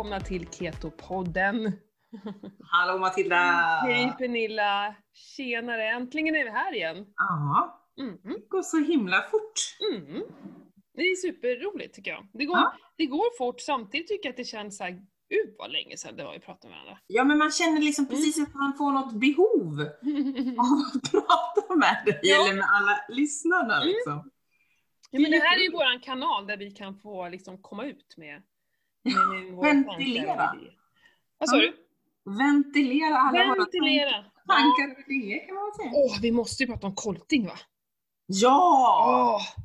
välkomna 0.00 0.20
till 0.20 0.46
Keto-podden. 0.46 1.72
Hallå 2.70 2.98
Matilda! 2.98 3.36
Hej 3.84 4.12
Pernilla! 4.18 4.94
Tjenare! 5.14 5.88
Äntligen 5.90 6.34
är 6.36 6.44
vi 6.44 6.50
här 6.50 6.74
igen. 6.74 7.06
Ja, 7.16 7.76
Mm. 8.00 8.18
det 8.22 8.48
går 8.48 8.62
så 8.62 8.78
himla 8.78 9.22
fort. 9.22 9.76
Mm. 9.94 10.22
Det 10.94 11.02
är 11.02 11.16
superroligt 11.16 11.94
tycker 11.94 12.10
jag. 12.10 12.26
Det 12.32 12.44
går, 12.44 12.56
Ja. 12.56 12.72
det 12.96 13.06
går 13.06 13.38
fort, 13.38 13.60
samtidigt 13.60 14.08
tycker 14.08 14.28
jag 14.28 14.30
att 14.32 14.36
det 14.36 14.44
känns 14.44 14.76
så 14.76 14.84
här, 14.84 14.90
gud 15.28 15.54
vad 15.58 15.72
länge 15.72 15.96
sedan 15.96 16.16
det 16.16 16.24
var 16.24 16.32
vi 16.32 16.40
pratade 16.40 16.68
med 16.74 16.78
varandra. 16.82 16.98
Ja, 17.06 17.24
men 17.24 17.38
man 17.38 17.50
känner 17.50 17.80
liksom 17.80 18.04
Mm. 18.04 18.16
precis 18.16 18.40
att 18.42 18.54
man 18.54 18.74
får 18.78 18.92
något 18.92 19.12
behov 19.14 19.80
av 20.64 20.78
att 20.94 21.10
prata 21.10 21.74
med 21.76 22.02
dig, 22.06 22.20
Ja. 22.22 22.44
eller 22.44 22.54
med 22.54 22.66
alla 22.70 22.98
lyssnarna 23.08 23.76
Mm. 23.76 23.88
liksom. 23.88 24.30
Ja, 25.10 25.20
men 25.20 25.30
det 25.30 25.38
här 25.38 25.56
är 25.58 25.62
ju 25.62 25.70
våran 25.72 26.00
kanal 26.00 26.46
där 26.46 26.56
vi 26.56 26.70
kan 26.70 26.98
få 26.98 27.28
liksom 27.28 27.62
komma 27.62 27.84
ut 27.84 28.14
med, 28.16 28.42
Ventilera. 29.62 30.54
Vad 31.38 31.48
sa 31.48 31.56
du? 31.56 31.76
Ventilera 32.38 33.16
alla 33.16 33.44
våra 33.46 33.54
Ventilera! 33.58 34.10
tank- 34.10 34.24
tankar 34.46 34.92
och 35.04 35.10
idéer 35.10 35.46
kan 35.46 35.54
man 35.54 35.72
säga. 35.76 35.90
Åh, 35.94 36.18
vi 36.22 36.32
måste 36.32 36.62
ju 36.62 36.66
prata 36.66 36.86
om 36.86 36.94
kolting 36.94 37.46
va? 37.46 37.58
Ja! 38.26 39.36
Åh, 39.36 39.62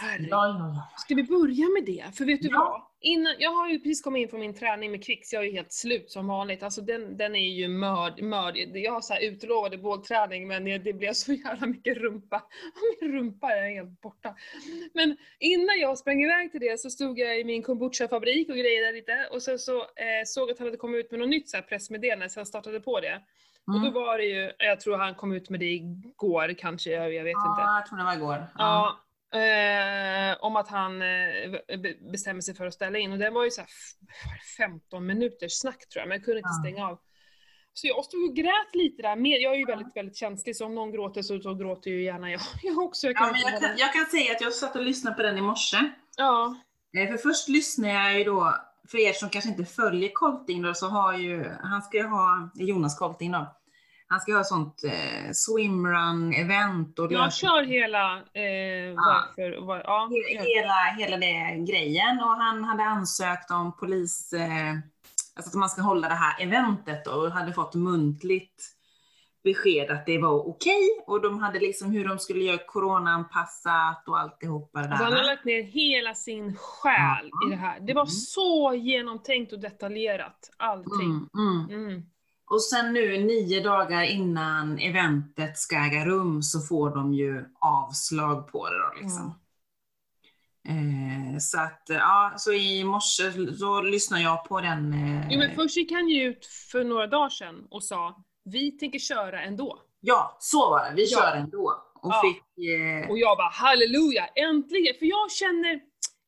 herregud. 0.00 0.28
Ja, 0.30 0.46
ja, 0.46 0.58
ja. 0.58 0.88
Ska 0.98 1.14
vi 1.14 1.22
börja 1.24 1.68
med 1.68 1.84
det? 1.86 2.16
För 2.16 2.24
vet 2.24 2.42
du 2.42 2.48
Ja. 2.48 2.58
vad? 2.58 2.82
Innan, 3.04 3.34
jag 3.38 3.50
har 3.50 3.68
ju 3.68 3.78
precis 3.78 4.02
kommit 4.02 4.22
in 4.22 4.28
från 4.28 4.40
min 4.40 4.54
träning 4.54 4.90
med 4.90 5.04
Kvicks, 5.04 5.32
jag 5.32 5.42
är 5.42 5.46
ju 5.46 5.52
helt 5.52 5.72
slut 5.72 6.10
som 6.10 6.26
vanligt. 6.26 6.62
Alltså 6.62 6.80
den, 6.80 7.16
den 7.16 7.36
är 7.36 7.48
ju 7.48 7.68
mörd, 7.68 8.22
mörd. 8.22 8.56
Jag 8.56 8.92
har 8.92 9.00
så 9.00 9.14
här 9.14 9.20
utlovade 9.20 9.78
bålträning 9.78 10.48
men 10.48 10.64
det 10.64 10.92
blev 10.92 11.12
så 11.12 11.32
jävla 11.32 11.66
mycket 11.66 11.96
rumpa. 11.96 12.42
Min 13.00 13.12
rumpa 13.12 13.52
är 13.52 13.74
helt 13.74 14.00
borta. 14.00 14.34
Men 14.94 15.16
innan 15.38 15.78
jag 15.80 15.98
sprang 15.98 16.22
iväg 16.22 16.50
till 16.52 16.60
det 16.60 16.80
så 16.80 16.90
stod 16.90 17.18
jag 17.18 17.40
i 17.40 17.44
min 17.44 17.62
kombucha-fabrik 17.62 18.48
och 18.48 18.56
grejade 18.56 18.92
lite 18.92 19.28
och 19.32 19.42
sen 19.42 19.58
så 19.58 19.78
eh, 19.80 20.22
såg 20.26 20.50
att 20.50 20.58
han 20.58 20.66
hade 20.66 20.76
kommit 20.76 21.04
ut 21.04 21.10
med 21.10 21.20
något 21.20 21.28
nytt 21.28 21.48
så 21.50 21.56
här 21.56 21.64
pressmeddelande 21.64 22.28
så 22.28 22.40
jag 22.40 22.46
startade 22.48 22.80
på 22.80 23.00
det. 23.00 23.20
Och 23.66 23.72
då 23.72 23.78
Mm. 23.78 23.92
var 23.92 24.18
det 24.18 24.24
ju, 24.24 24.52
jag 24.58 24.80
tror 24.80 24.96
han 24.96 25.14
kom 25.14 25.32
ut 25.32 25.50
med 25.50 25.60
det 25.60 25.66
igår 25.72 26.54
kanske, 26.58 26.90
jag, 26.90 27.14
jag 27.14 27.24
vet 27.24 27.30
inte. 27.30 27.62
Ja, 27.62 27.76
jag 27.78 27.86
tror 27.86 27.98
det 27.98 28.04
var 28.04 28.14
igår. 28.14 28.46
Ja, 28.58 28.98
eh, 29.34 30.36
om 30.40 30.56
att 30.56 30.68
han 30.68 31.02
eh, 31.02 31.50
be- 31.82 32.10
bestämmer 32.12 32.40
sig 32.40 32.54
för 32.54 32.66
att 32.66 32.74
ställa 32.74 32.98
in. 32.98 33.12
Och 33.12 33.18
det 33.18 33.30
var 33.30 33.44
ju 33.44 33.50
så 33.50 33.60
här 33.60 33.68
f- 33.68 34.56
15 34.58 35.06
minuters 35.06 35.52
snack 35.60 35.88
tror 35.88 36.00
jag, 36.00 36.08
men 36.08 36.16
jag 36.18 36.24
kunde 36.24 36.38
inte 36.38 36.50
Ja. 36.62 36.62
stänga 36.70 36.88
av. 36.88 36.98
Så 37.74 37.86
jag 37.86 38.04
stod 38.04 38.30
och 38.30 38.36
grät 38.36 38.74
lite 38.74 39.02
där. 39.02 39.16
med- 39.16 39.40
Jag 39.40 39.52
är 39.54 39.58
ju 39.58 39.64
väldigt, 39.66 39.96
väldigt 39.96 40.16
känslig, 40.16 40.56
så 40.56 40.66
om 40.66 40.74
någon 40.74 40.92
gråter 40.92 41.22
så, 41.22 41.40
så 41.40 41.54
gråter 41.54 41.90
ju 41.90 42.04
gärna 42.04 42.30
jag, 42.30 42.40
jag 42.62 42.78
också. 42.78 43.06
Jag 43.06 43.14
Ja, 43.14 43.18
kan 43.20 43.28
men 43.32 43.36
inte 43.40 43.50
jag, 43.52 43.60
kan, 43.60 43.76
jag 43.78 43.92
kan 43.92 44.06
säga 44.06 44.32
att 44.32 44.40
jag 44.40 44.52
satt 44.52 44.76
och 44.76 44.82
lyssnade 44.82 45.16
på 45.16 45.22
den 45.22 45.38
i 45.38 45.40
morse. 45.40 45.76
ja. 46.16 46.56
Eh, 46.98 47.08
För 47.10 47.16
först 47.16 47.48
lyssnade 47.48 47.92
jag 47.94 48.18
ju 48.18 48.24
då, 48.24 48.54
för 48.90 48.98
er 48.98 49.12
som 49.12 49.28
kanske 49.30 49.50
inte 49.50 49.64
följer 49.64 50.10
Colting 50.12 50.62
då, 50.62 50.74
så 50.74 50.86
har 50.88 51.14
ju, 51.18 51.44
han 51.62 51.82
ska 51.82 51.96
ju 51.96 52.06
ha, 52.06 52.50
Jonas 52.54 52.98
Colting 52.98 53.32
då, 53.32 53.56
han 54.12 54.20
ska 54.20 54.36
ha 54.36 54.44
sånt 54.44 54.84
eh, 54.84 55.30
swimrun 55.32 56.32
event 56.34 56.98
och 56.98 57.12
Jag 57.12 57.32
kör 57.32 57.62
hela 57.62 58.12
eh, 58.16 58.94
varför, 58.96 59.66
var, 59.66 59.78
ja, 59.84 60.08
he- 60.10 60.42
hela, 60.42 60.74
hela 60.98 61.16
det 61.16 61.64
grejen 61.72 62.18
och 62.20 62.36
han 62.36 62.64
hade 62.64 62.82
ansökt 62.84 63.50
om 63.50 63.76
polis, 63.76 64.32
eh, 64.32 64.72
alltså 65.36 65.50
att 65.50 65.54
man 65.54 65.68
ska 65.68 65.82
hålla 65.82 66.08
det 66.08 66.14
här 66.14 66.42
eventet 66.42 67.04
då, 67.04 67.10
och 67.10 67.30
hade 67.30 67.52
fått 67.52 67.74
muntligt 67.74 68.64
besked 69.44 69.90
att 69.90 70.06
det 70.06 70.18
var 70.18 70.48
okej 70.48 70.88
och 71.06 71.22
de 71.22 71.38
hade 71.38 71.58
liksom 71.60 71.90
hur 71.90 72.08
de 72.08 72.18
skulle 72.18 72.44
göra 72.44 72.58
coronaanpassat 72.66 74.08
och 74.08 74.18
alltihopa 74.20 74.78
det 74.80 74.84
där. 74.86 74.90
Alltså 74.92 75.04
han 75.04 75.12
har 75.12 75.24
lagt 75.24 75.44
ner 75.44 75.62
hela 75.62 76.14
sin 76.14 76.56
själ 76.56 77.30
Ja. 77.30 77.48
i 77.48 77.50
det 77.50 77.56
här. 77.56 77.80
Det 77.80 77.94
var 77.94 78.02
Mm. 78.02 78.10
så 78.10 78.74
genomtänkt 78.74 79.52
och 79.52 79.60
detaljerat, 79.60 80.50
allting. 80.56 81.28
Mm, 81.34 81.66
mm. 81.70 81.86
Mm. 81.86 82.02
Och 82.52 82.62
sen 82.62 82.92
nu 82.92 83.18
nio 83.18 83.60
dagar 83.60 84.02
innan 84.02 84.78
eventet 84.78 85.58
ska 85.58 85.76
äga 85.76 86.04
rum 86.04 86.42
så 86.42 86.60
får 86.60 86.90
de 86.90 87.14
ju 87.14 87.44
avslag 87.60 88.48
på 88.52 88.68
det 88.68 88.78
då 88.78 88.92
liksom. 89.02 89.34
Eh, 90.68 91.38
så 91.40 91.60
att, 91.60 91.82
ja, 91.88 92.32
så 92.36 92.52
i 92.52 92.84
morse 92.84 93.32
så 93.58 93.80
lyssnade 93.82 94.22
jag 94.22 94.44
på 94.44 94.60
den. 94.60 94.92
Eh, 94.92 95.26
Jo 95.30 95.38
men 95.38 95.54
först 95.54 95.76
gick 95.76 95.92
han 95.92 96.08
ju 96.08 96.22
ut 96.24 96.46
för 96.46 96.84
några 96.84 97.06
dagar 97.06 97.28
sedan 97.28 97.66
och 97.70 97.84
sa 97.84 98.24
vi 98.44 98.70
tänker 98.72 98.98
köra 98.98 99.42
ändå. 99.42 99.78
Ja, 100.00 100.36
så 100.40 100.70
var 100.70 100.84
det. 100.84 100.94
Vi 100.96 101.04
Ja. 101.10 101.18
kör 101.18 101.36
ändå. 101.36 101.82
Och 101.94 102.12
Ja. 102.12 102.22
fick, 102.24 102.66
eh, 102.68 103.10
Och 103.10 103.18
jag 103.18 103.36
bara 103.36 103.50
halleluja, 103.50 104.26
äntligen! 104.26 104.94
För 104.98 105.06
jag 105.06 105.30
känner 105.30 105.80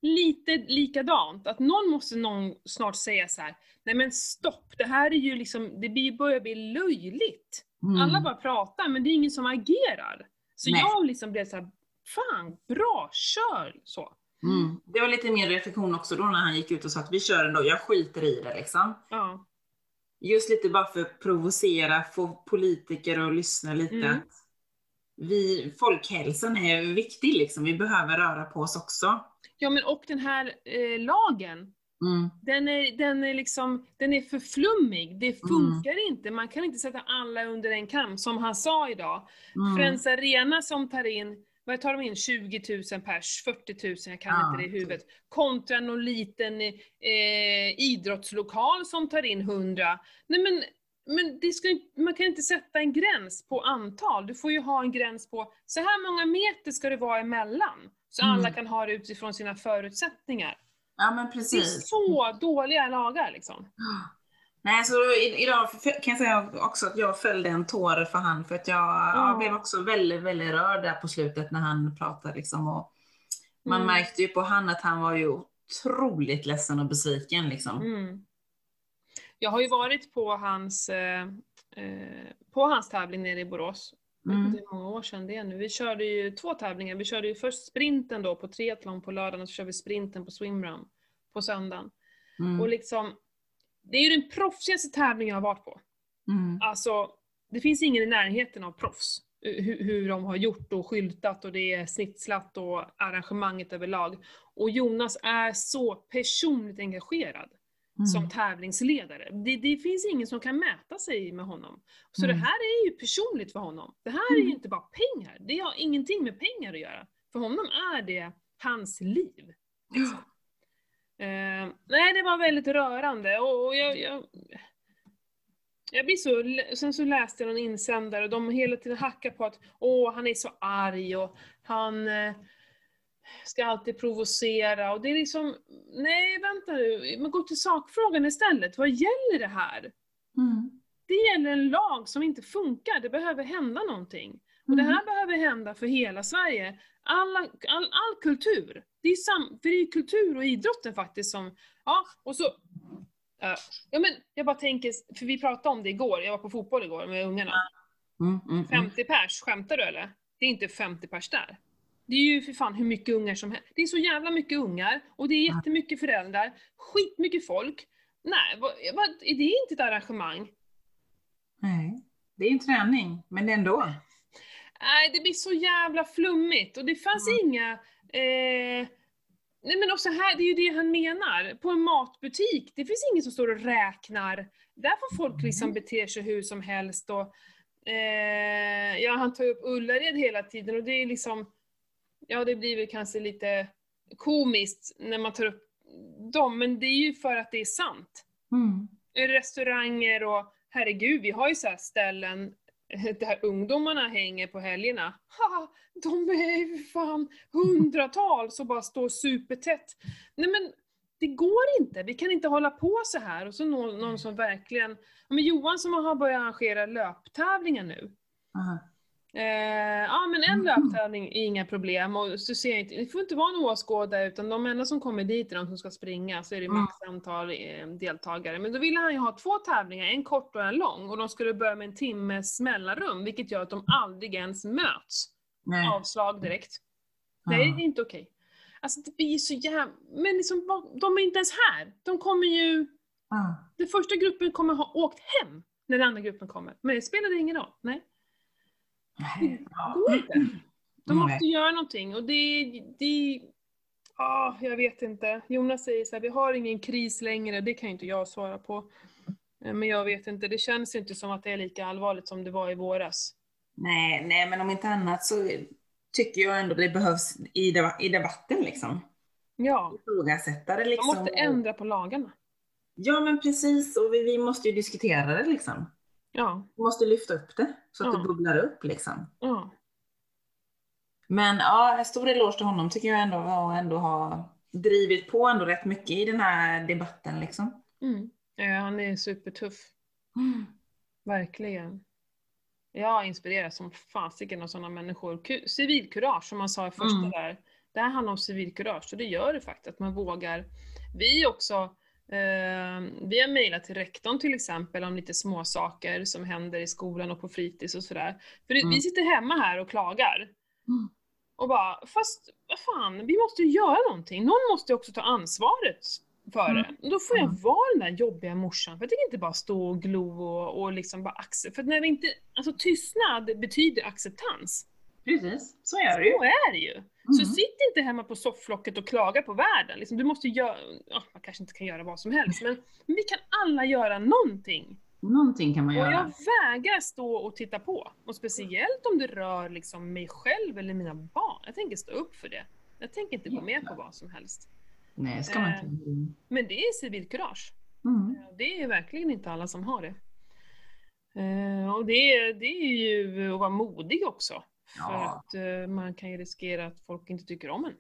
lite 0.05 0.57
likadant, 0.57 1.47
att 1.47 1.59
någon 1.59 1.91
måste 1.91 2.17
någon 2.17 2.55
snart 2.65 2.97
säga 2.97 3.29
så 3.29 3.43
här. 3.43 3.57
nej 3.85 3.95
men 3.95 4.13
stopp, 4.13 4.75
det 4.79 4.85
här 4.85 5.11
är 5.11 5.19
ju 5.19 5.35
liksom, 5.35 5.81
det 5.81 6.17
börjar 6.19 6.41
bli 6.41 6.55
löjligt. 6.55 7.65
mm, 7.83 8.01
Alla 8.03 8.21
bara 8.21 8.35
pratar 8.35 8.89
men 8.89 9.05
det 9.05 9.11
är 9.11 9.15
ingen 9.15 9.31
som 9.31 9.47
agerar. 9.47 10.27
Så 10.57 10.71
Nej. 10.71 10.81
jag 10.81 11.07
liksom 11.07 11.33
blev 11.33 11.45
så 11.45 11.57
här, 11.57 11.71
fan, 12.07 12.57
bra, 12.69 13.11
kör! 13.13 13.81
Så. 13.85 14.13
mm. 14.43 14.81
Det 14.85 15.01
var 15.01 15.09
lite 15.09 15.31
mer 15.31 15.49
reflektion 15.49 15.95
också 15.95 16.17
då 16.17 16.25
när 16.25 16.41
han 16.41 16.57
gick 16.57 16.71
ut 16.71 16.85
och 16.85 16.91
sa 16.93 17.01
att 17.01 17.13
vi 17.13 17.21
kör 17.21 17.45
ändå, 17.45 17.65
jag 17.65 17.81
skiter 17.81 18.25
i 18.25 18.41
det 18.45 18.55
liksom. 18.55 18.95
Ja. 19.11 19.47
Just 20.21 20.51
lite 20.51 20.69
bara 20.69 20.87
för 20.87 21.01
att 21.01 21.21
provocera, 21.21 22.03
få 22.03 22.29
politiker 22.29 23.19
att 23.19 23.35
lyssna 23.35 23.75
lite. 23.75 23.97
Mm. 23.97 24.21
Vi, 25.17 25.75
folkhälsan 25.79 26.57
är 26.57 26.95
viktig 26.95 27.35
liksom, 27.35 27.65
vi 27.65 27.75
behöver 27.75 28.19
röra 28.19 28.45
på 28.45 28.61
oss 28.61 28.77
också. 28.77 29.21
Ja 29.59 29.71
men 29.71 29.85
och 29.85 30.05
den 30.07 30.19
här 30.19 30.47
eh, 30.65 31.01
lagen, 31.01 31.75
Mm. 32.05 32.31
Den 32.43 32.69
är, 32.69 32.97
den 32.97 33.25
är 33.25 33.35
liksom, 33.35 33.87
den 33.97 34.13
är 34.13 34.21
för 34.21 34.39
flummig, 34.39 35.21
det 35.21 35.33
funkar 35.33 36.09
inte, 36.09 36.31
man 36.31 36.49
kan 36.49 36.65
inte 36.65 36.79
sätta 36.79 37.01
alla 37.01 37.45
under 37.45 37.71
en 37.71 37.87
kam, 37.87 38.19
som 38.19 38.39
han 38.39 38.55
sa 38.55 38.91
idag. 38.91 39.29
Mm. 39.57 39.77
Friends 39.77 40.07
Arena 40.07 40.63
som 40.63 40.89
tar 40.89 41.05
in, 41.05 41.37
vad 41.65 41.81
tar 41.81 41.93
de 41.93 42.03
in, 42.03 42.17
20 42.17 42.63
000 42.93 43.01
pers, 43.01 43.43
40 43.45 43.89
000, 43.89 43.97
jag 44.07 44.21
kan 44.21 44.33
Ja, 44.33 44.51
inte 44.51 44.63
det 44.63 44.77
i 44.77 44.81
huvudet. 44.81 45.03
Kontra 45.29 45.81
någon 45.81 46.05
liten 46.05 46.61
eh, 46.61 47.79
idrottslokal 47.79 48.87
som 48.87 49.09
tar 49.09 49.25
in 49.25 49.41
100. 49.41 49.99
Nej 50.27 50.43
men, 50.43 50.63
men 51.07 51.39
det 51.41 51.53
ska, 51.53 51.69
man 51.97 52.15
kan 52.15 52.27
inte 52.27 52.43
sätta 52.43 52.79
en 52.79 52.93
gräns 52.93 53.49
på 53.49 53.61
antal, 53.61 54.27
du 54.27 54.35
får 54.35 54.53
ju 54.53 54.61
ha 54.61 54.83
en 54.83 54.93
gräns 54.93 55.31
på, 55.31 55.53
så 55.67 55.81
här 55.81 56.11
många 56.11 56.27
meter 56.27 56.71
ska 56.71 56.91
det 56.91 56.97
vara 56.97 57.21
emellan. 57.21 57.91
Så 58.17 58.23
Mm. 58.25 58.35
alla 58.35 58.51
kan 58.51 58.67
ha 58.67 58.87
det 58.87 58.93
utifrån 58.93 59.35
sina 59.35 59.55
förutsättningar. 59.55 60.57
Ja 60.97 61.11
men 61.15 61.25
Det 61.27 61.31
är 61.31 61.33
precis. 61.33 61.89
så 61.89 62.33
dåliga 62.41 62.89
lagar 62.89 63.33
liksom. 63.33 63.69
Nej, 64.63 64.85
så 64.85 64.95
idag 65.39 65.69
kan 65.83 66.11
jag 66.13 66.19
säga 66.19 66.51
också 66.55 66.87
att 66.87 66.97
jag 66.99 67.21
fällde 67.21 67.49
en 67.49 67.67
tår 67.67 68.05
för 68.05 68.19
han, 68.19 68.45
för 68.45 68.55
att 68.55 68.69
jag, 68.69 68.77
Ja. 68.79 69.29
jag 69.29 69.39
blev 69.39 69.55
också 69.55 69.83
väldigt, 69.83 70.23
väldigt 70.23 70.51
rörd 70.53 70.83
där 70.83 70.95
på 70.95 71.09
slutet 71.09 71.51
när 71.51 71.61
han 71.61 71.97
pratade 71.97 72.35
liksom. 72.35 72.69
Och 72.69 72.93
man 73.65 73.81
Mm. 73.83 73.87
märkte 73.95 74.23
ju 74.23 74.29
på 74.29 74.41
han 74.41 74.69
att 74.69 74.81
han 74.83 75.01
var 75.01 75.15
ju 75.15 75.29
otroligt 75.29 76.47
ledsen 76.47 76.81
och 76.81 76.87
besviken 76.87 77.49
liksom. 77.49 77.83
Mm. 77.83 78.25
Jag 79.39 79.51
har 79.51 79.61
ju 79.61 79.69
varit 79.69 80.15
på 80.15 80.37
hans, 80.37 80.89
eh, 80.89 81.23
eh, 81.77 82.27
på 82.55 82.63
hans 82.69 82.89
tävling 82.89 83.23
nere 83.23 83.41
i 83.41 83.45
Borås. 83.45 83.95
Mm. 84.27 84.47
inte 84.47 84.59
hur 84.59 84.77
många 84.77 84.89
år 84.89 85.03
sedan 85.03 85.27
det 85.27 85.37
är 85.37 85.45
nu. 85.45 85.57
Vi 85.57 85.69
körde 85.69 86.05
ju 86.05 86.31
två 86.31 86.55
tävlingar. 86.55 86.97
Vi 86.97 87.05
körde 87.05 87.29
ju 87.29 87.35
först 87.35 87.67
sprinten 87.67 88.23
då 88.23 88.37
på 88.37 88.49
triathlon 88.49 89.03
på 89.03 89.11
lördagen 89.11 89.41
och 89.41 89.49
så 89.49 89.53
körde 89.53 89.67
vi 89.67 89.73
sprinten 89.73 90.25
på 90.25 90.31
swimrun 90.31 90.85
på 91.33 91.43
söndagen. 91.43 91.91
Mm. 92.39 92.61
Och 92.61 92.69
liksom, 92.69 93.13
det 93.83 93.97
är 93.97 94.11
ju 94.11 94.17
den 94.17 94.31
proffsigaste 94.31 94.89
tävlingen 94.89 95.35
jag 95.35 95.37
har 95.37 95.55
varit 95.55 95.65
på. 95.65 95.81
Mm. 96.29 96.59
Alltså, 96.63 97.11
det 97.51 97.61
finns 97.61 97.83
ingen 97.83 98.03
i 98.03 98.07
närheten 98.07 98.65
av 98.65 98.73
proffs. 98.73 99.19
Hur, 99.41 99.85
hur 99.85 100.09
de 100.09 100.25
har 100.25 100.37
gjort 100.37 100.73
och 100.73 100.87
skyltat 100.87 101.45
och 101.45 101.53
det 101.53 101.75
är 101.75 101.87
snitslat 101.87 102.57
och 102.57 103.03
arrangemanget 103.03 103.73
överlag. 103.73 104.25
Och 104.55 104.71
Jonas 104.71 105.17
är 105.23 105.53
så 105.53 105.95
personligt 105.95 106.79
engagerad 106.79 107.51
som 108.13 108.19
Mm. 108.19 108.31
tävlingsledare. 108.31 109.31
Det, 109.45 109.57
det 109.57 109.77
finns 109.77 110.07
ingen 110.13 110.27
som 110.27 110.41
kan 110.41 110.59
mäta 110.59 110.99
sig 110.99 111.33
med 111.33 111.45
honom. 111.47 111.83
Så 112.13 112.25
Mm. 112.25 112.37
det 112.37 112.43
här 112.43 112.55
är 112.57 112.85
ju 112.85 112.91
personligt 112.97 113.53
för 113.53 113.61
honom. 113.61 113.95
Det 114.05 114.11
här 114.11 114.33
är 114.33 114.37
ju 114.37 114.43
Mm. 114.43 114.55
inte 114.55 114.69
bara 114.69 114.81
pengar. 115.01 115.37
Det 115.41 115.59
har 115.59 115.75
ingenting 115.79 116.25
med 116.25 116.41
pengar 116.41 116.73
att 116.75 116.81
göra. 116.81 117.07
För 117.33 117.39
honom 117.39 117.67
är 117.95 118.03
det 118.03 118.33
hans 118.63 119.01
liv. 119.01 119.53
Liksom. 119.95 120.19
Eh, 121.19 121.69
nej, 121.89 122.13
det 122.15 122.23
var 122.23 122.39
väldigt 122.39 122.67
rörande 122.67 123.39
och, 123.39 123.67
och 123.67 123.77
jag, 123.77 123.99
jag, 124.01 124.25
jag 125.93 126.07
blir 126.07 126.17
så, 126.17 126.43
sen 126.77 126.93
så 126.93 127.05
läste 127.05 127.43
jag 127.43 127.49
någon 127.49 127.59
insändare 127.59 128.25
och 128.25 128.31
de 128.31 128.51
hela 128.51 128.77
tiden 128.77 128.99
hackar 128.99 129.31
på 129.31 129.45
att 129.45 129.59
åh, 129.81 130.15
han 130.15 130.27
är 130.27 130.35
så 130.35 130.49
arg 130.61 131.17
och 131.17 131.37
han 131.63 132.09
eh, 132.09 132.33
ska 133.45 133.65
alltid 133.67 133.99
provocera 134.01 134.93
och 134.93 135.01
det 135.01 135.09
är 135.11 135.15
liksom, 135.15 135.57
nej 135.93 136.39
vänta 136.41 136.73
nu, 136.73 137.17
men 137.19 137.31
gå 137.31 137.43
till 137.43 137.61
sakfrågan 137.61 138.27
istället. 138.27 138.79
Vad 138.79 138.89
gäller 138.91 139.39
det 139.39 139.47
här? 139.47 139.93
Mm. 140.37 140.81
Det 141.07 141.15
gäller 141.15 141.51
en 141.51 141.69
lag 141.69 142.09
som 142.09 142.23
inte 142.23 142.43
funkar, 142.43 143.01
det 143.01 143.11
behöver 143.11 143.45
hända 143.45 143.83
någonting. 143.83 144.41
Och 144.69 144.77
det 144.77 144.83
Mm. 144.83 144.95
här 144.95 145.05
behöver 145.05 145.37
hända 145.51 145.75
för 145.75 145.87
hela 145.87 146.23
Sverige. 146.23 146.81
Alla, 147.03 147.39
all, 147.69 147.85
all 147.85 148.15
kultur, 148.23 148.85
det 149.03 149.09
är, 149.09 149.17
sam, 149.17 149.59
för 149.63 149.69
det 149.69 149.75
är 149.75 149.81
ju 149.81 149.87
kultur 149.87 150.37
och 150.37 150.45
idrotten 150.45 150.95
faktiskt 150.95 151.31
som, 151.31 151.57
ja, 151.85 152.05
och 152.23 152.37
så, 152.37 152.45
Ja. 153.41 153.57
ja 153.91 153.99
men 153.99 154.11
jag 154.35 154.47
bara 154.47 154.57
tänker, 154.57 154.93
för 155.19 155.27
vi 155.27 155.41
pratade 155.41 155.69
om 155.69 155.83
det 155.83 155.89
igår, 155.91 156.23
jag 156.23 156.31
var 156.31 156.39
på 156.39 156.51
fotboll 156.51 156.83
igår 156.85 157.07
med 157.07 157.27
ungarna. 157.27 157.53
Mm, 158.21 158.41
mm, 158.45 158.55
mm. 158.57 158.69
50 158.69 159.05
pers, 159.05 159.41
skämtar 159.41 159.77
du 159.77 159.83
eller? 159.83 160.13
Det 160.39 160.47
är 160.47 160.51
inte 160.51 160.69
50 160.69 161.07
pers 161.07 161.29
där. 161.31 161.59
Det 162.07 162.15
är 162.15 162.21
ju 162.25 162.43
för 162.43 162.53
fan 162.53 162.75
hur 162.75 162.85
mycket 162.85 163.15
ungar 163.15 163.35
som 163.35 163.51
helst. 163.53 163.73
Det 163.77 163.83
är 163.83 163.87
så 163.87 163.99
jävla 163.99 164.31
mycket 164.31 164.59
ungar, 164.59 165.01
och 165.17 165.29
det 165.29 165.35
är 165.35 165.55
jättemycket 165.57 166.01
föräldrar, 166.01 166.53
skitmycket 166.77 167.47
folk. 167.47 167.87
Nej, 168.25 168.57
vad, 168.61 168.73
vad, 168.95 169.07
det 169.21 169.45
är 169.45 169.63
inte 169.63 169.75
ett 169.75 169.81
arrangemang. 169.81 170.49
Nej, 171.63 172.03
det 172.37 172.45
är 172.47 172.51
en 172.51 172.59
träning, 172.59 173.23
men 173.29 173.49
ändå. 173.49 173.77
Nej, 174.81 175.11
det 175.15 175.21
blir 175.23 175.33
så 175.33 175.53
jävla 175.53 176.05
flummigt 176.05 176.77
och 176.77 176.85
det 176.85 176.95
fanns 176.95 177.29
Mm. 177.29 177.41
inga... 177.51 177.73
Eh, 178.13 178.87
nej 179.63 179.77
men 179.81 179.93
också 179.93 180.09
här, 180.09 180.37
det 180.37 180.43
är 180.43 180.47
ju 180.47 180.69
det 180.69 180.77
han 180.77 180.91
menar. 180.91 181.55
På 181.55 181.71
en 181.71 181.81
matbutik, 181.81 182.73
det 182.77 182.85
finns 182.85 183.09
ingen 183.13 183.23
som 183.23 183.33
står 183.33 183.51
och 183.51 183.61
räknar. 183.61 184.37
Där 184.75 184.91
får 185.01 185.17
folk 185.17 185.43
liksom 185.43 185.65
Mm. 185.71 185.75
bete 185.75 186.09
sig 186.09 186.23
hur 186.23 186.43
som 186.43 186.61
helst 186.63 187.11
och... 187.11 187.35
Eh, 187.89 188.99
ja, 188.99 189.17
han 189.17 189.33
tar 189.35 189.45
upp 189.45 189.61
Ullared 189.65 190.17
hela 190.17 190.43
tiden 190.43 190.77
och 190.77 190.85
det 190.85 191.03
är 191.03 191.07
liksom... 191.07 191.53
Ja, 192.29 192.45
det 192.45 192.57
blir 192.57 192.77
väl 192.77 192.87
kanske 192.87 193.21
lite 193.21 193.67
komiskt 194.17 194.97
när 194.99 195.19
man 195.19 195.33
tar 195.33 195.47
upp 195.47 195.63
dem, 196.33 196.59
men 196.59 196.79
det 196.79 196.87
är 196.87 197.07
ju 197.07 197.15
för 197.15 197.37
att 197.37 197.51
det 197.51 197.61
är 197.61 197.65
sant 197.65 198.25
Mm. 198.53 198.89
restauranger 199.15 200.25
och 200.25 200.55
herregud, 200.69 201.23
vi 201.23 201.31
har 201.31 201.49
ju 201.49 201.55
så 201.55 201.75
ställen 201.79 202.55
där 203.21 203.39
ungdomarna 203.45 204.09
hänger 204.09 204.47
på 204.47 204.61
helgerna. 204.61 205.15
Haha, 205.29 205.69
de 206.03 206.31
är 206.31 206.59
ju 206.59 206.79
fan 206.79 207.29
hundratals 207.53 208.61
och 208.61 208.67
bara 208.67 208.83
står 208.83 209.09
supertätt. 209.09 209.97
Nej 210.37 210.51
men, 210.51 210.73
det 211.19 211.27
går 211.27 211.63
inte. 211.81 212.03
Vi 212.03 212.15
kan 212.15 212.31
inte 212.31 212.49
hålla 212.49 212.71
på 212.71 213.01
så 213.05 213.19
här. 213.19 213.47
Och 213.47 213.55
så 213.55 213.65
någon, 213.65 213.99
någon 213.99 214.19
som 214.19 214.37
verkligen... 214.37 214.97
Men 215.29 215.45
Johan 215.45 215.79
som 215.79 215.93
har 215.93 216.15
börjat 216.15 216.41
arrangera 216.41 216.87
löptävlingar 216.87 217.85
nu. 217.85 218.13
Aha. 218.59 218.79
Eh, 219.37 220.05
ja 220.05 220.27
men 220.27 220.43
en 220.43 220.65
löptävling 220.65 221.27
är 221.27 221.45
inga 221.45 221.67
problem 221.67 222.17
och 222.17 222.41
så 222.41 222.55
ser 222.55 222.71
jag 222.71 222.81
inte, 222.81 222.95
det 222.95 223.07
får 223.07 223.21
inte 223.21 223.35
vara 223.35 223.49
en 223.51 223.65
åskådare 223.65 224.27
utan 224.27 224.49
de 224.49 224.67
enda 224.67 224.85
som 224.85 225.01
kommer 225.01 225.25
dit 225.25 225.53
är 225.53 225.57
de 225.57 225.67
som 225.67 225.79
ska 225.79 225.91
springa 225.91 226.43
så 226.45 226.55
är 226.55 226.61
det 226.61 226.67
Mm. 226.67 226.81
max 226.81 226.97
antal 227.09 227.51
eh, 227.51 227.87
deltagare. 227.87 228.59
Men 228.59 228.73
då 228.73 228.79
ville 228.79 229.01
han 229.01 229.13
ju 229.13 229.19
ha 229.19 229.37
två 229.37 229.59
tävlingar, 229.59 230.07
en 230.07 230.25
kort 230.25 230.57
och 230.57 230.65
en 230.65 230.75
lång 230.77 231.11
och 231.11 231.17
de 231.17 231.29
skulle 231.29 231.55
börja 231.55 231.75
med 231.77 231.89
en 231.89 231.95
timmes 231.95 232.61
mellanrum 232.61 233.25
vilket 233.25 233.51
gör 233.51 233.63
att 233.63 233.71
de 233.71 233.85
aldrig 234.03 234.35
ens 234.35 234.65
möts. 234.65 235.27
Nej. 235.67 235.89
Avslag 235.89 236.43
direkt. 236.43 236.77
Nej 237.47 237.73
det 237.77 237.83
är 237.83 237.85
inte 237.85 238.03
okej. 238.03 238.31
Alltså 238.81 239.01
det 239.01 239.17
blir 239.17 239.39
så 239.39 239.55
jävla, 239.55 239.89
men 240.11 240.37
liksom, 240.37 240.67
de 241.01 241.19
är 241.19 241.23
inte 241.23 241.37
ens 241.39 241.53
här. 241.53 241.93
De 242.03 242.19
kommer 242.19 242.47
ju, 242.47 242.87
den 243.79 243.87
första 243.87 244.17
gruppen 244.17 244.53
kommer 244.53 244.75
ha 244.75 244.93
åkt 244.95 245.19
hem 245.21 245.63
när 245.87 245.99
den 245.99 246.09
andra 246.09 246.21
gruppen 246.21 246.49
kommer. 246.49 246.75
Men 246.81 246.95
det 246.95 247.03
spelar 247.03 247.41
ingen 247.41 247.57
roll. 247.57 247.71
Nej. 247.81 248.05
Nej. 249.19 249.67
Går 249.95 250.15
inte. 250.15 250.33
De 251.07 251.15
Nej. 251.19 251.23
måste 251.29 251.45
göra 251.47 251.71
någonting 251.71 252.15
och 252.15 252.25
det, 252.25 252.65
det 252.99 253.41
ah, 254.15 254.55
jag 254.61 254.77
vet 254.77 255.03
inte. 255.03 255.41
Jonas 255.49 255.85
säger 255.85 256.05
så 256.05 256.17
här, 256.17 256.21
vi 256.21 256.29
har 256.29 256.55
ingen 256.55 256.79
kris 256.79 257.21
längre, 257.23 257.61
det 257.61 257.75
kan 257.75 257.89
ju 257.89 257.93
inte 257.93 258.07
jag 258.07 258.29
svara 258.29 258.59
på. 258.59 258.85
Eh, 259.65 259.73
Men 259.75 259.89
jag 259.89 260.05
vet 260.05 260.27
inte, 260.27 260.49
det 260.49 260.59
känns 260.59 260.95
inte 260.95 261.15
som 261.15 261.31
att 261.31 261.43
det 261.43 261.51
är 261.53 261.57
lika 261.57 261.87
allvarligt 261.87 262.29
som 262.29 262.45
det 262.45 262.51
var 262.51 262.71
i 262.71 262.75
våras. 262.75 263.35
Nej, 263.77 264.25
nej, 264.27 264.51
men 264.51 264.61
om 264.61 264.71
inte 264.71 264.89
annat 264.89 265.25
så 265.25 265.49
tycker 266.17 266.41
jag 266.41 266.61
ändå 266.61 266.75
det 266.75 266.89
behövs 266.89 267.37
i, 267.55 267.73
deba- 267.73 268.01
i 268.01 268.09
debatten 268.09 268.61
liksom. 268.63 269.01
Ja, 269.57 269.93
Ifrågasätta 270.01 270.73
det 270.77 270.81
man 270.81 270.89
liksom. 270.89 271.07
måste 271.07 271.31
ändra 271.35 271.73
på 271.73 271.85
lagarna. 271.85 272.33
Ja, 272.95 273.21
men 273.21 273.41
precis. 273.41 273.97
Och 273.97 274.15
vi, 274.15 274.23
vi 274.25 274.39
måste 274.39 274.69
ju 274.69 274.75
diskutera 274.75 275.27
det 275.27 275.49
liksom. 275.49 275.91
Ja, 276.37 276.67
Vi 276.77 276.83
måste 276.83 277.05
lyfta 277.05 277.35
upp 277.35 277.57
det 277.57 277.73
så 277.93 278.09
att 278.09 278.15
Ja. 278.15 278.19
det 278.21 278.29
bubblar 278.29 278.57
upp 278.59 278.85
liksom. 278.85 279.27
ja. 279.39 279.71
Men 281.29 281.57
ja, 281.57 281.99
en 281.99 282.05
stor 282.05 282.29
eloge 282.29 282.57
till 282.57 282.67
honom 282.67 282.91
tycker 282.91 283.09
jag 283.09 283.21
ändå 283.23 283.37
och 283.37 283.75
ändå 283.77 283.99
ha 283.99 284.51
drivit 284.73 285.31
på 285.31 285.49
ändå 285.49 285.65
rätt 285.65 285.85
mycket 285.85 286.11
i 286.11 286.25
den 286.25 286.41
här 286.41 286.87
debatten 286.87 287.41
liksom. 287.41 287.83
Mm. 288.01 288.31
Ja, 288.57 288.65
han 288.79 289.01
är 289.01 289.17
supertuff. 289.17 289.75
Verkligen. 291.25 292.05
Jag 292.93 293.27
inspireras 293.27 293.77
som 293.77 293.91
fasiken 293.91 294.63
av 294.63 294.67
sådana 294.67 294.89
människor. 294.89 295.37
Ku- 295.37 295.67
Civilkurage, 295.67 296.45
som 296.45 296.59
man 296.59 296.69
sa 296.69 296.87
i 296.87 296.91
första 296.91 297.19
Mm. 297.19 297.31
där. 297.31 297.61
Det 297.93 298.01
här 298.01 298.09
handlar 298.11 298.31
om 298.31 298.39
civilkurage, 298.39 299.09
och 299.13 299.19
det 299.19 299.25
gör 299.25 299.53
det 299.53 299.61
faktiskt, 299.61 299.89
att 299.89 299.99
man 299.99 300.15
vågar. 300.15 300.65
Vi 301.19 301.47
också, 301.47 301.97
vi 303.29 303.41
har 303.41 303.49
mejlat 303.53 303.85
till 303.85 303.95
rektorn 303.95 304.39
till 304.39 304.55
exempel 304.55 305.05
om 305.05 305.17
lite 305.17 305.35
små 305.35 305.65
saker 305.65 306.25
som 306.25 306.45
händer 306.45 306.81
i 306.81 306.87
skolan 306.87 307.31
och 307.31 307.41
på 307.41 307.49
fritids 307.49 307.95
och 307.95 308.05
sådär. 308.05 308.35
För 308.67 308.75
Mm. 308.75 308.91
vi 308.91 309.01
sitter 309.01 309.35
hemma 309.35 309.55
här 309.55 309.79
och 309.81 309.91
klagar. 309.91 310.37
Mm. 310.89 311.09
Och 311.57 311.69
bara, 311.69 312.07
fast 312.07 312.51
vad 312.69 312.79
fan, 312.79 313.27
vi 313.27 313.37
måste 313.43 313.63
ju 313.63 313.69
göra 313.69 313.99
någonting. 314.11 314.45
Någon 314.45 314.61
måste 314.73 314.93
ju 314.93 314.97
också 314.97 315.13
ta 315.13 315.21
ansvaret 315.21 316.01
för 316.53 316.75
det. 316.75 316.89
Och 317.03 317.11
då 317.11 317.19
får 317.21 317.37
jag 317.37 317.45
Mm. 317.45 317.61
vara 317.63 317.87
den 317.95 318.01
där 318.01 318.19
jobbiga 318.27 318.55
morsan, 318.55 318.99
för 318.99 319.05
jag 319.05 319.11
tänker 319.11 319.25
inte 319.27 319.39
bara 319.39 319.53
stå 319.53 319.87
och 319.89 320.03
glo 320.03 320.43
och, 320.43 320.83
och 320.83 320.93
liksom 320.93 321.23
bara 321.23 321.35
acceptera. 321.35 321.75
För 321.75 321.83
när 321.91 322.01
vi 322.01 322.09
inte, 322.09 322.27
alltså 322.55 322.73
tystnad 322.79 323.61
betyder 323.61 324.03
acceptans. 324.07 324.87
Precis, 325.25 325.77
så 325.83 325.97
är 325.97 326.21
det 326.21 326.27
ju. 326.27 326.33
Så 326.33 326.45
är 326.45 326.73
det 326.73 326.79
ju. 326.79 326.95
Så 327.37 327.43
Mm. 327.43 327.55
sitt 327.55 327.77
inte 327.97 328.07
hemma 328.07 328.25
på 328.25 328.37
sofflocket 328.37 328.99
och 328.99 329.07
klaga 329.09 329.43
på 329.43 329.53
världen. 329.55 329.99
Liksom, 329.99 330.17
du 330.19 330.25
måste 330.25 330.49
göra, 330.49 330.77
ja, 331.07 331.23
man 331.33 331.41
kanske 331.43 331.63
inte 331.63 331.73
kan 331.73 331.87
göra 331.87 332.03
vad 332.05 332.21
som 332.21 332.33
helst, 332.33 332.63
men, 332.63 332.77
men 333.07 333.17
vi 333.17 333.23
kan 333.23 333.39
alla 333.65 333.85
göra 333.85 334.19
någonting. 334.19 335.01
Någonting 335.21 335.75
kan 335.75 335.85
man 335.87 335.95
Och 335.95 336.01
göra. 336.03 336.11
jag 336.13 336.25
vägrar 336.73 337.01
stå 337.01 337.35
och 337.37 337.57
titta 337.57 337.79
på. 337.79 338.13
Och 338.27 338.37
speciellt 338.37 339.07
om 339.13 339.19
det 339.19 339.27
rör 339.27 339.69
liksom 339.69 340.13
mig 340.13 340.29
själv 340.29 340.79
eller 340.79 340.95
mina 340.95 341.15
barn. 341.15 341.63
Jag 341.67 341.75
tänker 341.75 341.97
stå 341.97 342.13
upp 342.13 342.37
för 342.37 342.49
det. 342.49 342.67
Jag 342.99 343.13
tänker 343.13 343.37
inte 343.37 343.49
gå 343.49 343.61
med 343.61 343.85
på 343.87 343.95
vad 343.95 344.15
som 344.15 344.31
helst. 344.31 344.69
Nej, 345.15 345.45
ska 345.45 345.59
man 345.61 345.71
Eh. 345.73 345.85
inte. 345.85 346.33
Men 346.49 346.69
det 346.69 346.75
är 346.79 346.93
civilkurage. 347.01 347.73
Mm. 348.05 348.37
Det 348.59 348.83
är 348.83 348.89
verkligen 348.89 349.31
inte 349.31 349.51
alla 349.51 349.67
som 349.67 349.85
har 349.85 350.03
det. 350.03 350.15
Eh, 351.41 351.95
och 351.95 352.07
det, 352.07 352.53
det 352.53 352.67
är 352.67 352.87
ju 352.87 353.53
att 353.55 353.61
vara 353.61 353.71
modig 353.71 354.27
också. 354.27 354.63
För 354.97 355.13
Ja. 355.13 355.43
att 355.47 355.55
eh, 355.55 355.89
man 355.95 356.15
kan 356.15 356.31
ju 356.31 356.37
riskera 356.37 356.87
att 356.87 357.01
folk 357.07 357.31
inte 357.31 357.45
tycker 357.45 357.71
om 357.71 357.85
en. 357.85 357.95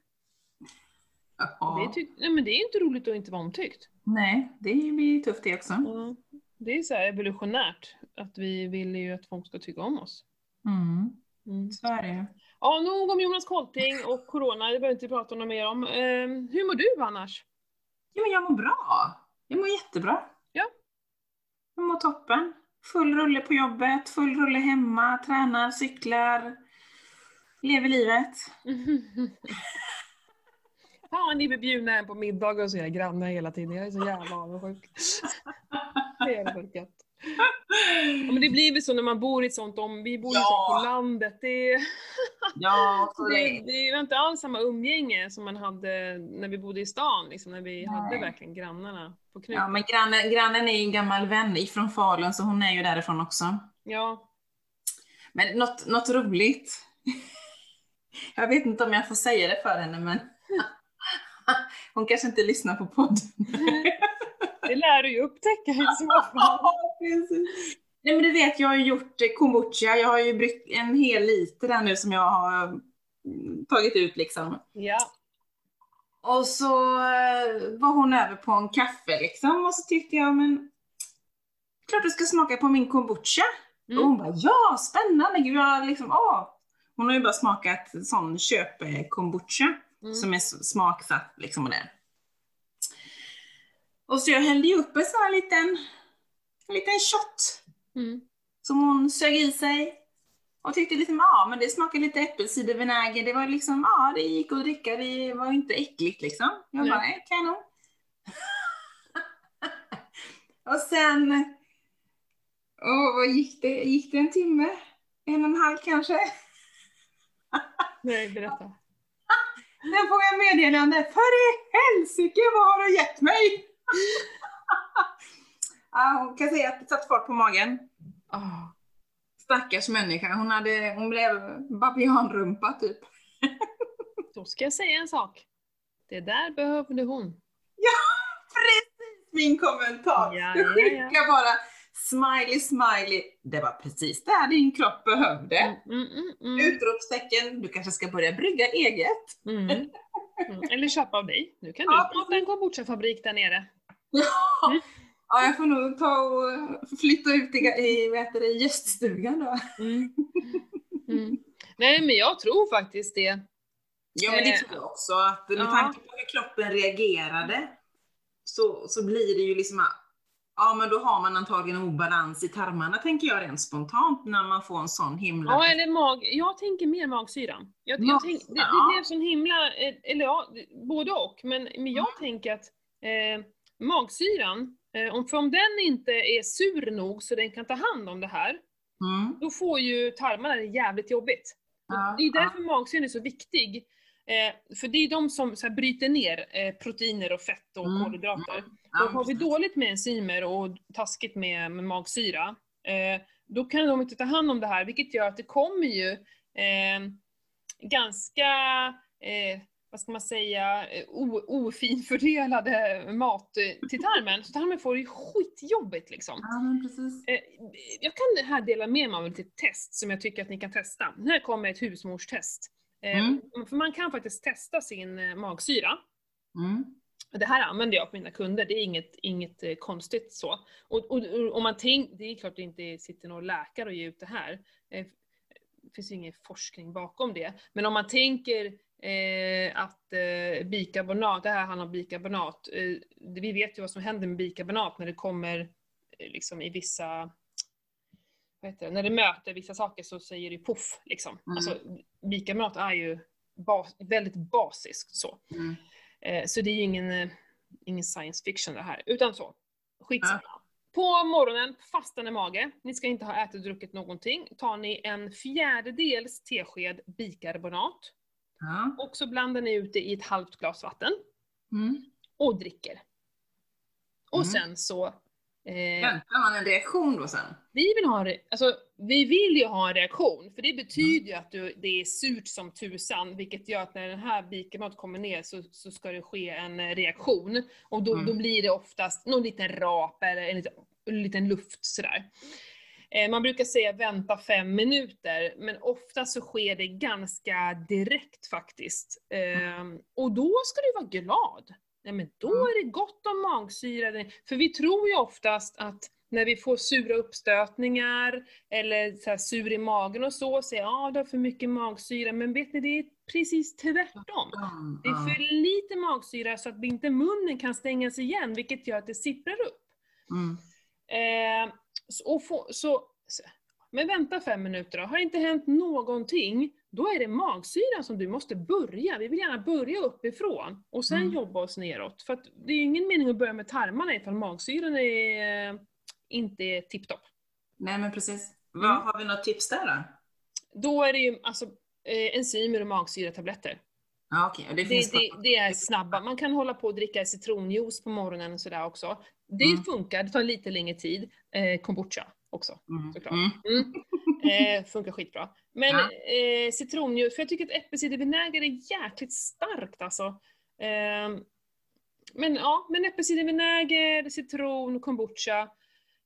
Ja. 1.60 1.92
Det, 1.94 2.06
nej, 2.18 2.30
men 2.30 2.44
det 2.44 2.50
är 2.50 2.66
inte 2.66 2.78
roligt 2.78 3.08
att 3.08 3.14
inte 3.14 3.30
vara 3.30 3.42
omtyckt. 3.42 3.88
Nej, 4.04 4.52
det 4.60 4.72
blir 4.74 5.22
tufft 5.22 5.42
det 5.42 5.54
också. 5.54 5.72
Ja. 5.72 6.16
Det 6.58 6.78
är 6.78 6.82
så 6.82 6.94
här 6.94 7.06
evolutionärt, 7.08 7.94
att 8.16 8.38
vi 8.38 8.66
vill 8.68 8.96
ju 8.96 9.12
att 9.12 9.26
folk 9.26 9.46
ska 9.46 9.58
tycka 9.58 9.82
om 9.82 9.98
oss. 9.98 10.24
Mm. 10.66 11.10
Mm. 11.46 11.70
Så 11.70 11.86
är 11.86 12.02
det 12.02 12.08
ju. 12.08 12.24
Ja, 12.60 12.80
nog 12.80 13.10
om 13.10 13.20
Jonas 13.20 13.44
Kolting 13.44 13.94
och 14.06 14.26
Corona, 14.26 14.64
det 14.64 14.80
behöver 14.80 14.88
vi 14.88 14.92
inte 14.92 15.08
prata 15.08 15.34
något 15.34 15.48
mer 15.48 15.66
om. 15.66 15.84
Eh, 15.84 16.28
hur 16.54 16.66
mår 16.66 16.74
du 16.74 17.02
annars? 17.04 17.44
Ja, 18.12 18.22
men 18.22 18.30
jag 18.32 18.42
mår 18.42 18.56
bra. 18.56 18.76
Jag 19.46 19.58
mår 19.58 19.68
jättebra. 19.68 20.24
Ja. 20.52 20.64
Jag 21.74 21.84
mår 21.84 21.96
toppen. 21.96 22.52
Full 22.92 23.14
rulle 23.14 23.40
på 23.40 23.54
jobbet, 23.54 24.08
full 24.08 24.34
rulle 24.36 24.58
hemma, 24.58 25.18
tränar, 25.18 25.70
cyklar, 25.70 26.56
lever 27.64 27.88
livet. 27.88 28.35
Fan, 31.11 31.38
ni 31.38 31.49
blir 31.49 31.59
bjudna 31.59 32.04
på 32.04 32.14
middag 32.14 32.49
och 32.62 32.71
så 32.71 32.76
är 32.76 32.83
jag 32.83 32.92
grannar 32.92 33.26
hela 33.26 33.50
tiden. 33.50 33.73
Jag 33.76 33.87
är 33.87 33.90
så 33.90 34.06
jävla 34.06 34.37
avundsjuk. 34.37 34.90
Det 36.26 36.35
är 36.37 36.76
gött. 36.76 36.88
Ja, 38.26 38.33
men 38.33 38.40
det 38.40 38.50
blir 38.50 38.73
väl 38.73 38.83
så 38.83 38.94
när 38.94 39.02
man 39.02 39.21
bor 39.21 39.44
i 39.44 39.47
ett 39.47 39.54
sånt 39.54 39.78
om, 39.78 40.02
vi 40.02 40.18
bor 40.18 40.35
ju 40.35 40.38
Ja. 40.40 40.78
på 40.80 40.85
landet. 40.85 41.38
Det, 41.40 41.73
är- 41.73 41.80
Ja, 42.54 43.12
så 43.16 43.28
det, 43.28 43.37
det, 43.66 43.88
är 43.88 44.00
inte 44.00 44.16
alls 44.16 44.40
samma 44.40 44.61
umgänge 44.61 45.30
som 45.30 45.44
man 45.44 45.56
hade 45.56 46.18
när 46.18 46.49
vi 46.49 46.59
bodde 46.59 46.80
i 46.80 46.87
stan, 46.87 47.28
liksom, 47.30 47.52
när 47.52 47.61
vi 47.61 47.87
hade 47.87 48.11
Nej. 48.11 48.21
verkligen 48.21 48.54
grannarna 48.54 49.16
på 49.33 49.40
knuten. 49.40 49.62
ja, 49.62 49.68
men 49.68 49.83
grannen, 49.88 50.30
grannen 50.30 50.68
är 50.68 50.73
ju 50.73 50.85
en 50.85 50.92
gammal 50.92 51.26
vän 51.26 51.56
ifrån 51.56 51.90
Falun, 51.90 52.33
så 52.35 52.42
hon 52.42 52.62
är 52.62 52.73
ju 52.73 52.83
därifrån 52.83 53.21
också. 53.21 53.44
Ja. 53.85 54.30
Men 55.33 55.59
något, 55.59 55.87
något 55.87 56.09
roligt. 56.09 56.87
Jag 58.35 58.49
vet 58.49 58.66
inte 58.66 58.85
om 58.85 58.92
jag 58.92 59.09
får 59.09 59.14
säga 59.14 59.49
det 59.49 59.62
för 59.62 59.78
henne, 59.78 60.00
men 60.00 60.18
hon 61.94 62.06
kanske 62.06 62.26
inte 62.26 62.42
lyssnar 62.42 62.75
på 62.75 62.87
podden. 62.87 63.16
Det 64.62 64.75
lär 64.75 65.02
du 65.02 65.12
ju 65.12 65.23
upptäcka 65.23 65.71
i 65.71 65.87
så 65.99 66.23
fall. 66.38 66.59
Nej 68.02 68.14
men 68.14 68.23
du 68.23 68.33
vet, 68.33 68.61
jag 68.61 68.68
har 68.68 68.76
ju 68.76 68.85
gjort 68.85 69.16
kombucha. 69.38 69.97
Jag 69.97 70.09
har 70.09 70.18
ju 70.18 70.35
bryggt 70.35 70.71
en 70.71 70.94
hel 70.94 71.23
liter 71.23 71.68
där 71.68 71.83
nu 71.83 71.97
som 71.97 72.12
jag 72.12 72.30
har 72.30 72.66
mm, 73.25 73.66
tagit 73.68 73.97
ut 73.97 74.16
liksom. 74.16 74.59
Ja. 74.73 74.99
Och 76.23 76.47
så 76.47 76.97
eh, 76.97 77.78
var 77.78 77.94
hon 77.94 78.14
över 78.14 78.37
på 78.37 78.52
en 78.52 78.68
kaffe 78.68 79.21
liksom 79.21 79.64
och 79.64 79.75
så 79.75 79.83
tyckte 79.88 80.16
jag 80.16 80.35
men 80.35 80.71
klart 81.88 82.02
du 82.02 82.11
ska 82.11 82.25
smaka 82.25 82.56
på 82.56 82.68
min 82.68 82.88
kombucha. 82.88 83.44
Mm. 83.88 83.99
Och 83.99 84.09
hon 84.09 84.18
bara 84.18 84.33
ja, 84.37 84.76
spännande, 84.78 85.38
gud 85.38 85.56
jag 85.56 85.87
liksom 85.87 86.11
åh. 86.11 86.53
Hon 86.96 87.06
har 87.06 87.14
ju 87.14 87.20
bara 87.20 87.32
smakat 87.32 87.90
sån 88.06 88.38
köp-kombucha 88.38 89.74
Mm. 90.02 90.14
som 90.14 90.34
är 90.34 90.38
smaksatt 90.38 91.34
liksom 91.36 91.64
och 91.64 91.70
det. 91.70 91.90
Och 94.06 94.22
så 94.22 94.30
jag 94.30 94.40
hällde 94.40 94.68
ju 94.68 94.74
upp 94.74 94.96
en 94.96 95.04
sån 95.04 95.20
här 95.22 95.32
liten, 95.32 95.78
en 96.68 96.74
liten 96.74 96.94
shot 97.10 97.62
Mm. 97.96 98.20
som 98.62 98.78
hon 98.80 99.10
sög 99.10 99.34
i 99.36 99.52
sig. 99.52 99.94
Och 100.62 100.74
tyckte 100.74 100.94
liksom, 100.94 101.16
ja 101.16 101.46
men 101.50 101.58
det 101.58 101.68
smakade 101.68 102.04
lite 102.04 102.20
äppelcidervinäger, 102.20 103.24
det 103.24 103.32
var 103.32 103.46
liksom, 103.46 103.86
ja 103.88 104.12
det 104.14 104.20
gick 104.22 104.52
att 104.52 104.60
dricka, 104.60 104.96
det 104.96 105.34
var 105.34 105.52
inte 105.52 105.74
äckligt 105.74 106.22
liksom. 106.22 106.50
Jag 106.70 106.88
bara, 106.88 106.98
nej, 106.98 107.24
kanon. 107.28 107.56
och 110.74 110.80
sen, 110.80 111.54
åh 112.82 113.16
vad 113.16 113.28
gick 113.30 113.62
det, 113.62 113.68
gick 113.84 114.12
det 114.12 114.18
en 114.18 114.32
timme? 114.32 114.76
En 115.24 115.44
och 115.44 115.50
en 115.50 115.56
halv 115.56 115.76
kanske? 115.84 116.18
Nej, 118.02 118.28
berätta. 118.28 118.64
Sen 119.82 120.08
får 120.08 120.20
jag 120.30 120.38
meddelande, 120.38 120.96
för 120.96 121.30
i 121.44 121.46
helsike 121.76 122.40
vad 122.54 122.66
har 122.66 122.84
du 122.84 122.94
gett 122.94 123.20
mig? 123.20 123.66
ja, 125.92 126.25
hon 126.26 126.37
kan 126.37 126.49
säga 126.49 126.68
att 126.68 126.80
det 126.80 126.87
satt 126.87 127.08
fart 127.08 127.26
på 127.26 127.32
magen. 127.32 127.78
Ah. 128.28 128.75
Stackars 129.40 129.88
människa, 129.88 130.34
hon, 130.34 130.50
hade, 130.50 130.94
hon 130.94 131.11
blev 131.11 131.61
babianrumpa 131.80 132.73
typ. 132.80 132.99
Då 134.34 134.44
ska 134.44 134.64
jag 134.64 134.73
säga 134.73 135.00
en 135.00 135.08
sak. 135.08 135.44
Det 136.08 136.20
där 136.20 136.50
behövde 136.50 137.02
hon. 137.02 137.40
Precis 138.54 139.32
min 139.32 139.58
kommentar! 139.58 140.34
Ja, 140.34 140.52
du 140.54 140.61
ja, 140.61 140.68
skickar 140.68 141.23
ja. 141.23 141.32
bara 141.32 141.52
smiley 141.94 142.60
smiley. 142.60 143.22
Det 143.42 143.60
var 143.60 143.72
precis 143.72 144.24
det 144.24 144.30
här 144.30 144.48
din 144.48 144.72
kropp 144.72 145.04
behövde. 145.04 145.56
Mm, 145.58 145.78
mm, 145.86 146.08
mm, 146.12 146.34
mm. 146.40 146.66
Utropstecken, 146.66 147.62
du 147.62 147.68
kanske 147.68 147.92
ska 147.92 148.08
börja 148.08 148.32
brygga 148.32 148.66
eget. 148.66 149.46
Mm. 149.46 149.70
Mm. 149.70 149.90
Eller 150.70 150.88
köpa 150.88 151.16
av 151.18 151.26
dig. 151.26 151.58
Nu 151.60 151.72
kan 151.72 151.86
du 151.86 151.92
Ja, 151.92 152.10
starta 152.12 152.36
en 152.36 152.46
kombucha-fabrik 152.46 153.22
där 153.24 153.32
nere. 153.32 153.66
Ja. 154.10 154.80
Ja, 155.28 155.44
jag 155.44 155.56
får 155.56 155.66
nog 155.66 155.98
ta 155.98 156.18
och 156.18 156.98
flytta 157.00 157.30
ut 157.34 157.54
i, 157.54 157.58
i 157.58 158.08
vad 158.08 158.18
heter 158.18 158.40
det, 158.40 158.46
gäststugan 158.46 159.38
då. 159.38 159.58
Nej, 161.76 162.00
men 162.00 162.16
jag 162.16 162.40
tror 162.40 162.76
faktiskt 162.76 163.14
det. 163.14 163.40
Ja 164.12 164.30
men 164.30 164.44
det 164.44 164.50
Eh, 164.50 164.58
tror 164.58 164.74
jag 164.74 164.84
också, 164.84 165.12
att 165.12 165.48
med 165.48 165.58
ja. 165.58 165.70
tanke 165.70 165.98
på 165.98 166.16
hur 166.16 166.28
kroppen 166.28 166.72
reagerade 166.72 167.68
så, 168.44 168.88
så 168.88 169.06
blir 169.06 169.36
det 169.36 169.42
ju 169.42 169.54
liksom 169.54 169.80
att 169.80 170.03
Ja 170.56 170.75
men 170.75 170.88
då 170.88 170.99
har 170.99 171.20
man 171.20 171.37
antagligen 171.37 171.82
obalans 171.82 172.44
i 172.44 172.49
tarmarna 172.49 172.96
tänker 172.99 173.26
jag 173.26 173.42
rent 173.42 173.61
spontant 173.61 174.25
när 174.25 174.44
man 174.49 174.62
får 174.62 174.80
en 174.80 174.88
sån 174.88 175.18
himla... 175.18 175.52
Ja, 175.52 175.66
eller 175.66 175.92
mag... 175.92 176.18
Jag 176.23 176.58
tänker 176.58 176.87
mer 176.87 177.06
magsyran. 177.06 177.73
Jag, 177.84 178.00
jag 178.00 178.06
Magsyra, 178.06 178.30
tänk... 178.30 178.49
det, 178.49 178.54
det 178.54 178.61
ja. 178.61 178.92
blev 178.94 179.02
sån 179.04 179.20
himla, 179.20 179.75
eh, 179.75 179.94
eller 180.02 180.25
ja, 180.25 180.49
både 180.88 181.12
och. 181.12 181.40
Men, 181.44 181.62
men 181.62 181.92
jag 181.92 182.08
Mm. 182.08 182.18
tänker 182.20 182.52
att 182.52 182.64
eh, 183.02 183.44
magsyran, 183.87 184.76
eh, 184.96 185.14
om, 185.14 185.26
för 185.28 185.37
om 185.37 185.50
den 185.50 185.78
inte 185.82 186.12
är 186.12 186.42
sur 186.42 186.90
nog 186.90 187.23
så 187.23 187.34
den 187.34 187.50
kan 187.50 187.64
ta 187.64 187.75
hand 187.75 188.08
om 188.08 188.20
det 188.20 188.26
här, 188.26 188.58
Mm. 189.04 189.38
då 189.40 189.50
får 189.50 189.80
ju 189.80 190.11
tarmarna 190.11 190.54
det 190.54 190.64
jävligt 190.64 191.11
jobbigt. 191.11 191.56
Ja, 191.88 192.14
det 192.18 192.23
är 192.25 192.30
ja. 192.34 192.42
därför 192.42 192.62
magsyran 192.62 193.04
är 193.04 193.08
så 193.08 193.20
viktig. 193.20 193.84
Eh, 194.26 194.76
för 194.76 194.88
det 194.88 194.98
är 194.98 195.08
de 195.10 195.30
som 195.30 195.56
så 195.56 195.66
här, 195.66 195.74
bryter 195.74 196.08
ner 196.08 196.44
eh, 196.50 196.74
proteiner 196.74 197.32
och 197.32 197.40
fett 197.40 197.76
och 197.76 197.86
Mm, 197.86 198.04
kolhydrater. 198.04 198.64
Ja, 198.92 199.04
och 199.04 199.10
har 199.10 199.24
vi 199.24 199.34
dåligt 199.34 199.76
med 199.76 199.90
enzymer 199.90 200.44
och 200.44 200.76
taskigt 200.94 201.36
med, 201.36 201.70
med 201.70 201.84
magsyra, 201.84 202.56
eh, 202.88 203.22
då 203.46 203.64
kan 203.64 203.86
de 203.86 204.00
inte 204.00 204.16
ta 204.16 204.24
hand 204.24 204.50
om 204.50 204.60
det 204.60 204.66
här, 204.66 204.84
vilket 204.84 205.14
gör 205.14 205.28
att 205.28 205.36
det 205.36 205.42
kommer 205.42 205.86
ju 205.86 206.10
eh, 206.62 207.00
ganska, 207.80 208.48
eh, 209.20 209.60
vad 209.90 210.00
ska 210.00 210.12
man 210.12 210.20
säga, 210.20 210.88
eh, 210.88 211.04
ofinfördelade 211.48 213.04
mat 213.12 213.52
till 213.90 214.02
tarmen. 214.02 214.44
Så 214.44 214.52
tarmen 214.52 214.78
får 214.78 214.96
det 214.96 215.06
skitjobbigt 215.06 216.10
liksom. 216.10 216.38
Ja 216.42 216.60
Jag 218.00 218.12
kan 218.14 218.46
här 218.46 218.60
dela 218.60 218.86
med 218.86 219.10
mig 219.10 219.18
av 219.18 219.26
ett 219.26 219.56
test 219.56 219.94
som 219.94 220.10
jag 220.10 220.20
tycker 220.20 220.42
att 220.42 220.48
ni 220.48 220.60
kan 220.60 220.72
testa. 220.72 221.04
Här 221.04 221.40
kommer 221.40 221.70
ett 221.70 221.82
husmorstest. 221.82 222.70
Eh, 223.04 223.18
Mm. 223.18 223.66
För 223.66 223.76
man 223.76 223.92
kan 223.92 224.11
faktiskt 224.11 224.44
testa 224.44 224.80
sin 224.80 225.18
eh, 225.18 225.34
magsyra. 225.34 225.99
Mm. 226.56 226.84
Det 227.30 227.46
här 227.46 227.62
använder 227.62 227.96
jag 227.96 228.11
på 228.11 228.16
mina 228.16 228.30
kunder, 228.30 228.64
det 228.64 228.75
är 228.75 228.82
inget, 228.82 229.16
inget 229.23 229.62
eh, 229.62 229.75
konstigt 229.75 230.32
så. 230.32 230.58
Och, 230.88 231.11
och, 231.11 231.25
och 231.52 231.62
man 231.62 231.76
tänker, 231.76 232.16
det 232.16 232.25
är 232.25 232.37
klart 232.37 232.56
det 232.56 232.62
inte 232.62 232.99
sitter 232.99 233.28
någon 233.28 233.46
läkare 233.46 233.88
och 233.88 233.94
ger 233.94 234.08
ut 234.08 234.20
det 234.20 234.26
här. 234.26 234.61
Det 234.90 235.94
finns 235.94 236.12
ju 236.12 236.14
ingen 236.14 236.32
forskning 236.46 236.92
bakom 236.92 237.34
det. 237.34 237.54
Men 237.73 237.87
om 237.87 237.92
man 237.92 238.06
tänker 238.06 238.66
eh, 239.02 239.82
att 239.82 240.12
eh, 240.12 240.66
bikarbonat, 240.66 241.42
det 241.42 241.50
här 241.50 241.66
handlar 241.66 241.87
om 241.87 241.92
bikarbonat. 241.92 242.68
Eh, 242.73 242.96
vi 243.20 243.52
vet 243.52 243.78
ju 243.78 243.82
vad 243.82 243.90
som 243.90 244.02
händer 244.02 244.26
med 244.26 244.37
bikarbonat 244.37 244.99
när 244.99 245.06
det 245.06 245.14
kommer 245.14 245.68
liksom 246.18 246.62
i 246.62 246.70
vissa 246.70 247.30
det, 248.73 248.90
när 248.90 249.02
det 249.02 249.11
möter 249.11 249.54
vissa 249.54 249.75
saker 249.75 250.02
så 250.02 250.21
säger 250.21 250.50
det 250.50 250.59
poff 250.59 251.00
liksom. 251.04 251.38
Mm. 251.47 251.56
Alltså 251.56 251.78
bikarbonat 252.30 252.76
är 252.76 252.92
ju 252.92 253.18
bas, 253.54 253.97
väldigt 253.99 254.35
basiskt 254.35 255.16
så. 255.16 255.38
Mm. 255.50 255.76
Eh, 256.21 256.44
Så 256.47 256.61
det 256.61 256.71
är 256.71 256.75
ju 256.75 256.83
ingen, 256.83 257.11
eh, 257.11 257.28
ingen 257.87 258.04
science 258.04 258.42
fiction 258.44 258.75
det 258.75 258.83
här, 258.83 259.02
utan 259.06 259.35
så. 259.35 259.54
Skitsamma. 260.00 260.40
På 260.94 261.25
morgonen, 261.25 261.75
fastande 261.92 262.30
mage, 262.30 262.71
ni 262.83 262.94
ska 262.94 263.06
inte 263.06 263.25
ha 263.25 263.44
ätit 263.44 263.54
och 263.54 263.61
druckit 263.62 263.92
någonting, 263.92 264.49
tar 264.59 264.76
ni 264.76 265.00
en 265.04 265.30
fjärdedels 265.33 266.40
tesked 266.42 267.00
bikarbonat 267.06 268.12
Ja. 268.61 268.97
och 268.99 269.16
så 269.16 269.26
blandar 269.26 269.61
ni 269.62 269.75
ut 269.75 269.92
det 269.92 270.00
i 270.00 270.12
ett 270.12 270.23
halvt 270.25 270.56
glas 270.56 270.83
vatten 270.83 271.12
Mm. 271.73 272.04
och 272.37 272.59
dricker. 272.59 273.02
Och 274.30 274.38
Mm. 274.42 274.50
sen 274.52 274.76
så 274.76 275.14
Väntar 276.00 276.40
man 276.50 276.59
en 276.59 276.64
reaktion 276.64 277.16
då 277.16 277.28
sen? 277.28 277.54
vi 277.73 277.94
vill 277.94 278.04
ha 278.04 278.26
alltså 278.50 278.76
vi 278.97 279.25
vill 279.25 279.56
ju 279.56 279.66
ha 279.66 279.88
en 279.88 279.94
reaktion, 279.94 280.52
för 280.54 280.62
det 280.62 280.73
betyder 280.73 281.26
ju 281.26 281.33
att 281.33 281.50
du, 281.50 281.75
det 281.76 282.00
är 282.00 282.04
surt 282.04 282.49
som 282.49 282.71
tusan, 282.71 283.37
vilket 283.37 283.68
gör 283.68 283.80
att 283.80 283.94
när 283.94 284.09
den 284.09 284.18
här 284.18 284.42
bikarbonat 284.42 284.97
kommer 284.97 285.18
ner 285.18 285.42
så, 285.42 285.62
så 285.71 285.90
ska 285.90 286.12
det 286.12 286.23
ske 286.23 286.49
en 286.50 286.80
eh, 286.80 286.94
reaktion. 286.94 287.62
Och 287.83 288.02
då, 288.02 288.12
Mm. 288.14 288.26
då 288.26 288.35
blir 288.35 288.62
det 288.62 288.71
oftast 288.71 289.26
någon 289.26 289.42
liten 289.42 289.68
rap 289.68 290.23
eller 290.23 290.42
en 290.42 290.56
liten, 290.56 290.73
en 291.06 291.23
liten 291.23 291.49
luft 291.49 291.85
sådär. 291.85 292.25
Eh, 293.11 293.30
Man 293.30 293.42
brukar 293.42 293.64
säga 293.64 293.92
vänta 293.92 294.38
fem 294.38 294.75
minuter, 294.75 295.54
men 295.59 295.76
ofta 295.83 296.25
så 296.25 296.40
sker 296.40 296.76
det 296.76 296.87
ganska 296.87 297.85
direkt 297.88 298.47
faktiskt. 298.47 299.23
Eh, 299.30 299.85
Och 300.16 300.33
då 300.33 300.52
ska 300.64 300.80
du 300.80 300.92
vara 300.94 301.23
glad. 301.23 301.75
Nej 302.04 302.12
men 302.12 302.30
då 302.38 302.49
är 302.49 302.84
det 302.84 302.90
gott 302.90 303.26
om 303.26 303.42
magsyra. 303.42 304.25
För 304.49 304.56
vi 304.56 304.68
tror 304.68 305.08
ju 305.08 305.16
oftast 305.16 305.76
att 305.78 306.11
när 306.30 306.44
vi 306.44 306.56
får 306.56 306.76
sura 306.76 307.14
uppstötningar 307.14 308.44
eller 308.70 309.16
så 309.16 309.38
sur 309.38 309.73
i 309.73 309.78
magen 309.78 310.25
och 310.25 310.32
så, 310.32 310.62
säger 310.62 310.82
ja 310.82 311.11
du 311.14 311.20
har 311.20 311.25
för 311.25 311.38
mycket 311.38 311.70
magsyra. 311.70 312.32
Men 312.32 312.52
vet 312.52 312.73
ni, 312.73 312.80
det 312.80 312.99
är 312.99 313.04
precis 313.32 313.76
tvärtom. 313.76 314.50
Det 315.02 315.08
är 315.08 315.34
för 315.34 315.52
lite 315.52 315.96
magsyra 315.96 316.56
så 316.56 316.68
att 316.68 316.84
inte 316.84 317.11
munnen 317.11 317.58
kan 317.58 317.75
stängas 317.75 318.18
igen, 318.18 318.54
vilket 318.54 318.87
gör 318.87 318.99
att 318.99 319.06
det 319.06 319.14
sipprar 319.14 319.56
upp. 319.66 319.80
Mm. 320.30 320.58
Eh, 321.08 321.75
så, 322.08 322.34
och 322.34 322.46
få, 322.46 322.66
så, 322.70 323.02
men 323.90 324.06
vänta 324.06 324.40
fem 324.40 324.62
minuter 324.62 324.99
då. 324.99 325.04
Har 325.04 325.18
inte 325.18 325.38
hänt 325.38 325.66
någonting, 325.66 326.73
då 326.96 327.02
är 327.08 327.18
det 327.18 327.28
magsyran 327.28 328.04
som 328.04 328.18
du 328.18 328.28
måste 328.28 328.56
börja. 328.56 329.18
Vi 329.18 329.28
vill 329.28 329.38
gärna 329.38 329.58
börja 329.58 329.98
uppifrån 330.00 330.84
och 330.90 331.04
sen 331.04 331.22
Mm. 331.22 331.32
jobba 331.34 331.60
oss 331.62 331.76
neråt. 331.76 332.22
För 332.22 332.38
det 332.66 332.72
är 332.72 332.76
ju 332.76 332.82
ingen 332.82 333.06
mening 333.08 333.28
att 333.28 333.36
börja 333.36 333.52
med 333.52 333.68
tarmarna 333.68 334.14
ifall 334.14 334.34
magsyran 334.34 334.96
är, 334.96 335.70
eh, 335.74 335.80
inte 336.28 336.64
är 336.64 336.80
tipptopp. 336.80 337.20
Nej 337.78 337.98
men 337.98 338.12
precis. 338.12 338.52
Mm. 338.74 338.88
Vad 338.88 339.02
Har 339.02 339.18
vi 339.18 339.24
något 339.24 339.44
tips 339.44 339.68
där 339.68 339.86
då? 339.86 340.02
Då 340.80 341.02
är 341.02 341.12
det 341.12 341.18
ju 341.18 341.38
alltså, 341.42 341.64
eh, 342.04 342.36
enzymer 342.38 342.80
och 342.80 342.86
magsyratabletter. 342.86 343.80
Okej, 344.50 344.66
och 344.70 344.76
det 344.76 344.82
Det, 344.82 344.88
finns 344.88 345.10
det, 345.10 345.30
det 345.42 345.56
är 345.56 345.72
snabba. 345.72 346.20
Man 346.20 346.36
kan 346.36 346.52
hålla 346.52 346.74
på 346.74 346.86
och 346.86 346.94
dricka 346.94 347.24
citronjuice 347.24 348.02
på 348.04 348.10
morgonen 348.10 348.52
och 348.52 348.60
sådär 348.60 348.84
också. 348.84 349.22
Det 349.48 349.64
Mm. 349.64 349.84
funkar, 349.84 350.22
det 350.22 350.30
tar 350.30 350.42
lite 350.42 350.70
längre 350.70 350.94
tid. 350.98 351.30
Eh, 351.54 351.80
kombucha 351.80 352.32
också. 352.50 352.78
Mm. 352.88 353.12
såklart. 353.12 353.32
Mm. 353.32 353.50
Mm. 353.64 354.78
Eh, 354.80 354.84
funkar 354.84 355.12
skitbra. 355.12 355.48
Men 355.74 355.90
Ja. 355.90 356.10
eh, 356.10 356.70
citronjuice, 356.72 357.34
för 357.34 357.42
jag 357.42 357.48
tycker 357.48 357.64
att 357.64 357.70
äppelcidervinäger 357.84 358.62
är 358.62 359.00
jäkligt 359.02 359.32
starkt 359.32 360.02
alltså. 360.02 360.24
Eh, 360.80 361.38
men 362.34 362.54
ja, 362.54 362.86
men 362.90 363.04
äppelcidervinäger, 363.04 364.30
citron, 364.30 365.00
kombucha. 365.00 365.68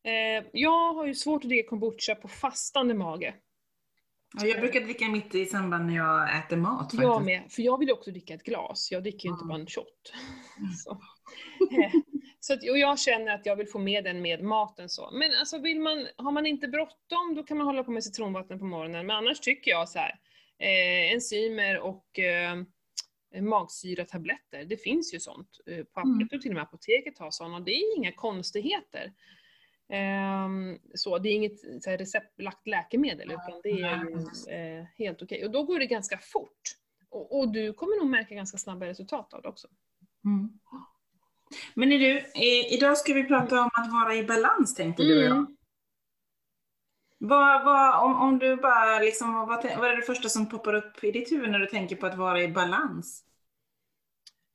Eh, 0.04 0.44
jag 0.52 0.94
har 0.94 1.06
ju 1.06 1.14
svårt 1.14 1.44
att 1.44 1.48
dricka 1.48 1.68
kombucha 1.68 2.14
på 2.14 2.28
fastande 2.28 2.94
mage. 2.94 3.34
Ja, 4.40 4.46
Jag 4.46 4.60
brukar 4.60 4.80
dricka 4.80 5.08
mitt 5.08 5.34
i 5.34 5.46
samband 5.46 5.86
när 5.86 5.96
jag 5.96 6.38
äter 6.38 6.56
mat 6.56 6.80
faktiskt. 6.82 7.02
Jag 7.02 7.24
med, 7.24 7.42
för 7.52 7.62
jag 7.62 7.78
vill 7.78 7.90
också 7.92 8.10
dricka 8.10 8.34
ett 8.34 8.42
glas. 8.42 8.88
Jag 8.90 9.02
dricker 9.02 9.28
ju 9.28 9.32
inte 9.32 9.42
Mm. 9.44 9.48
bara 9.48 9.60
en 9.60 9.66
shot. 9.66 10.12
Så, 12.48 12.54
att, 12.54 12.62
och 12.70 12.78
jag 12.78 12.98
känner 12.98 13.34
att 13.34 13.46
jag 13.46 13.56
vill 13.56 13.68
få 13.68 13.78
med 13.78 14.04
den 14.04 14.22
med 14.22 14.42
maten 14.42 14.88
så. 14.88 15.10
Men 15.10 15.30
alltså 15.38 15.58
vill 15.58 15.80
man, 15.80 16.08
har 16.16 16.32
man 16.32 16.46
inte 16.46 16.68
bråttom, 16.68 17.34
då 17.36 17.42
kan 17.42 17.56
man 17.56 17.66
hålla 17.66 17.84
på 17.84 17.90
med 17.90 18.04
citronvatten 18.04 18.58
på 18.58 18.64
morgonen. 18.64 19.06
Men 19.06 19.16
annars 19.16 19.40
tycker 19.40 19.70
jag 19.70 19.88
så 19.88 19.98
här, 19.98 20.10
eh, 20.58 21.12
enzymer 21.12 21.78
och 21.80 22.18
eh, 22.18 22.56
magsyratabletter. 23.40 24.64
Det 24.64 24.76
finns 24.76 25.14
ju 25.14 25.20
sånt. 25.20 25.48
eh, 25.66 25.84
På 25.84 26.00
Mm. 26.00 26.20
jag 26.20 26.30
tror 26.30 26.40
till 26.40 26.50
och 26.50 26.54
med 26.54 26.62
apoteket 26.62 27.18
har 27.18 27.30
sådana. 27.30 27.60
Det 27.60 27.70
är 27.72 27.96
inga 27.96 28.12
konstigheter. 28.12 29.12
Ehm, 29.88 30.78
så, 30.94 31.18
det 31.18 31.28
är 31.28 31.34
inget 31.34 31.82
så 31.82 31.90
här, 31.90 31.98
receptbelagt 31.98 32.66
läkemedel, 32.66 33.30
utan 33.30 33.60
det 33.62 33.70
är 33.70 34.04
ju 34.04 34.78
eh, 34.78 34.86
helt 34.96 35.22
okej. 35.22 35.44
Och 35.44 35.50
då 35.50 35.62
går 35.62 35.78
det 35.78 35.86
ganska 35.86 36.18
fort. 36.18 36.60
Och, 37.10 37.38
och 37.38 37.52
du 37.52 37.72
kommer 37.72 37.96
nog 37.98 38.06
märka 38.10 38.34
ganska 38.34 38.58
snabba 38.58 38.86
resultat 38.86 39.34
av 39.34 39.42
det 39.42 39.48
också. 39.48 39.68
Mm. 40.24 40.58
Men 41.74 41.92
är 41.92 41.98
du, 41.98 42.18
eh, 42.18 42.72
idag 42.74 42.98
ska 42.98 43.12
vi 43.12 43.24
prata 43.24 43.60
om 43.60 43.70
att 43.72 43.92
vara 43.92 44.14
i 44.14 44.24
balans 44.24 44.74
tänkte 44.74 45.02
du 45.02 45.16
och 45.18 45.24
jag. 45.24 45.36
Mm. 45.36 45.56
Vad, 47.18 47.64
vad, 47.64 48.04
om, 48.04 48.14
om 48.22 48.38
du 48.38 48.56
bara 48.56 48.98
liksom, 48.98 49.34
vad, 49.34 49.48
vad 49.48 49.90
är 49.90 49.96
det 49.96 50.02
första 50.02 50.28
som 50.28 50.48
poppar 50.48 50.74
upp 50.74 51.04
i 51.04 51.10
ditt 51.10 51.32
huvud 51.32 51.50
när 51.50 51.58
du 51.58 51.66
tänker 51.66 51.96
på 51.96 52.06
att 52.06 52.18
vara 52.18 52.42
i 52.42 52.48
balans? 52.48 53.24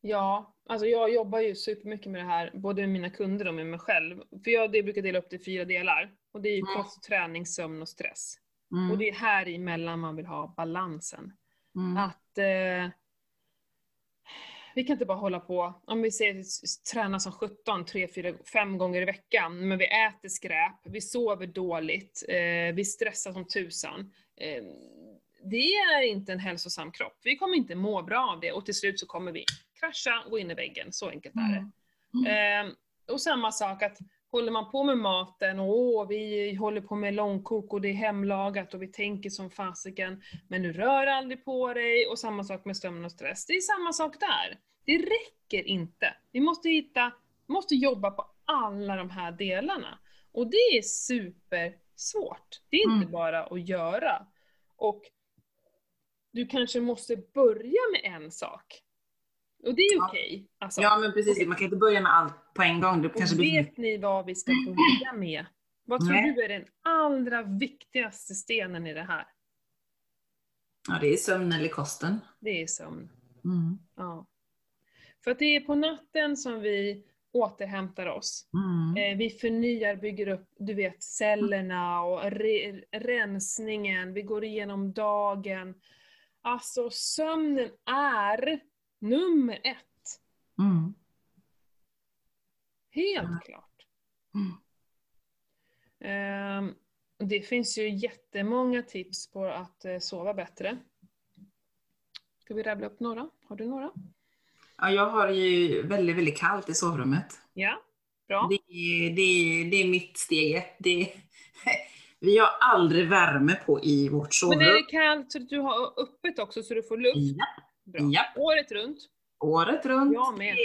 Ja, 0.01 0.55
alltså 0.69 0.87
jag 0.87 1.13
jobbar 1.13 1.39
ju 1.39 1.55
supermycket 1.55 2.11
med 2.11 2.21
det 2.21 2.27
här, 2.27 2.51
både 2.53 2.81
med 2.81 2.89
mina 2.89 3.09
kunder 3.09 3.47
och 3.47 3.53
med 3.53 3.65
mig 3.65 3.79
själv. 3.79 4.21
För 4.43 4.51
jag 4.51 4.71
det 4.71 4.83
brukar 4.83 5.01
dela 5.01 5.19
upp 5.19 5.29
det 5.29 5.35
i 5.35 5.43
fyra 5.43 5.65
delar. 5.65 6.11
Och 6.33 6.41
det 6.41 6.49
är 6.49 6.55
ju 6.55 6.61
Mm. 6.61 6.73
kost, 6.75 7.03
träning, 7.03 7.45
sömn 7.45 7.81
och 7.81 7.89
stress. 7.89 8.35
Mm. 8.71 8.91
Och 8.91 8.97
det 8.97 9.09
är 9.09 9.13
här 9.13 9.47
emellan 9.49 9.99
man 9.99 10.15
vill 10.15 10.25
ha 10.25 10.53
balansen. 10.57 11.33
Mm. 11.75 11.97
Att 11.97 12.37
eh, 12.37 12.91
vi 14.75 14.83
kan 14.83 14.93
inte 14.93 15.05
bara 15.05 15.17
hålla 15.17 15.39
på, 15.39 15.81
om 15.85 16.01
vi 16.01 16.11
säger 16.11 16.43
träna 16.93 17.19
som 17.19 17.31
17, 17.31 17.85
3, 17.85 18.07
4, 18.07 18.33
5 18.53 18.77
gånger 18.77 19.01
i 19.01 19.05
veckan, 19.05 19.67
men 19.67 19.77
vi 19.77 19.85
äter 19.85 20.29
skräp, 20.29 20.79
vi 20.83 21.01
sover 21.01 21.47
dåligt, 21.47 22.23
eh, 22.29 22.75
vi 22.75 22.85
stressar 22.85 23.33
som 23.33 23.47
tusan. 23.47 24.13
Eh, 24.37 24.63
det 25.43 25.73
är 25.75 26.01
inte 26.01 26.31
en 26.31 26.39
hälsosam 26.39 26.91
kropp. 26.91 27.19
Vi 27.23 27.37
kommer 27.37 27.57
inte 27.57 27.75
må 27.75 28.01
bra 28.01 28.31
av 28.31 28.39
det 28.39 28.51
och 28.51 28.65
till 28.65 28.75
slut 28.75 28.99
så 28.99 29.05
kommer 29.05 29.31
vi 29.31 29.45
krascha, 29.79 30.29
gå 30.29 30.39
in 30.39 30.51
i 30.51 30.53
väggen. 30.53 30.93
Så 30.93 31.09
enkelt 31.09 31.35
är 31.35 31.53
det. 31.53 31.71
Mm. 32.27 32.67
Eh, 32.67 32.73
och 33.13 33.21
samma 33.21 33.51
sak 33.51 33.83
att 33.83 33.97
håller 34.33 34.51
man 34.51 34.71
på 34.71 34.83
med 34.83 34.97
maten 34.97 35.59
och 35.59 35.69
åh, 35.77 36.07
vi 36.07 36.53
håller 36.55 36.81
på 36.81 36.95
med 36.95 37.13
långkok 37.13 37.73
och 37.73 37.81
det 37.81 37.87
är 37.87 37.93
hemlagat 37.93 38.73
och 38.73 38.81
vi 38.81 38.87
tänker 38.87 39.29
som 39.29 39.49
fasiken, 39.49 40.21
men 40.47 40.63
du 40.63 40.73
rör 40.73 41.07
aldrig 41.07 41.45
på 41.45 41.73
dig 41.73 42.07
och 42.07 42.19
samma 42.19 42.43
sak 42.43 42.65
med 42.65 42.77
sömn 42.77 43.05
och 43.05 43.11
stress. 43.11 43.45
Det 43.45 43.53
är 43.53 43.61
samma 43.61 43.93
sak 43.93 44.19
där. 44.19 44.59
Det 44.85 44.97
räcker 44.97 45.67
inte. 45.67 46.15
Vi 46.31 46.39
måste 46.39 46.69
hitta, 46.69 47.11
måste 47.47 47.75
jobba 47.75 48.11
på 48.11 48.25
alla 48.45 48.95
de 48.95 49.09
här 49.09 49.31
delarna. 49.31 49.99
Och 50.31 50.47
det 50.47 50.77
är 50.77 50.81
supersvårt. 50.81 52.61
Det 52.69 52.77
är 52.77 52.83
inte 52.83 53.03
Mm. 53.05 53.11
bara 53.11 53.43
att 53.43 53.67
göra. 53.67 54.27
Och 54.77 55.01
du 56.31 56.45
kanske 56.47 56.81
måste 56.81 57.17
börja 57.33 57.81
med 57.91 58.01
en 58.21 58.31
sak. 58.31 58.81
Och 59.63 59.75
det 59.75 59.81
är 59.81 60.01
okej. 60.03 60.47
Alltså, 60.59 60.81
Ja 60.81 60.97
men 60.97 61.13
precis, 61.13 61.47
man 61.47 61.57
kan 61.57 61.65
inte 61.65 61.77
börja 61.77 62.01
med 62.01 62.13
allt 62.15 62.33
på 62.53 62.61
en 62.61 62.81
gång. 62.81 63.01
Det 63.01 63.09
kanske 63.09 63.35
blir... 63.35 63.63
vet 63.63 63.77
ni 63.77 63.97
vad 63.97 64.25
vi 64.25 64.35
ska 64.35 64.51
börja 64.51 65.13
med? 65.13 65.45
Vad 65.85 65.99
tror 65.99 66.11
Nej. 66.11 66.33
du 66.33 66.43
är 66.43 66.49
den 66.49 66.65
allra 66.81 67.41
viktigaste 67.41 68.35
stenen 68.35 68.87
i 68.87 68.93
det 68.93 69.03
här? 69.03 69.27
Ja 70.87 70.97
det 71.01 71.13
är 71.13 71.17
sömn 71.17 71.51
eller 71.51 71.69
kosten. 71.69 72.19
Det 72.39 72.61
är 72.61 72.67
sömn. 72.67 73.09
Mm. 73.45 73.77
Ja. 73.95 74.27
För 75.23 75.31
att 75.31 75.39
det 75.39 75.55
är 75.55 75.61
på 75.61 75.75
natten 75.75 76.37
som 76.37 76.59
vi 76.61 77.03
återhämtar 77.31 78.07
oss. 78.07 78.49
Mm. 78.53 79.11
Eh, 79.11 79.17
vi 79.17 79.29
förnyar, 79.29 79.95
bygger 79.95 80.27
upp, 80.27 80.49
du 80.57 80.73
vet, 80.73 81.03
cellerna 81.03 82.01
och 82.01 82.31
re 82.31 82.83
rensningen. 82.91 84.13
Vi 84.13 84.21
går 84.21 84.43
igenom 84.43 84.93
dagen. 84.93 85.75
Alltså 86.41 86.89
sömnen 86.89 87.69
är 87.85 88.59
nummer 88.99 89.59
ett. 89.63 90.19
Mm. 90.59 90.93
Helt 92.93 93.29
Ja. 93.31 93.39
klart. 93.45 93.69
Mm. 96.01 96.75
Det 97.29 97.41
finns 97.41 97.77
ju 97.77 97.89
jättemånga 97.89 98.81
tips 98.83 99.31
på 99.31 99.45
att 99.45 99.85
eh, 99.85 99.99
sova 99.99 100.33
bättre. 100.33 100.77
Ska 102.39 102.53
vi 102.53 102.63
rabbla 102.63 102.87
upp 102.87 102.99
några? 102.99 103.29
Har 103.43 103.55
du 103.55 103.65
några? 103.65 103.91
Ja, 104.77 104.91
jag 104.91 105.09
har 105.09 105.29
ju 105.29 105.81
väldigt, 105.87 106.15
väldigt 106.17 106.37
kallt 106.37 106.69
i 106.69 106.73
sovrummet. 106.73 107.25
Ja, 107.53 107.81
bra. 108.27 108.49
Det 108.49 108.73
är, 108.73 109.09
det 109.09 109.69
det 109.69 109.83
är 109.83 109.87
mitt 109.87 110.17
steg 110.17 110.55
ett. 110.55 110.75
Det 110.79 111.13
vi 112.19 112.37
har 112.37 112.49
aldrig 112.59 113.07
värme 113.09 113.55
på 113.65 113.83
i 113.83 114.09
vårt 114.09 114.23
Men 114.23 114.31
sovrum. 114.31 114.59
är 114.61 114.73
det 114.73 114.81
kallt 114.91 115.31
så 115.31 115.39
du 115.39 115.59
har 115.59 115.99
öppet 116.01 116.39
också 116.39 116.63
så 116.63 116.73
du 116.73 116.83
får 116.83 116.97
luft? 116.97 117.15
Ja, 117.37 117.45
Bra. 117.83 118.01
ja, 118.11 118.25
Året 118.35 118.71
runt? 118.71 118.97
året 119.39 119.85
runt. 119.85 120.13
Jag 120.13 120.37
med. 120.37 120.55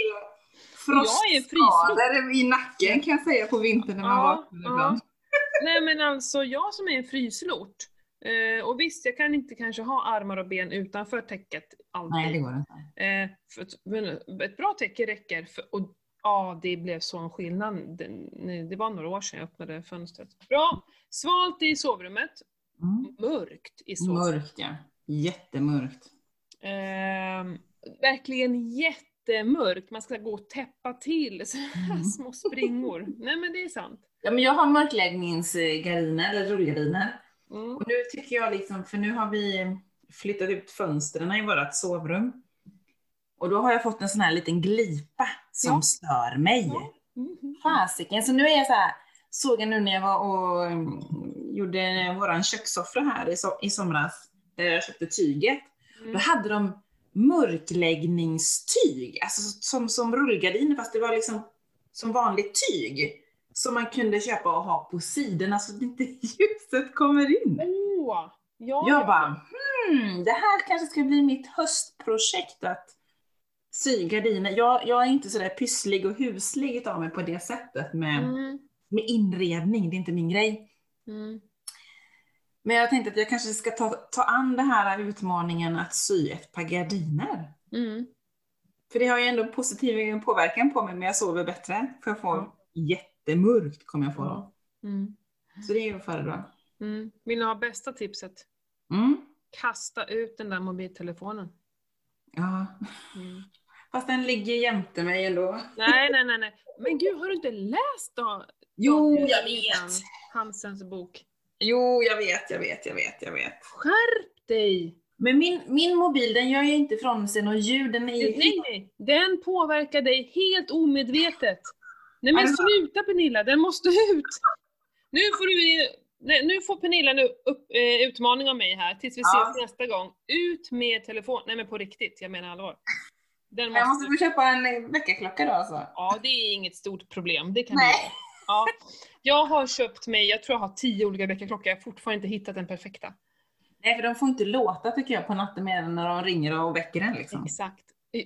Frostskador 1.49 2.31
i 2.35 2.43
nacken 2.43 3.01
kan 3.01 3.11
jag 3.11 3.23
säga 3.23 3.47
på 3.47 3.57
vintern 3.57 3.97
när 3.97 4.03
man 4.03 4.17
Ja, 4.17 4.35
vaknar 4.35 4.69
ja. 4.69 4.73
ibland. 4.73 4.99
Nej 5.63 5.81
men 5.81 6.01
alltså 6.01 6.43
jag 6.43 6.73
som 6.73 6.87
är 6.87 6.97
en 6.97 7.03
fryslort. 7.03 7.75
Eh, 8.25 8.65
och 8.65 8.79
visst, 8.79 9.05
jag 9.05 9.17
kan 9.17 9.33
inte 9.33 9.55
kanske 9.55 9.81
ha 9.81 10.05
armar 10.07 10.37
och 10.37 10.47
ben 10.47 10.71
utanför 10.71 11.21
täcket 11.21 11.63
alltid. 11.91 12.11
Nej, 12.11 12.33
det 12.33 12.39
går 12.39 12.55
inte. 12.55 13.03
Eh, 13.03 13.29
för 13.55 13.67
men 13.85 14.05
ett 14.41 14.57
bra 14.57 14.75
täcke 14.79 15.05
räcker. 15.05 15.45
För, 15.45 15.63
och 15.75 15.95
ja, 16.23 16.59
det 16.61 16.77
blev 16.77 16.99
sån 16.99 17.29
skillnad. 17.29 17.97
Det, 17.97 18.07
nej, 18.31 18.63
det 18.63 18.75
var 18.75 18.89
några 18.89 19.09
år 19.09 19.21
sedan 19.21 19.39
jag 19.39 19.49
öppnade 19.49 19.83
fönstret. 19.83 20.29
Bra! 20.49 20.83
Svalt 21.09 21.61
i 21.61 21.75
sovrummet. 21.75 22.31
Mm. 22.81 23.15
Mörkt 23.19 23.81
i 23.85 23.95
sovrummet. 23.95 24.33
Mörkt 24.33 24.53
ja. 24.57 24.75
Jättemörkt. 25.05 26.05
Eh, 26.61 27.59
verkligen 28.01 28.69
jättemörkt. 29.27 29.91
Man 29.91 30.01
ska 30.01 30.17
gå 30.17 30.33
och 30.33 30.49
täppa 30.49 30.93
till 30.93 31.41
så 31.47 31.57
här 31.57 31.91
Mm. 31.91 32.03
små 32.03 32.31
springor. 32.33 33.05
Nej 33.17 33.35
men 33.35 33.53
det 33.53 33.63
är 33.63 33.69
sant. 33.69 33.99
Ja, 34.21 34.31
men 34.31 34.43
jag 34.43 34.53
har 34.53 34.65
mörkläggningsgardiner, 34.67 36.29
eller 36.35 36.45
rullgardiner. 36.45 37.21
Mm. 37.51 37.75
Och 37.77 37.83
nu 37.87 37.93
tycker 38.11 38.35
jag 38.35 38.51
liksom, 38.53 38.83
för 38.83 38.97
nu 38.97 39.11
har 39.11 39.29
vi 39.29 39.77
flyttat 40.13 40.49
ut 40.49 40.71
fönstren 40.71 41.31
i 41.31 41.41
vårt 41.45 41.73
sovrum. 41.75 42.33
Och 43.39 43.49
då 43.49 43.61
har 43.61 43.71
jag 43.71 43.83
fått 43.83 44.01
en 44.01 44.09
sån 44.09 44.21
här 44.21 44.31
liten 44.31 44.61
glipa 44.61 45.27
som 45.51 45.73
Ja. 45.75 45.81
stör 45.81 46.37
mig. 46.37 46.67
Ja. 46.73 46.93
Mhm. 47.15 47.55
Fasiken, 47.63 48.23
så 48.23 48.31
nu 48.33 48.43
är 48.43 48.57
jag 48.57 48.67
så 48.67 48.73
här, 48.73 48.91
såg 49.29 49.61
jag 49.61 49.69
nu 49.69 49.79
när 49.79 49.93
jag 49.93 50.01
var 50.01 50.19
och 50.19 50.65
mm, 50.65 50.99
gjorde 51.55 52.15
våran 52.19 52.43
kökssoffra 52.43 53.01
här 53.01 53.29
i, 53.29 53.35
so 53.37 53.47
i 53.61 53.69
somras, 53.69 54.31
där 54.55 54.63
jag 54.63 54.83
köpte 54.83 55.05
tyget. 55.05 55.59
Mm. 56.01 56.13
Då 56.13 56.19
hade 56.19 56.49
de 56.49 56.83
mörkläggningstyg, 57.27 59.19
alltså 59.21 59.41
som, 59.61 59.89
som 59.89 60.15
rullgardiner 60.15 60.75
fast 60.75 60.93
det 60.93 60.99
var 60.99 61.15
liksom 61.15 61.41
som 61.91 62.11
vanligt 62.11 62.59
tyg. 62.71 63.13
Som 63.53 63.73
man 63.73 63.85
kunde 63.85 64.19
köpa 64.19 64.57
och 64.57 64.63
ha 64.63 64.87
på 64.91 64.99
sidorna 64.99 65.59
så 65.59 65.75
att 65.75 65.81
inte 65.81 66.03
ljuset 66.21 66.95
kommer 66.95 67.47
in. 67.47 67.59
Åh! 67.61 68.31
Ja, 68.57 68.85
Jag 68.87 69.01
ja. 69.01 69.05
bara, 69.07 69.25
hmm, 69.27 70.23
det 70.23 70.31
här 70.31 70.67
kanske 70.67 70.87
ska 70.87 71.03
bli 71.03 71.21
mitt 71.21 71.47
höstprojekt 71.47 72.63
att 72.63 72.85
sy 73.71 74.07
gardiner. 74.07 74.51
Jag, 74.57 74.87
jag 74.87 75.03
är 75.03 75.07
inte 75.07 75.29
sådär 75.29 75.49
pysslig 75.49 76.05
och 76.05 76.15
huslig 76.17 76.75
utav 76.75 76.99
mig 76.99 77.09
på 77.09 77.21
det 77.21 77.43
sättet 77.43 77.93
med, 77.93 78.23
Mm. 78.23 78.59
med 78.89 79.03
inredning, 79.07 79.89
det 79.89 79.95
är 79.95 79.97
inte 79.97 80.11
min 80.11 80.29
grej. 80.29 80.71
Mm. 81.07 81.41
Men 82.69 82.77
jag 82.77 82.89
tänkte 82.89 83.11
att 83.11 83.17
jag 83.17 83.29
kanske 83.29 83.53
ska 83.53 83.71
ta, 83.71 83.89
ta 83.89 84.23
an 84.23 84.55
den 84.57 84.65
här 84.65 84.99
utmaningen 84.99 85.75
att 85.75 85.95
sy 85.95 86.29
ett 86.29 86.51
par 86.51 86.61
gardiner. 86.61 87.53
Mm. 87.71 88.07
För 88.91 88.99
det 88.99 89.07
har 89.07 89.19
ju 89.19 89.25
ändå 89.25 89.47
positiv 89.47 90.19
påverkan 90.19 90.73
på 90.73 90.83
mig, 90.83 90.93
men 90.93 91.01
jag 91.01 91.15
sover 91.15 91.43
bättre. 91.43 91.93
För 92.03 92.11
jag 92.11 92.19
får 92.19 92.35
Ja. 92.37 92.55
jättemörkt 92.73 93.85
kommer 93.85 94.05
jag 94.05 94.15
få 94.15 94.23
då. 94.23 94.53
Mm. 94.83 95.15
Så 95.67 95.73
det 95.73 95.79
är 95.79 95.85
ju 95.85 95.95
att 95.95 96.05
föredra. 96.05 96.43
Mm. 96.81 97.11
Vill 97.25 97.39
ni 97.39 97.45
ha 97.45 97.55
bästa 97.55 97.93
tipset? 97.93 98.45
Mm. 98.91 99.17
Kasta 99.61 100.05
ut 100.05 100.37
den 100.37 100.49
där 100.49 100.59
mobiltelefonen. 100.59 101.49
Ja. 102.31 102.65
Mm. 103.15 103.41
Fast 103.91 104.07
den 104.07 104.23
ligger 104.23 104.53
jämte 104.55 105.03
mig 105.03 105.25
ändå. 105.25 105.61
Nej, 105.77 106.11
nej, 106.11 106.25
nej, 106.25 106.37
nej. 106.37 106.55
Men 106.79 106.97
gud, 106.97 107.17
har 107.17 107.27
du 107.27 107.33
inte 107.33 107.51
läst 107.51 108.15
då? 108.15 108.45
Jo, 108.75 109.17
jag 109.19 109.43
vet. 109.43 109.91
Hansens 110.33 110.83
bok. 110.83 111.25
Jo, 111.59 112.03
jag 112.03 112.17
vet, 112.17 112.49
jag 112.49 112.59
vet, 112.59 112.85
jag 112.85 112.95
vet, 112.95 113.21
jag 113.21 113.31
vet. 113.31 113.53
Skärp 113.63 114.47
dig! 114.47 114.95
Men 115.17 115.37
min, 115.37 115.61
min 115.67 115.95
mobil, 115.97 116.33
den 116.33 116.49
gör 116.49 116.63
ju 116.63 116.73
inte 116.75 116.95
ifrån 116.95 117.27
sig 117.27 117.41
något 117.41 117.63
ljud. 117.63 117.91
Den 117.91 118.09
är 118.09 118.13
ju 118.15 118.37
Nej, 118.37 118.59
nej. 118.63 118.93
Den 118.97 119.41
påverkar 119.45 120.01
dig 120.01 120.31
helt 120.35 120.71
omedvetet. 120.71 121.59
Nej 122.21 122.33
men 122.33 122.41
Alltså. 122.47 122.63
sluta 122.63 123.03
Pernilla, 123.03 123.43
den 123.43 123.59
måste 123.59 123.89
ut! 123.89 124.25
Nu 125.11 125.19
får 125.19 125.45
du 125.45 125.87
nej, 126.21 126.45
nu 126.45 126.61
får 126.61 126.75
Pernilla 126.75 127.13
nu 127.13 127.23
upp, 127.23 127.67
eh, 127.73 128.07
utmaning 128.07 128.49
av 128.49 128.55
mig 128.55 128.75
här 128.75 128.95
tills 128.95 129.17
vi 129.17 129.21
Ja. 129.21 129.51
ses 129.51 129.61
nästa 129.61 129.85
gång. 129.87 130.11
Ut 130.27 130.71
med 130.71 131.03
telefon. 131.03 131.41
Nej 131.47 131.55
men 131.55 131.67
på 131.67 131.77
riktigt, 131.77 132.17
jag 132.21 132.31
menar 132.31 132.49
allvar. 132.49 132.75
Den 133.51 133.73
Jag 133.73 133.87
måste 133.87 134.09
måste 134.09 134.25
få 134.25 134.29
köpa 134.29 134.43
en 134.47 134.91
väckarklocka 134.91 135.45
då 135.45 135.51
alltså. 135.51 135.73
Ja, 135.95 136.19
det 136.23 136.27
är 136.27 136.53
inget 136.53 136.75
stort 136.75 137.09
problem. 137.09 137.53
Det 137.53 137.63
kan 137.63 137.75
Nej. 137.75 137.93
du 137.93 137.99
göra. 138.03 138.11
Ja. 138.49 138.65
Jag 139.21 139.45
har 139.45 139.67
köpt 139.67 140.07
mig, 140.07 140.29
jag 140.29 140.43
tror 140.43 140.55
jag 140.55 140.59
har 140.59 140.73
tio 140.75 141.05
olika 141.05 141.25
väckarklockor, 141.25 141.67
jag 141.67 141.75
har 141.75 141.81
fortfarande 141.81 142.15
inte 142.15 142.27
hittat 142.27 142.55
den 142.55 142.67
perfekta. 142.67 143.13
Nej, 143.83 143.95
för 143.95 144.03
de 144.03 144.15
får 144.15 144.29
inte 144.29 144.45
låta 144.45 144.91
tycker 144.91 145.13
jag 145.13 145.27
på 145.27 145.33
natten 145.33 145.63
mer 145.63 145.77
än 145.77 145.95
när 145.95 146.09
de 146.09 146.23
ringer 146.23 146.63
och 146.63 146.75
väcker 146.75 147.01
en 147.01 147.13
liksom. 147.13 147.43
Exakt. 147.43 147.83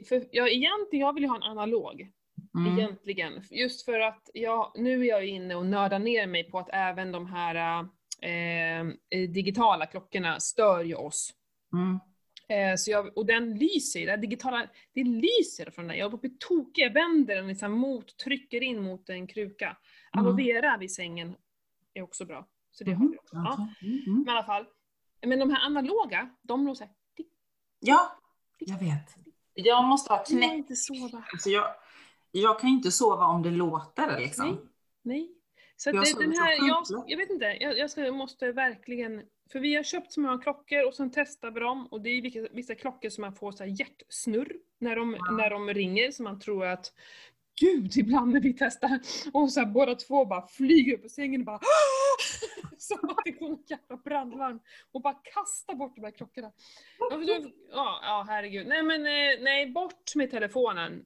för 0.07 0.23
jag, 0.31 0.51
egentligen, 0.51 1.05
jag 1.05 1.13
vill 1.13 1.23
ju 1.23 1.29
ha 1.29 1.36
en 1.36 1.43
analog. 1.43 2.12
Mm. 2.55 2.79
Egentligen. 2.79 3.43
Just 3.51 3.86
för 3.86 3.99
att 3.99 4.29
jag, 4.33 4.71
nu 4.75 5.01
är 5.01 5.09
jag 5.09 5.25
inne 5.25 5.55
och 5.55 5.65
nördar 5.65 5.99
ner 5.99 6.27
mig 6.27 6.43
på 6.43 6.59
att 6.59 6.69
även 6.73 7.12
de 7.12 7.25
här 7.25 7.79
eh, 8.21 8.86
digitala 9.29 9.86
klockorna 9.86 10.39
stör 10.39 10.83
ju 10.83 10.95
oss. 10.95 11.33
Mm. 11.73 11.99
Eh, 12.47 12.75
så 12.77 12.91
jag, 12.91 13.17
och 13.17 13.25
den 13.25 13.56
lyser, 13.58 14.06
det 14.06 14.17
digitala, 14.17 14.67
det 14.93 15.03
lyser 15.03 15.71
från 15.71 15.88
den. 15.88 15.97
Jag 15.97 16.06
håller 16.06 16.12
på 16.12 16.15
att 16.15 16.21
bli 16.21 16.38
tokig, 16.39 16.84
jag 16.84 16.93
vänder 16.93 17.36
den 17.36 17.47
liksom 17.47 17.71
mot, 17.71 18.17
trycker 18.17 18.63
in 18.63 18.84
mot 18.84 19.10
en 19.10 19.27
kruka. 19.27 19.65
Mm. 19.65 20.25
Aloe 20.25 20.36
vera 20.43 20.77
vid 20.77 20.91
sängen 20.91 21.36
är 21.93 22.01
också 22.01 22.25
bra. 22.25 22.47
Så 22.71 22.84
det 22.84 22.91
har 22.91 22.99
Mhm. 23.03 23.12
vi 23.12 23.17
också. 23.17 23.36
Ja. 23.36 23.67
Mm. 23.82 23.93
Mm. 24.06 24.19
Men 24.19 24.27
i 24.27 24.38
alla 24.38 24.43
fall. 24.43 24.65
Men 25.25 25.39
de 25.39 25.49
här 25.51 25.65
analoga, 25.65 26.29
de 26.41 26.65
låter 26.67 26.77
såhär, 26.77 26.93
Ja, 27.79 28.19
jag 28.60 28.79
vet. 28.79 29.15
Jag 29.53 29.84
måste 29.84 30.13
ha 30.13 30.19
jag 30.19 30.25
kan 30.27 30.38
knäckt. 30.38 30.53
inte 30.53 30.75
sova. 30.75 31.23
Alltså 31.34 31.49
jag, 31.49 31.75
jag 32.32 32.60
kan 32.60 32.69
ju 32.69 32.75
inte 32.75 32.91
sova 32.91 33.25
om 33.25 33.41
det 33.41 33.51
låter 33.51 34.19
liksom. 34.19 34.47
Nej, 34.47 34.58
nej. 35.01 35.32
Så 35.75 35.89
Jag 35.89 35.95
det, 36.03 36.19
den 36.19 36.32
här, 36.39 36.67
jag, 36.67 36.84
jag 37.08 37.17
vet 37.17 37.29
inte, 37.29 37.45
jag, 37.45 37.77
jag, 37.77 37.91
ska, 37.91 38.01
jag 38.01 38.15
måste 38.15 38.51
verkligen, 38.51 39.21
för 39.51 39.60
vi 39.60 39.75
har 39.75 39.84
köpt 39.84 40.12
så 40.12 40.21
många 40.21 40.38
klockor 40.38 40.88
och 40.88 40.93
sen 40.93 41.12
testar 41.13 41.51
vi 41.51 41.60
dem 41.60 41.88
och 41.88 42.01
det 42.01 42.10
är 42.10 42.56
vissa, 42.56 42.75
klockor 42.75 43.10
som 43.10 43.21
man 43.21 43.36
får 43.36 43.51
så 43.51 43.65
hjärtsnurr 43.65 44.53
när 44.79 44.95
de, 44.95 45.17
när 45.38 45.49
de 45.49 45.73
ringer 45.73 46.12
så 46.12 46.23
man 46.23 46.39
tror 46.39 46.65
att 46.65 46.93
Gud, 47.62 47.97
ibland 47.97 48.34
när 48.34 48.41
vi 48.41 48.53
testar 48.53 48.99
och 49.34 49.51
så 49.51 49.60
här, 49.60 49.67
båda 49.67 49.95
två 49.95 50.25
bara 50.25 50.47
flyger 50.47 50.93
upp 50.93 51.06
ur 51.06 51.10
sängen 51.10 51.41
och 51.41 51.45
bara 51.45 51.60
Som 52.77 53.10
att 53.10 53.17
det 53.25 53.32
går 53.32 53.49
en 53.49 53.63
jävla 53.67 53.97
brandlarm 53.97 54.60
och 54.91 55.01
bara 55.01 55.13
kastar 55.13 55.75
bort 55.75 55.95
de 55.95 56.03
här 56.03 56.12
klockorna. 56.12 56.51
Ja, 56.99 57.17
Ja, 57.71 57.99
ja 58.03 58.25
herregud. 58.29 58.67
Nej 58.67 58.84
men 58.84 59.01
eh, 59.06 59.43
nej, 59.43 59.67
bort 59.71 60.15
med 60.15 60.32
telefonen. 60.32 61.06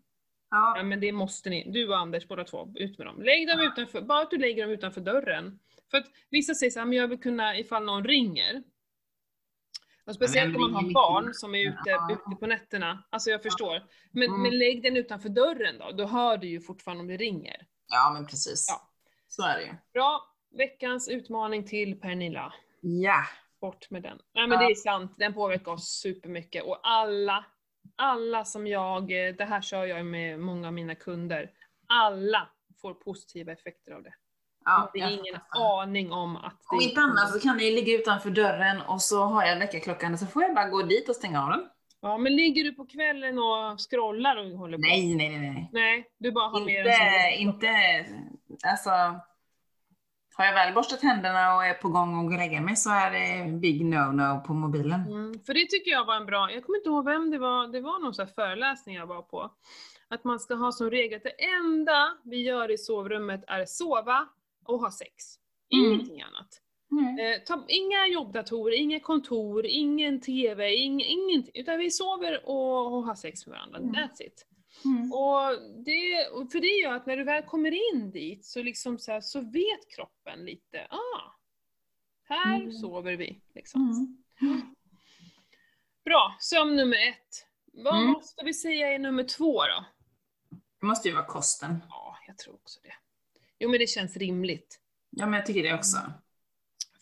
Ja 0.50 0.73
Ja. 0.78 0.84
men 0.84 1.00
det 1.00 1.12
måste 1.12 1.50
ni, 1.50 1.71
du 1.71 1.88
och 1.88 1.97
Anders 1.97 2.28
båda 2.28 2.43
två, 2.43 2.73
ut 2.76 2.97
med 2.97 3.08
dem. 3.08 3.21
Lägg 3.21 3.47
dem 3.47 3.60
utanför, 3.60 4.02
bara 4.02 4.21
att 4.21 4.32
du 4.32 4.38
lägger 4.38 4.63
dem 4.63 4.71
utanför 4.71 5.02
dörren. 5.02 5.60
För 5.91 5.97
att 5.97 6.06
vissa 6.30 6.54
säger 6.54 6.71
såhär, 6.71 6.86
men 6.86 6.97
jag 6.97 7.08
vill 7.08 7.19
kunna 7.19 7.58
ifall 7.58 7.84
någon 7.86 8.04
ringer. 8.04 8.63
Och 10.06 10.15
speciellt 10.15 10.56
om 10.56 10.62
man 10.62 10.73
har 10.73 10.93
barn 10.93 11.34
som 11.34 11.56
är 11.56 11.60
ute, 11.69 11.97
ute 12.12 12.36
på 12.39 12.47
nätterna. 12.47 13.04
Alltså 13.10 13.30
jag 13.30 13.43
förstår. 13.43 13.84
Men, 14.12 14.28
Mm. 14.30 14.41
men 14.41 14.58
lägg 14.58 14.84
den 14.84 14.97
utanför 14.97 15.30
dörren 15.30 15.78
då, 15.80 15.91
då 15.91 16.06
hör 16.06 16.38
du 16.38 16.47
ju 16.47 16.62
fortfarande 16.62 17.02
om 17.02 17.08
det 17.08 17.17
ringer. 17.17 17.65
ja, 17.88 18.12
men 18.13 18.28
precis. 18.28 18.65
Ja. 18.69 18.89
Så 19.28 19.43
är 19.43 19.58
det 19.58 19.63
ju. 19.63 19.73
Bra, 19.93 20.36
veckans 20.58 21.10
utmaning 21.10 21.65
till 21.65 22.00
Pernilla. 22.00 22.54
Ja. 22.82 23.23
Bort 23.62 23.89
med 23.89 24.04
den. 24.04 24.19
Nej 24.34 24.47
men 24.47 24.60
det 24.60 24.65
är 24.65 24.76
sant, 24.76 25.13
den 25.17 25.34
påverkar 25.34 25.71
oss 25.71 26.00
supermycket. 26.02 26.63
Och 26.63 26.80
alla, 26.84 27.45
alla 27.95 28.45
som 28.45 28.67
jag, 28.67 29.28
eh, 29.28 29.36
det 29.36 29.45
här 29.45 29.62
kör 29.62 29.86
jag 29.86 30.06
med 30.06 30.39
många 30.39 30.67
av 30.67 30.73
mina 30.73 30.95
kunder, 30.95 31.52
alla 31.88 32.50
får 32.82 32.93
positiva 32.93 33.52
effekter 33.52 33.91
av 33.91 34.04
det. 34.04 34.13
Ja 34.67 34.89
det 34.93 34.99
är 34.99 35.12
ingen 35.12 35.34
fattar. 35.34 35.82
aning 35.82 36.12
om 36.12 36.36
att 36.36 36.60
det 36.69 36.75
Om 36.75 36.82
inte 36.82 37.01
annat 37.01 37.34
så 37.34 37.39
kan 37.39 37.60
ju 37.60 37.71
ligga 37.71 37.97
utanför 37.99 38.30
dörren 38.30 38.82
och 38.82 39.01
så 39.01 39.23
har 39.23 39.43
jag 39.45 39.60
väckarklockan 39.60 40.17
så 40.17 40.25
får 40.25 40.43
jag 40.43 40.56
bara 40.56 40.69
gå 40.69 40.82
dit 40.82 41.10
och 41.10 41.15
stänga 41.15 41.43
av 41.43 41.49
den. 41.49 41.65
Ja 42.01 42.17
men 42.17 42.36
ligger 42.36 42.63
du 42.63 42.73
på 42.73 42.86
kvällen 42.86 43.39
och 43.39 43.80
scrollar 43.89 44.36
och 44.38 44.58
håller 44.58 44.77
på? 44.77 44.82
Nej, 44.82 45.15
nej, 45.15 45.30
nej, 45.30 45.49
nej. 45.49 45.69
Nej, 45.73 46.08
du 46.17 46.32
bara 46.32 46.47
har 46.49 46.60
med 46.65 46.80
Inte, 47.38 47.67
en 47.67 48.06
sån 48.06 48.13
inte, 48.13 48.67
alltså. 48.67 48.89
Har 50.38 50.45
jag 50.45 50.53
väl 50.53 50.73
borstat 50.73 51.01
händerna 51.01 51.56
och 51.56 51.65
är 51.65 51.73
på 51.73 51.89
gång 51.89 52.19
att 52.19 52.25
gå 52.27 52.34
och 52.34 52.39
lägga 52.39 52.62
mig 52.62 52.75
så 52.75 52.89
är 52.89 53.12
det 53.12 53.51
big 53.51 53.82
no-no 53.86 54.43
på 54.43 54.53
mobilen. 54.53 55.01
Mm, 55.08 55.39
för 55.45 55.53
det 55.53 55.65
tycker 55.65 55.91
jag 55.91 56.06
var 56.06 56.15
en 56.15 56.25
bra, 56.25 56.51
jag 56.51 56.65
kommer 56.65 56.77
inte 56.77 56.89
ihåg 56.89 57.06
vem 57.06 57.32
det 57.32 57.38
var, 57.38 57.67
det 57.67 57.82
var 57.82 57.99
någon 57.99 58.13
sån 58.13 58.25
här 58.25 58.34
föreläsning 58.34 58.95
jag 58.95 59.08
var 59.08 59.21
på. 59.21 59.51
Att 60.10 60.23
man 60.23 60.39
ska 60.39 60.56
ha 60.56 60.71
som 60.71 60.89
regel 60.89 61.17
att 61.17 61.23
det 61.23 61.45
enda 61.45 62.17
vi 62.23 62.41
gör 62.41 62.71
i 62.71 62.77
sovrummet 62.77 63.43
är 63.47 63.65
sova 63.65 64.27
och 64.67 64.80
ha 64.80 64.91
sex. 64.91 65.13
Mm. 65.73 65.86
Ingenting 65.93 66.21
annat. 66.21 66.62
Mm. 66.91 67.19
Eh, 67.19 67.39
ta, 67.45 67.65
inga 67.67 68.08
jobbdatorer, 68.08 68.75
inga 68.77 68.99
kontor, 68.99 69.65
ingen 69.65 70.21
TV, 70.21 70.75
ing, 70.75 71.01
ingenting. 71.03 71.51
Utan 71.62 71.80
vi 71.80 71.91
sover 71.91 72.49
och, 72.49 72.93
och 72.93 73.03
har 73.03 73.15
sex 73.15 73.47
med 73.47 73.53
varandra. 73.53 73.77
Mm. 73.80 73.95
That's 73.95 74.21
it. 74.21 74.45
Mm. 74.86 75.13
Och 75.13 75.62
det, 75.86 76.27
för 76.51 76.60
det 76.60 76.67
gör 76.67 76.93
att 76.93 77.06
när 77.06 77.17
du 77.17 77.23
väl 77.23 77.43
kommer 77.43 77.93
in 77.93 78.12
dit 78.12 78.45
så, 78.45 78.62
liksom 78.62 78.99
så, 78.99 79.12
här, 79.12 79.21
så 79.21 79.41
vet 79.41 79.95
kroppen 79.95 80.45
lite, 80.45 80.88
ah, 80.89 81.36
här 82.23 82.56
Mm. 82.56 82.71
sover 82.71 83.15
vi. 83.15 83.41
Liksom. 83.56 83.82
Mm. 84.41 84.62
Bra, 86.06 86.36
sömn 86.39 86.75
nummer 86.75 86.97
ett. 87.10 87.45
Vad 87.73 87.95
Mm. 87.97 88.08
måste 88.12 88.45
vi 88.45 88.53
säga 88.53 88.93
är 88.93 88.99
nummer 88.99 89.23
två 89.23 89.63
då? 89.63 89.86
Det 90.80 90.86
måste 90.86 91.08
ju 91.08 91.13
vara 91.13 91.25
kosten. 91.25 91.84
Ja, 91.89 92.17
jag 92.27 92.38
tror 92.38 92.56
också 92.56 92.80
det. 92.84 92.93
Jo 93.60 93.70
men 93.70 93.80
det 93.80 93.88
känns 93.88 94.17
rimligt. 94.17 94.80
Ja, 95.10 95.26
men 95.26 95.34
jag 95.34 95.46
tycker 95.46 95.63
det 95.63 95.74
också. 95.74 95.98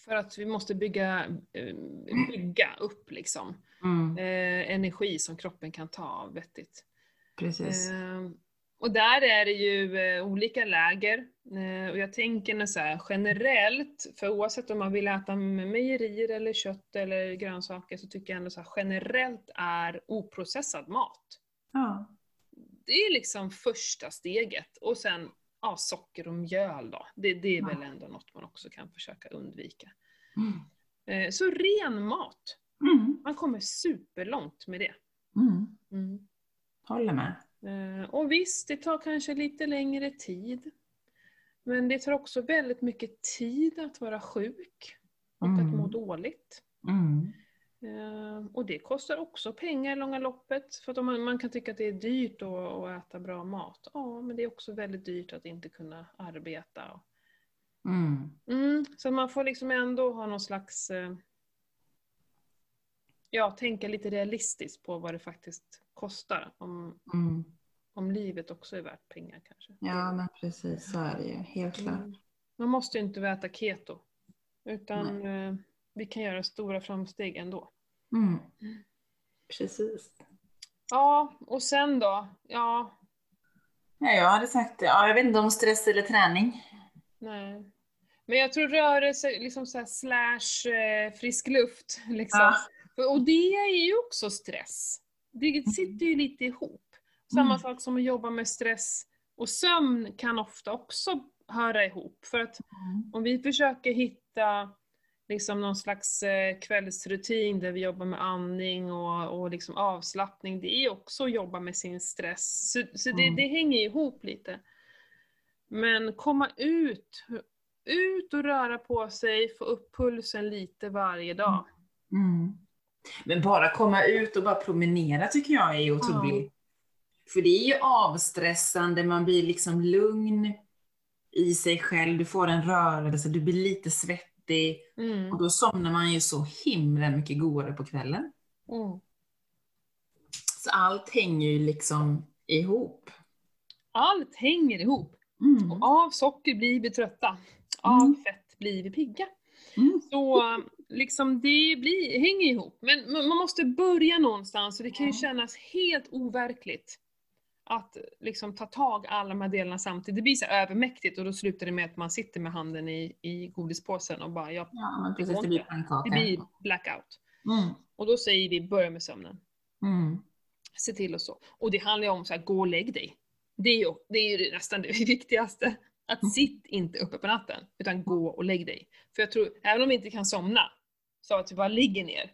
För 0.05 0.15
att 0.15 0.37
vi 0.37 0.45
måste 0.45 0.75
bygga, 0.75 1.25
eh, 1.53 1.75
bygga 2.27 2.75
upp 2.79 3.11
liksom, 3.11 3.61
Mm. 3.83 4.17
eh, 4.17 4.71
energi 4.75 5.19
som 5.19 5.37
kroppen 5.37 5.71
kan 5.71 5.87
ta 5.87 6.03
av 6.03 6.33
vettigt. 6.33 6.85
Precis. 7.35 7.89
Eh, 7.91 8.29
och 8.79 8.91
där 8.91 9.21
är 9.21 9.45
det 9.45 9.51
ju 9.51 9.97
eh, 9.99 10.25
olika 10.27 10.65
läger. 10.65 11.17
Eh, 11.51 11.91
och 11.91 11.97
jag 11.97 12.13
tänker 12.13 12.65
så 12.65 12.79
här, 12.79 13.01
generellt, 13.09 14.05
för 14.19 14.29
oavsett 14.29 14.69
om 14.69 14.79
man 14.79 14.91
vill 14.91 15.07
äta 15.07 15.35
mejerier 15.35 16.29
eller 16.31 16.53
kött 16.53 16.95
eller 16.95 17.33
grönsaker 17.33 17.97
så 17.97 18.07
tycker 18.07 18.33
jag 18.33 18.37
ändå 18.37 18.49
så 18.49 18.59
här, 18.61 18.69
generellt 18.75 19.49
är 19.55 20.01
oprocessad 20.07 20.87
mat. 20.87 21.25
Ja. 21.73 22.15
Det 22.85 22.91
är 22.91 23.13
liksom 23.13 23.51
första 23.51 24.11
steget. 24.11 24.77
Och 24.81 24.97
sen 24.97 25.29
ja, 25.65 25.75
socker 25.77 26.27
och 26.27 26.33
mjöl 26.33 26.91
då. 26.91 27.07
Det, 27.15 27.33
det 27.33 27.57
är 27.57 27.65
väl 27.65 27.81
ändå 27.83 28.07
något 28.07 28.33
man 28.33 28.43
också 28.43 28.69
kan 28.69 28.89
försöka 28.89 29.29
undvika. 29.29 29.91
Mm. 30.37 30.59
Eh, 31.25 31.29
så 31.31 31.45
ren 31.45 32.01
mat. 32.05 32.57
Mm. 32.81 33.21
Man 33.23 33.35
kommer 33.35 33.59
superlångt 33.59 34.67
med 34.67 34.79
det. 34.79 34.93
Mm. 35.35 35.77
Mm. 35.91 36.27
Håller 36.87 37.13
med. 37.13 37.35
Eh, 38.01 38.09
Och 38.09 38.31
visst, 38.31 38.67
det 38.67 38.77
tar 38.77 38.97
kanske 38.97 39.35
lite 39.35 39.65
längre 39.67 40.11
tid. 40.11 40.71
Men 41.63 41.87
det 41.87 41.99
tar 41.99 42.11
också 42.11 42.41
väldigt 42.41 42.81
mycket 42.81 43.21
tid 43.37 43.79
att 43.79 44.01
vara 44.01 44.19
sjuk 44.21 44.95
och 45.39 45.47
att 45.47 45.59
Mm. 45.59 45.77
må 45.77 45.87
dåligt. 45.87 46.63
Mm. 47.81 47.97
Eh, 48.37 48.45
Och 48.53 48.65
det 48.65 48.79
kostar 48.79 49.17
också 49.17 49.53
pengar 49.53 49.91
i 49.91 49.95
långa 49.95 50.19
loppet. 50.19 50.75
För 50.75 50.91
att 50.99 51.05
man, 51.05 51.21
man 51.21 51.39
kan 51.39 51.49
tycka 51.49 51.71
att 51.71 51.77
det 51.77 51.83
är 51.87 51.91
dyrt 51.93 52.41
att, 52.41 52.89
äta 53.07 53.19
bra 53.19 53.43
mat. 53.43 53.87
Ja, 53.93 54.21
men 54.21 54.35
det 54.35 54.43
är 54.43 54.47
också 54.47 54.73
väldigt 54.73 55.05
dyrt 55.05 55.33
att 55.33 55.45
inte 55.45 55.69
kunna 55.69 56.05
arbeta. 56.17 57.01
Mm. 57.85 58.29
Mm, 58.47 58.85
så 58.97 59.11
man 59.11 59.29
får 59.29 59.43
liksom 59.43 59.71
ändå 59.71 60.13
ha 60.13 60.25
någon 60.27 60.39
slags... 60.39 60.89
eh, 60.89 61.15
Ja, 63.29 63.51
tänka 63.51 63.87
lite 63.87 64.09
realistiskt 64.09 64.83
på 64.83 64.97
vad 64.99 65.13
det 65.13 65.19
faktiskt 65.19 65.81
kostar. 65.93 66.53
Om, 66.57 66.99
Mm. 67.13 67.43
om 67.93 68.11
livet 68.11 68.51
också 68.51 68.77
är 68.77 68.81
värt 68.81 69.09
pengar 69.09 69.41
kanske. 69.43 69.73
Ja, 69.79 70.11
men 70.11 70.27
precis 70.41 70.91
så 70.91 70.99
är 70.99 71.17
det 71.17 71.23
ju. 71.23 71.33
Helt 71.35 71.75
klart. 71.75 71.95
Mm. 71.99 72.15
Man 72.57 72.69
måste 72.69 72.97
ju 72.97 73.03
inte 73.03 73.21
äta 73.21 73.49
keto. 73.49 73.99
Utan 74.65 75.25
eh, 75.25 75.55
vi 75.95 76.05
kan 76.05 76.23
göra 76.23 76.43
stora 76.43 76.81
framsteg 76.81 77.35
ändå. 77.37 77.71
Mm. 78.15 78.39
Precis. 79.57 80.11
Ja, 80.91 81.33
och 81.39 81.63
sen 81.63 81.99
då? 81.99 82.27
Ja, 82.47 82.99
Ja, 83.97 84.11
jag 84.11 84.29
hade 84.29 84.47
sagt, 84.47 84.81
ja, 84.81 85.07
jag 85.07 85.15
vet 85.15 85.25
inte 85.25 85.39
om 85.39 85.51
stress 85.51 85.87
eller 85.87 86.01
träning. 86.01 86.63
nej. 87.19 87.71
Men 88.27 88.37
jag 88.37 88.53
tror 88.53 88.67
rörelse, 88.67 89.27
liksom 89.29 89.65
så 89.65 89.85
slash 89.85 90.71
eh, 90.73 91.13
frisk 91.13 91.47
luft. 91.47 92.01
Liksom. 92.09 92.39
Ja. 92.95 93.09
Och 93.09 93.21
det 93.25 93.31
är 93.55 93.85
ju 93.85 93.97
också 93.97 94.29
stress. 94.29 94.97
Det 95.31 95.63
sitter 95.75 96.05
ju 96.05 96.15
lite 96.15 96.45
ihop. 96.45 96.81
Samma 97.33 97.49
Mm. 97.49 97.59
sak 97.59 97.81
som 97.81 97.95
att 97.97 98.03
jobba 98.03 98.29
med 98.29 98.47
stress 98.47 99.03
och 99.37 99.49
sömn 99.49 100.13
kan 100.17 100.39
ofta 100.39 100.71
också 100.73 101.23
höra 101.47 101.85
ihop. 101.85 102.25
För 102.25 102.39
att 102.39 102.57
om 103.13 103.23
vi 103.23 103.39
försöker 103.39 103.93
hitta 103.93 104.71
liksom 105.29 105.61
någon 105.61 105.75
slags 105.75 106.23
eh, 106.23 106.59
kvällsrutin 106.59 107.59
där 107.59 107.71
vi 107.71 107.79
jobbar 107.79 108.05
med 108.05 108.23
andning 108.23 108.91
och, 108.91 109.39
och 109.39 109.49
liksom 109.49 109.77
avslappning, 109.77 110.61
det 110.61 110.75
är 110.75 110.91
också 110.91 111.23
att 111.23 111.31
jobba 111.31 111.59
med 111.59 111.75
sin 111.75 111.99
stress. 111.99 112.71
Så, 112.71 112.83
så 112.95 113.11
det, 113.11 113.23
Mm. 113.23 113.35
det 113.35 113.47
hänger 113.47 113.79
ihop 113.79 114.23
lite. 114.23 114.59
Men 115.67 116.13
komma 116.13 116.49
ut, 116.57 117.25
ut 117.85 118.33
och 118.33 118.43
röra 118.43 118.77
på 118.77 119.09
sig, 119.09 119.49
få 119.57 119.63
upp 119.63 119.95
pulsen 119.95 120.49
lite 120.49 120.89
varje 120.89 121.33
dag. 121.33 121.65
Mm. 122.11 122.57
Men 123.25 123.41
bara 123.41 123.71
komma 123.71 124.03
ut 124.03 124.37
och 124.37 124.43
bara 124.43 124.55
promenera 124.55 125.27
tycker 125.27 125.53
jag 125.53 125.75
är 125.81 125.91
otroligt. 125.91 126.53
För 127.33 127.41
det 127.41 127.49
är 127.49 127.67
ju 127.67 127.73
avstressande, 127.81 129.03
man 129.03 129.25
blir 129.25 129.43
liksom 129.43 129.81
lugn 129.81 130.53
i 131.31 131.53
sig 131.53 131.79
själv, 131.79 132.17
du 132.17 132.25
får 132.25 132.47
en 132.47 132.61
rörelse, 132.61 133.29
du 133.29 133.41
blir 133.41 133.53
lite 133.53 133.91
svettig. 133.91 134.34
Mm. 134.97 135.31
Och 135.31 135.37
då 135.37 135.49
somnar 135.49 135.91
man 135.91 136.13
ju 136.13 136.21
så 136.21 136.47
himla 136.65 137.09
mycket 137.09 137.39
godare 137.39 137.73
på 137.73 137.85
kvällen. 137.85 138.31
Mm. 138.69 138.99
Så 140.63 140.69
allt 140.69 141.09
hänger 141.09 141.49
ju 141.49 141.59
liksom 141.59 142.25
ihop. 142.47 143.09
Allt 143.91 144.35
hänger 144.35 144.79
ihop. 144.79 145.15
Mm. 145.41 145.71
Och 145.71 145.87
av 145.87 146.09
socker 146.09 146.55
blir 146.55 146.79
vi 146.79 146.89
trötta. 146.89 147.37
Av 147.81 148.01
Mm. 148.01 148.15
fett 148.23 148.59
blir 148.59 148.83
vi 148.83 148.91
pigga. 148.91 149.27
Mm. 149.77 150.01
Så 150.11 150.43
liksom 150.89 151.33
det 151.41 151.75
blir, 151.79 152.19
hänger 152.19 152.51
ihop. 152.51 152.77
Men 152.81 153.11
man 153.11 153.37
måste 153.37 153.65
börja 153.65 154.17
någonstans 154.17 154.79
och 154.79 154.83
det 154.83 154.91
kan 154.91 155.05
ju 155.05 155.13
kännas 155.13 155.55
helt 155.55 156.07
overkligt 156.11 156.99
att 157.67 157.97
liksom 158.19 158.55
ta 158.55 158.65
tag 158.65 159.05
alla 159.07 159.29
de 159.29 159.41
här 159.41 159.49
delarna 159.49 159.79
samtidigt. 159.79 160.15
Det 160.15 160.21
blir 160.21 160.35
så 160.35 160.45
övermäktigt 160.45 161.19
och 161.19 161.25
då 161.25 161.33
slutar 161.33 161.65
det 161.65 161.71
med 161.71 161.85
att 161.85 161.97
man 161.97 162.09
sitter 162.11 162.39
med 162.39 162.51
handen 162.51 162.89
i, 162.89 163.15
i 163.21 163.47
godispåsen 163.47 164.21
och 164.21 164.31
bara, 164.31 164.51
ja, 164.51 164.69
Ja, 164.71 165.13
precis. 165.17 165.41
Det 165.41 165.47
blir 165.47 165.59
pannkaka. 165.59 166.09
det 166.09 166.19
blir 166.19 166.39
blackout. 166.59 167.19
Mm. 167.51 167.73
Och 167.95 168.05
då 168.05 168.17
säger 168.17 168.49
vi, 168.49 168.61
börja 168.61 168.89
med 168.89 169.03
sömnen. 169.03 169.39
Mm. 169.81 170.17
Se 170.77 170.93
till 170.93 171.13
och 171.13 171.21
så. 171.21 171.37
Och 171.59 171.71
det 171.71 171.77
handlar 171.77 172.05
ju 172.05 172.11
om 172.11 172.25
så 172.25 172.33
här, 172.33 172.41
gå 172.43 172.59
och 172.59 172.67
lägg 172.67 172.93
dig. 172.93 173.17
Det 173.57 173.69
är 173.69 173.77
ju, 173.79 173.93
det 174.09 174.19
är 174.19 174.37
ju 174.39 174.51
nästan 174.51 174.81
det 174.81 174.87
viktigaste. 175.07 175.75
Att 176.07 176.21
Mm. 176.23 176.29
sitt 176.29 176.65
inte 176.65 176.99
uppe 176.99 177.17
på 177.17 177.27
natten, 177.27 177.63
utan 177.77 178.03
gå 178.03 178.27
och 178.27 178.43
lägg 178.43 178.65
dig. 178.65 178.87
För 179.15 179.21
jag 179.21 179.31
tror, 179.31 179.49
även 179.63 179.81
om 179.83 179.89
vi 179.89 179.95
inte 179.95 180.09
kan 180.11 180.25
somna, 180.25 180.61
så 181.21 181.35
att 181.35 181.51
vi 181.51 181.55
bara 181.55 181.67
ligger 181.67 182.03
ner 182.05 182.31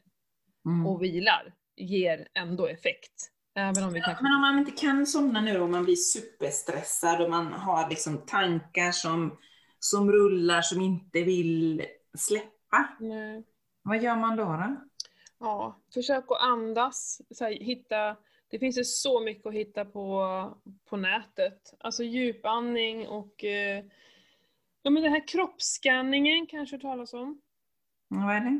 Mm. 0.65 0.87
och 0.87 1.03
vilar 1.03 1.53
ger 1.75 2.27
ändå 2.33 2.67
effekt. 2.67 3.31
Även 3.55 3.83
om 3.83 3.93
vi 3.93 4.01
kanske... 4.01 4.23
Men 4.23 4.33
om 4.33 4.41
man 4.41 4.59
inte 4.59 4.71
kan 4.71 5.05
somna 5.05 5.41
nu 5.41 5.59
och 5.59 5.69
man 5.69 5.83
blir 5.83 5.95
superstressad 5.95 7.21
och 7.21 7.29
man 7.29 7.53
har 7.53 7.89
liksom 7.89 8.17
tankar 8.17 8.91
som, 8.91 9.37
som 9.79 10.11
rullar 10.11 10.61
som 10.61 10.81
inte 10.81 11.23
vill 11.23 11.85
släppa. 12.17 12.97
Nej. 12.99 13.43
Vad 13.81 14.03
gör 14.03 14.15
man 14.15 14.35
då? 14.35 14.43
då? 14.43 14.75
Ja, 15.39 15.81
försök 15.93 16.25
att 16.31 16.41
andas. 16.41 17.21
Här, 17.39 17.51
hitta, 17.51 18.17
det 18.47 18.59
finns 18.59 18.77
ju 18.77 18.83
så 18.83 19.19
mycket 19.19 19.45
att 19.45 19.53
hitta 19.53 19.85
på, 19.85 20.57
på 20.89 20.97
nätet. 20.97 21.73
Alltså 21.79 22.03
djupandning 22.03 23.07
och 23.07 23.43
eh, 23.43 23.85
ja, 24.81 24.89
men 24.89 25.03
den 25.03 25.11
här 25.11 25.27
kroppsskanningen 25.27 26.47
kanske 26.47 26.79
talas 26.79 27.13
om. 27.13 27.41
Vad 28.07 28.35
är 28.35 28.39
det? 28.39 28.59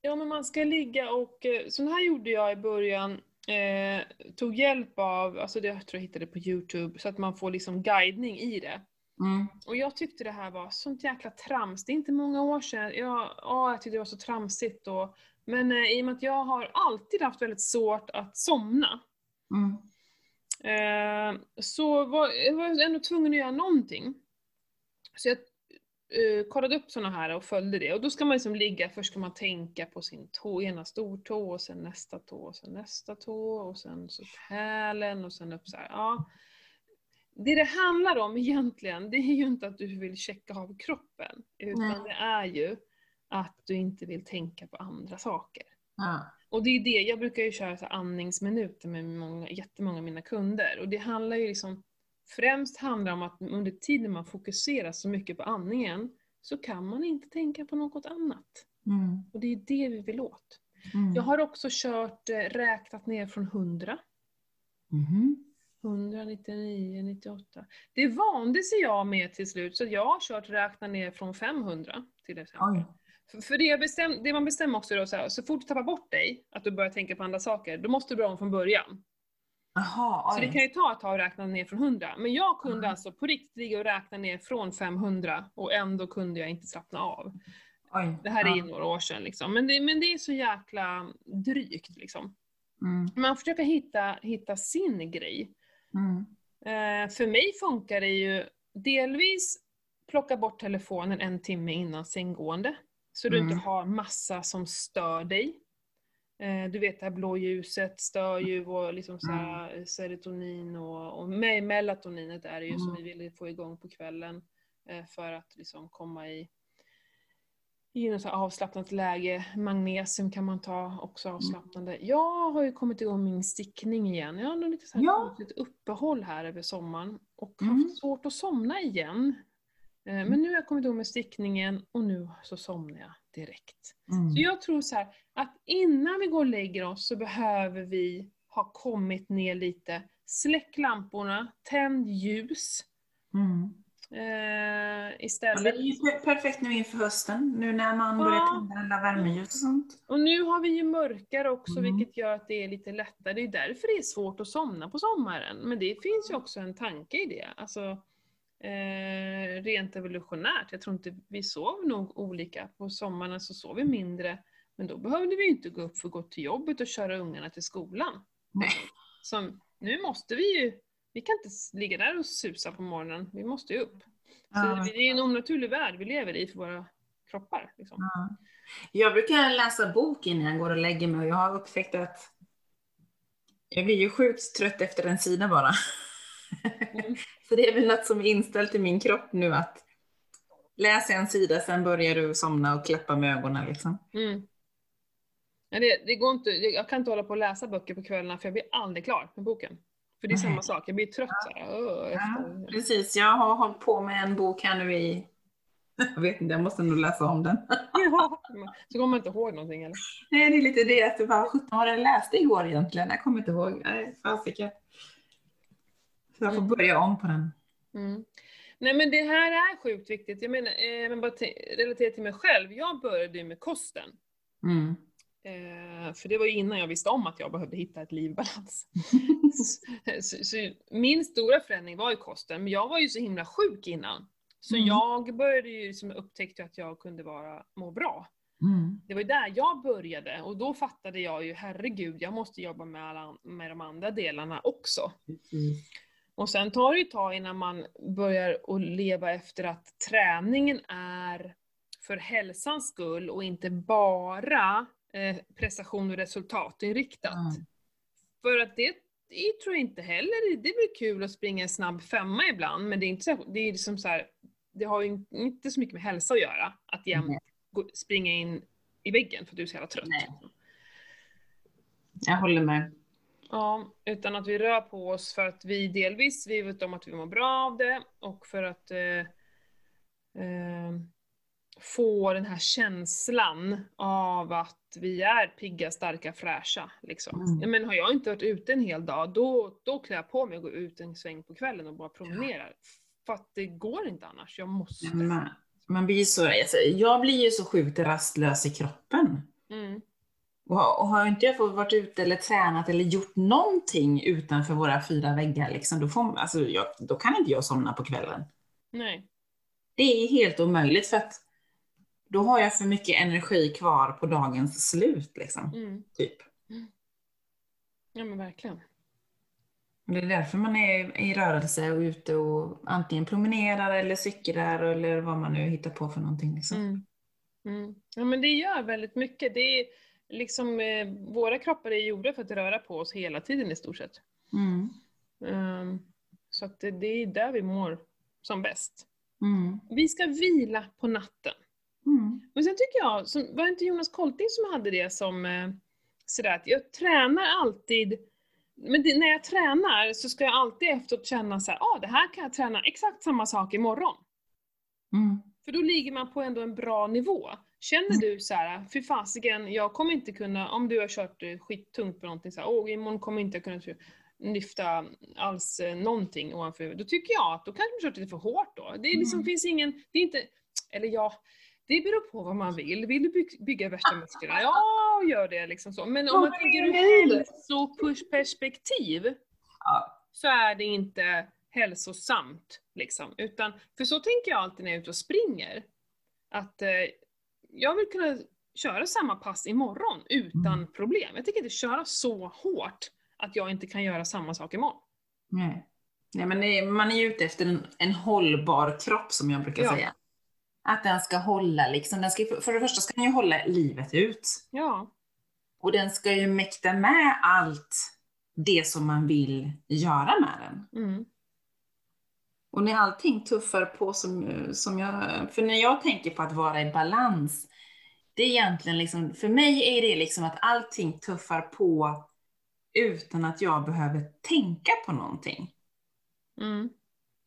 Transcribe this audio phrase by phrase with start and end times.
[0.00, 4.02] Ja, men man ska ligga och, eh, så här gjorde jag i början, eh,
[4.36, 7.50] tog hjälp av, alltså det jag tror jag hittade på Youtube, så att man får
[7.50, 8.80] liksom guidning i det.
[9.20, 9.46] Mm.
[9.66, 11.84] Och jag tyckte det här var sånt jäkla trams.
[11.84, 12.92] Det är inte många år sedan.
[12.94, 15.14] Jag, ja, jag tyckte det var så tramsigt då.
[15.44, 19.00] Men eh, i och med att jag har alltid haft väldigt svårt att somna.
[19.54, 19.76] Mm.
[20.64, 24.14] Eh, så var, jag var ändå tvungen att göra någonting.
[25.16, 25.38] Så jag
[26.08, 27.94] eh, kollade upp såna här och följde det.
[27.94, 31.50] Och då ska man liksom ligga, först ska man tänka på sin tå, ena stortå
[31.50, 35.68] och sen nästa tå och sen nästa tå och sen så hälen och sen upp
[35.68, 35.88] så här.
[35.90, 36.30] Ja.
[37.34, 41.42] Det det handlar om egentligen, det är ju inte att du vill checka av kroppen.
[41.58, 42.00] Utan Nej.
[42.04, 42.76] det är ju
[43.28, 45.62] att du inte vill tänka på andra saker.
[45.96, 46.26] Ja.
[46.50, 50.22] Och det är det, jag brukar ju köra så andningsminuter med många, jättemånga av mina
[50.22, 50.78] kunder.
[50.80, 51.82] Och det handlar ju liksom,
[52.28, 56.10] främst handlar om att under tiden man fokuserar så mycket på andningen
[56.40, 58.66] så kan man inte tänka på något annat.
[58.86, 59.22] Mm.
[59.32, 60.60] Och det är det vi vill åt.
[60.94, 61.14] Mm.
[61.14, 63.98] Jag har också kört, eh, räknat ner från 100.
[64.90, 65.44] Mhm.
[65.82, 67.66] 100, 99, 98.
[67.92, 72.06] Det vande sig jag med till slut, så jag har kört räkna ner från 500
[72.26, 72.68] till exempel.
[72.68, 72.84] Oj.
[73.42, 76.10] För, det, bestäm, det man bestämmer också då, så, här, så fort du tappar bort
[76.10, 79.04] dig, att du börjar tänka på andra saker, då måste du börja om från början.
[79.78, 82.14] Jaha, Så det kan ju ta ett tag att räkna ner från 100.
[82.18, 82.90] Men jag kunde Mm.
[82.90, 87.00] alltså på riktigt ligga och räkna ner från 500 och ändå kunde jag inte slappna
[87.00, 87.32] av.
[87.92, 88.16] oj.
[88.22, 88.64] Det här är ju Ja.
[88.64, 89.54] några år sedan liksom.
[89.54, 92.36] Men det, men det är så jäkla drygt liksom.
[92.82, 93.10] Mm.
[93.16, 95.50] Man försöker hitta, hitta sin grej.
[95.94, 96.26] Mm.
[96.64, 99.58] Eh, för mig funkar det ju delvis
[100.10, 102.76] plocka bort telefonen en timme innan sänggående.
[103.12, 103.50] Så du Mm.
[103.52, 105.60] inte har massa som stör dig.
[106.38, 111.28] Eh, du vet det här blåljuset stör ju och liksom så här serotonin och, och
[111.28, 113.02] med melatoninet är det ju som Mm.
[113.04, 114.42] vi vill få igång på kvällen.
[114.88, 116.48] Eh, för att liksom komma i
[117.92, 119.46] i något avslappnat läge.
[119.56, 121.98] Magnesium kan man ta, också avslappnande.
[122.00, 124.38] Jag har ju kommit igång min stickning igen.
[124.38, 125.24] Jag har lite så här Ja.
[125.26, 127.74] konstigt uppehåll här över sommaren och Mm.
[127.82, 129.34] haft svårt att somna igen.
[130.04, 133.94] Eh, Men nu har jag kommit igång med stickningen och nu så somnar jag direkt.
[134.12, 134.30] Mm.
[134.30, 138.30] Så jag tror så här, att innan vi går och lägger oss så behöver vi
[138.48, 140.02] ha kommit ner lite.
[140.26, 142.80] Släck lamporna, tänd ljus.
[143.34, 143.74] Mm.
[144.10, 145.74] Eh, Ja, det istället.
[145.74, 148.66] är ju per- perfekt nu inför hösten, nu när man börjar Ja.
[148.70, 149.92] tända alla värmeljus och sånt.
[150.06, 151.96] Och nu har vi ju mörkare också Mm.
[151.96, 153.32] vilket gör att det är lite lättare.
[153.34, 155.56] Det är därför det är svårt att somna på sommaren.
[155.56, 157.48] Men det finns ju också en tanke i det.
[157.56, 158.02] Alltså,
[158.60, 160.72] eh, rent evolutionärt.
[160.72, 162.68] Jag tror inte vi sover nog olika.
[162.78, 164.38] På sommaren så sover vi mindre.
[164.76, 167.50] Men då behövde vi inte gå upp för att gå till jobbet och köra ungarna
[167.50, 168.24] till skolan.
[168.52, 168.70] Nej.
[169.22, 170.72] Så nu måste vi ju,
[171.12, 173.30] vi kan inte ligga där och susa på morgonen.
[173.32, 174.02] Vi måste ju upp.
[174.02, 176.86] Så Ja, det, det är en onaturlig värld vi lever i för våra
[177.30, 177.72] kroppar.
[177.78, 177.96] Liksom.
[178.00, 178.36] Ja.
[178.92, 182.18] Jag brukar läsa bok innan jag går och lägger mig och jag har upptäckt att
[183.68, 185.70] jag blir ju sjukt trött efter en sida bara.
[186.92, 187.16] Mm.
[187.48, 189.84] Så det är väl något som är inställt i min kropp nu att
[190.76, 193.98] läsa en sida, sen börjar du somna och klappa med ögonen liksom.
[194.14, 194.42] Mm.
[195.70, 198.38] Ja, det, det går inte, jag kan inte hålla på och läsa böcker på kvällarna
[198.38, 199.78] för jag blir aldrig klar med boken.
[200.20, 200.42] För det är Nej.
[200.44, 204.22] samma sak, jag blir trött så här, "Åh", Ja, precis, jag har hållit på med
[204.22, 205.26] en bok här nu i,
[206.14, 207.56] jag vet inte, jag måste nog läsa om den.
[207.92, 208.42] Ja.
[208.88, 209.94] Så kommer man inte ihåg någonting eller?
[210.30, 213.22] Nej, det är lite det att det var 17 år jag läste igår egentligen, jag
[213.22, 213.80] kommer inte ihåg.
[213.84, 214.70] Nej, fasiken.
[216.38, 216.68] Så jag får Mm.
[216.68, 217.50] börja om på den.
[217.94, 218.24] Mm.
[218.78, 220.42] Nej men det här är sjukt viktigt.
[220.42, 222.72] Jag menar, eh, men bara te- relaterat till mig själv.
[222.72, 224.10] Jag började ju med kosten.
[224.62, 224.96] Mm.
[225.42, 228.30] Eh, för det var ju innan jag visste om att jag behövde hitta ett liv
[228.30, 228.86] i balans.
[230.22, 230.56] så, så,
[230.90, 234.28] min stora förändring var ju kosten, men jag var ju så himla sjuk innan.
[234.60, 234.86] Så Mm.
[234.88, 238.28] jag började ju som upptäckte att jag kunde vara, må bra.
[238.62, 239.00] Mm.
[239.06, 242.84] Det var ju där jag började och då fattade jag ju, herregud, jag måste jobba
[242.84, 245.12] med, alla, med de andra delarna också.
[245.26, 245.88] Precis.
[246.38, 250.80] Och sen tar det ju ett tag innan man börjar att leva efter att träningen
[250.88, 251.54] är
[252.06, 257.34] för hälsans skull och inte bara eh, prestation och resultatinriktat.
[257.34, 257.66] Mm.
[258.42, 258.94] För att det,
[259.28, 263.00] det tror jag inte heller, det blir kul att springa en snabb femma ibland, men
[263.00, 264.26] det är inte så, det är liksom så här,
[264.72, 267.42] det har ju inte så mycket med hälsa att göra, att jämt
[267.94, 268.62] springa in
[269.02, 270.08] i väggen för att du är så jävla trött.
[270.08, 270.28] Nej.
[272.12, 272.97] Jag håller med.
[273.50, 277.08] Ja, utan att vi rör på oss för att vi delvis vi vet om att
[277.08, 279.18] vi mår bra av det och för att eh,
[280.44, 280.92] eh,
[281.80, 286.90] få den här känslan av att vi är pigga, starka, fräscha.
[287.02, 287.40] Liksom.
[287.40, 287.60] Mm.
[287.62, 290.46] Ja, Men har jag inte varit ute en hel dag, då, då klär jag på
[290.46, 292.72] mig och går ut en sväng på kvällen och bara promenerar.
[293.26, 295.16] För att det går inte annars, jag måste.
[295.16, 295.48] Man,
[295.86, 299.42] man blir så, alltså, jag blir ju så sjukt rastlös i kroppen.
[299.70, 300.00] Mm.
[300.68, 304.74] Och, har- och har inte jag fått varit ute eller tränat eller gjort någonting utanför
[304.74, 308.44] våra fyra väggar, liksom, då, får, alltså, jag, då kan inte jag somna på kvällen.
[308.90, 309.26] Nej.
[309.94, 311.32] Det är helt omöjligt för att
[312.28, 315.32] då har jag för mycket energi kvar på dagens slut.
[315.36, 316.02] Liksom, Mm.
[316.16, 316.36] typ.
[318.12, 318.80] Ja men verkligen.
[320.06, 325.20] Det är därför man är i rörelse och ute och antingen promenerar eller cyklar eller
[325.20, 326.54] vad man nu hittar på för någonting.
[326.54, 326.76] Liksom.
[326.80, 327.04] Mm.
[327.66, 327.94] Mm.
[328.16, 329.54] Ja men det gör väldigt mycket.
[329.54, 329.86] Det är
[330.28, 333.96] liksom, eh, våra kroppar är gjorda för att röra på oss hela tiden i stort
[333.96, 334.20] sett.
[334.52, 334.90] Mm.
[335.46, 335.98] Ehm,
[336.50, 337.98] så att det, det är där vi mår
[338.42, 339.06] som bäst.
[339.42, 339.80] Mm.
[339.90, 341.54] Vi ska vila på natten.
[342.06, 342.50] Mm.
[342.54, 345.70] Men sen tycker jag, som, var det inte Jonas Kolting som hade det som eh,
[346.26, 348.18] sådär att jag tränar alltid
[348.80, 352.06] men det, när jag tränar så ska jag alltid efteråt känna så här, ah, det
[352.06, 354.16] här kan jag träna exakt samma sak imorgon.
[355.12, 355.42] Mm.
[355.68, 357.50] För då ligger man på ändå en bra nivå.
[357.80, 361.58] Känner du så här, fy fasiken, jag kommer inte kunna, om du har kört eh,
[361.58, 363.80] skittungt på någonting så här, åh imorgon kommer jag inte kunna
[364.38, 365.04] lyfta
[365.36, 368.76] alls eh, någonting ovanför Då tycker jag att då kanske man kört lite för hårt
[368.76, 368.94] då.
[368.98, 369.46] Det är liksom, Mm.
[369.46, 370.42] finns ingen, det är inte,
[370.92, 371.32] eller ja,
[371.88, 373.06] det beror på vad man vill.
[373.06, 374.62] Vill du by- bygga värsta musklerna?
[374.62, 374.74] Ja,
[375.30, 376.06] gör det liksom så.
[376.06, 379.34] Men om man tänker ur hälsoperspektiv
[379.84, 380.22] Ja.
[380.32, 382.80] så är det inte hälsosamt.
[382.94, 383.34] Liksom.
[383.38, 385.84] Utan, för så tänker jag alltid när jag är ute och springer.
[386.50, 386.88] Att eh,
[387.68, 388.38] jag vill kunna
[388.74, 390.92] köra samma pass imorgon utan Mm.
[390.92, 391.36] problem.
[391.36, 392.98] Jag tänker inte köra så hårt
[393.36, 395.00] att jag inte kan göra samma sak imorgon.
[395.50, 395.86] Nej.
[396.34, 399.82] Nej, men det, man är ju ute efter en, en hållbar kropp som jag brukar
[399.82, 399.90] Ja.
[399.94, 400.14] säga.
[400.82, 402.20] Att den ska hålla liksom.
[402.20, 404.48] Den ska, för det första ska den ju hålla livet ut.
[404.70, 405.10] Ja.
[405.80, 407.96] Och den ska ju mäkta med allt
[408.56, 410.58] det som man vill göra med
[410.92, 411.02] den.
[411.04, 411.24] Mm.
[412.78, 415.12] Och när allting tuffar på som, som jag...
[415.52, 417.66] För när jag tänker på att vara i balans,
[418.34, 422.24] det är egentligen liksom, för mig är det liksom att allting tuffar på
[422.94, 425.72] utan att jag behöver tänka på någonting.
[426.60, 426.90] Mm.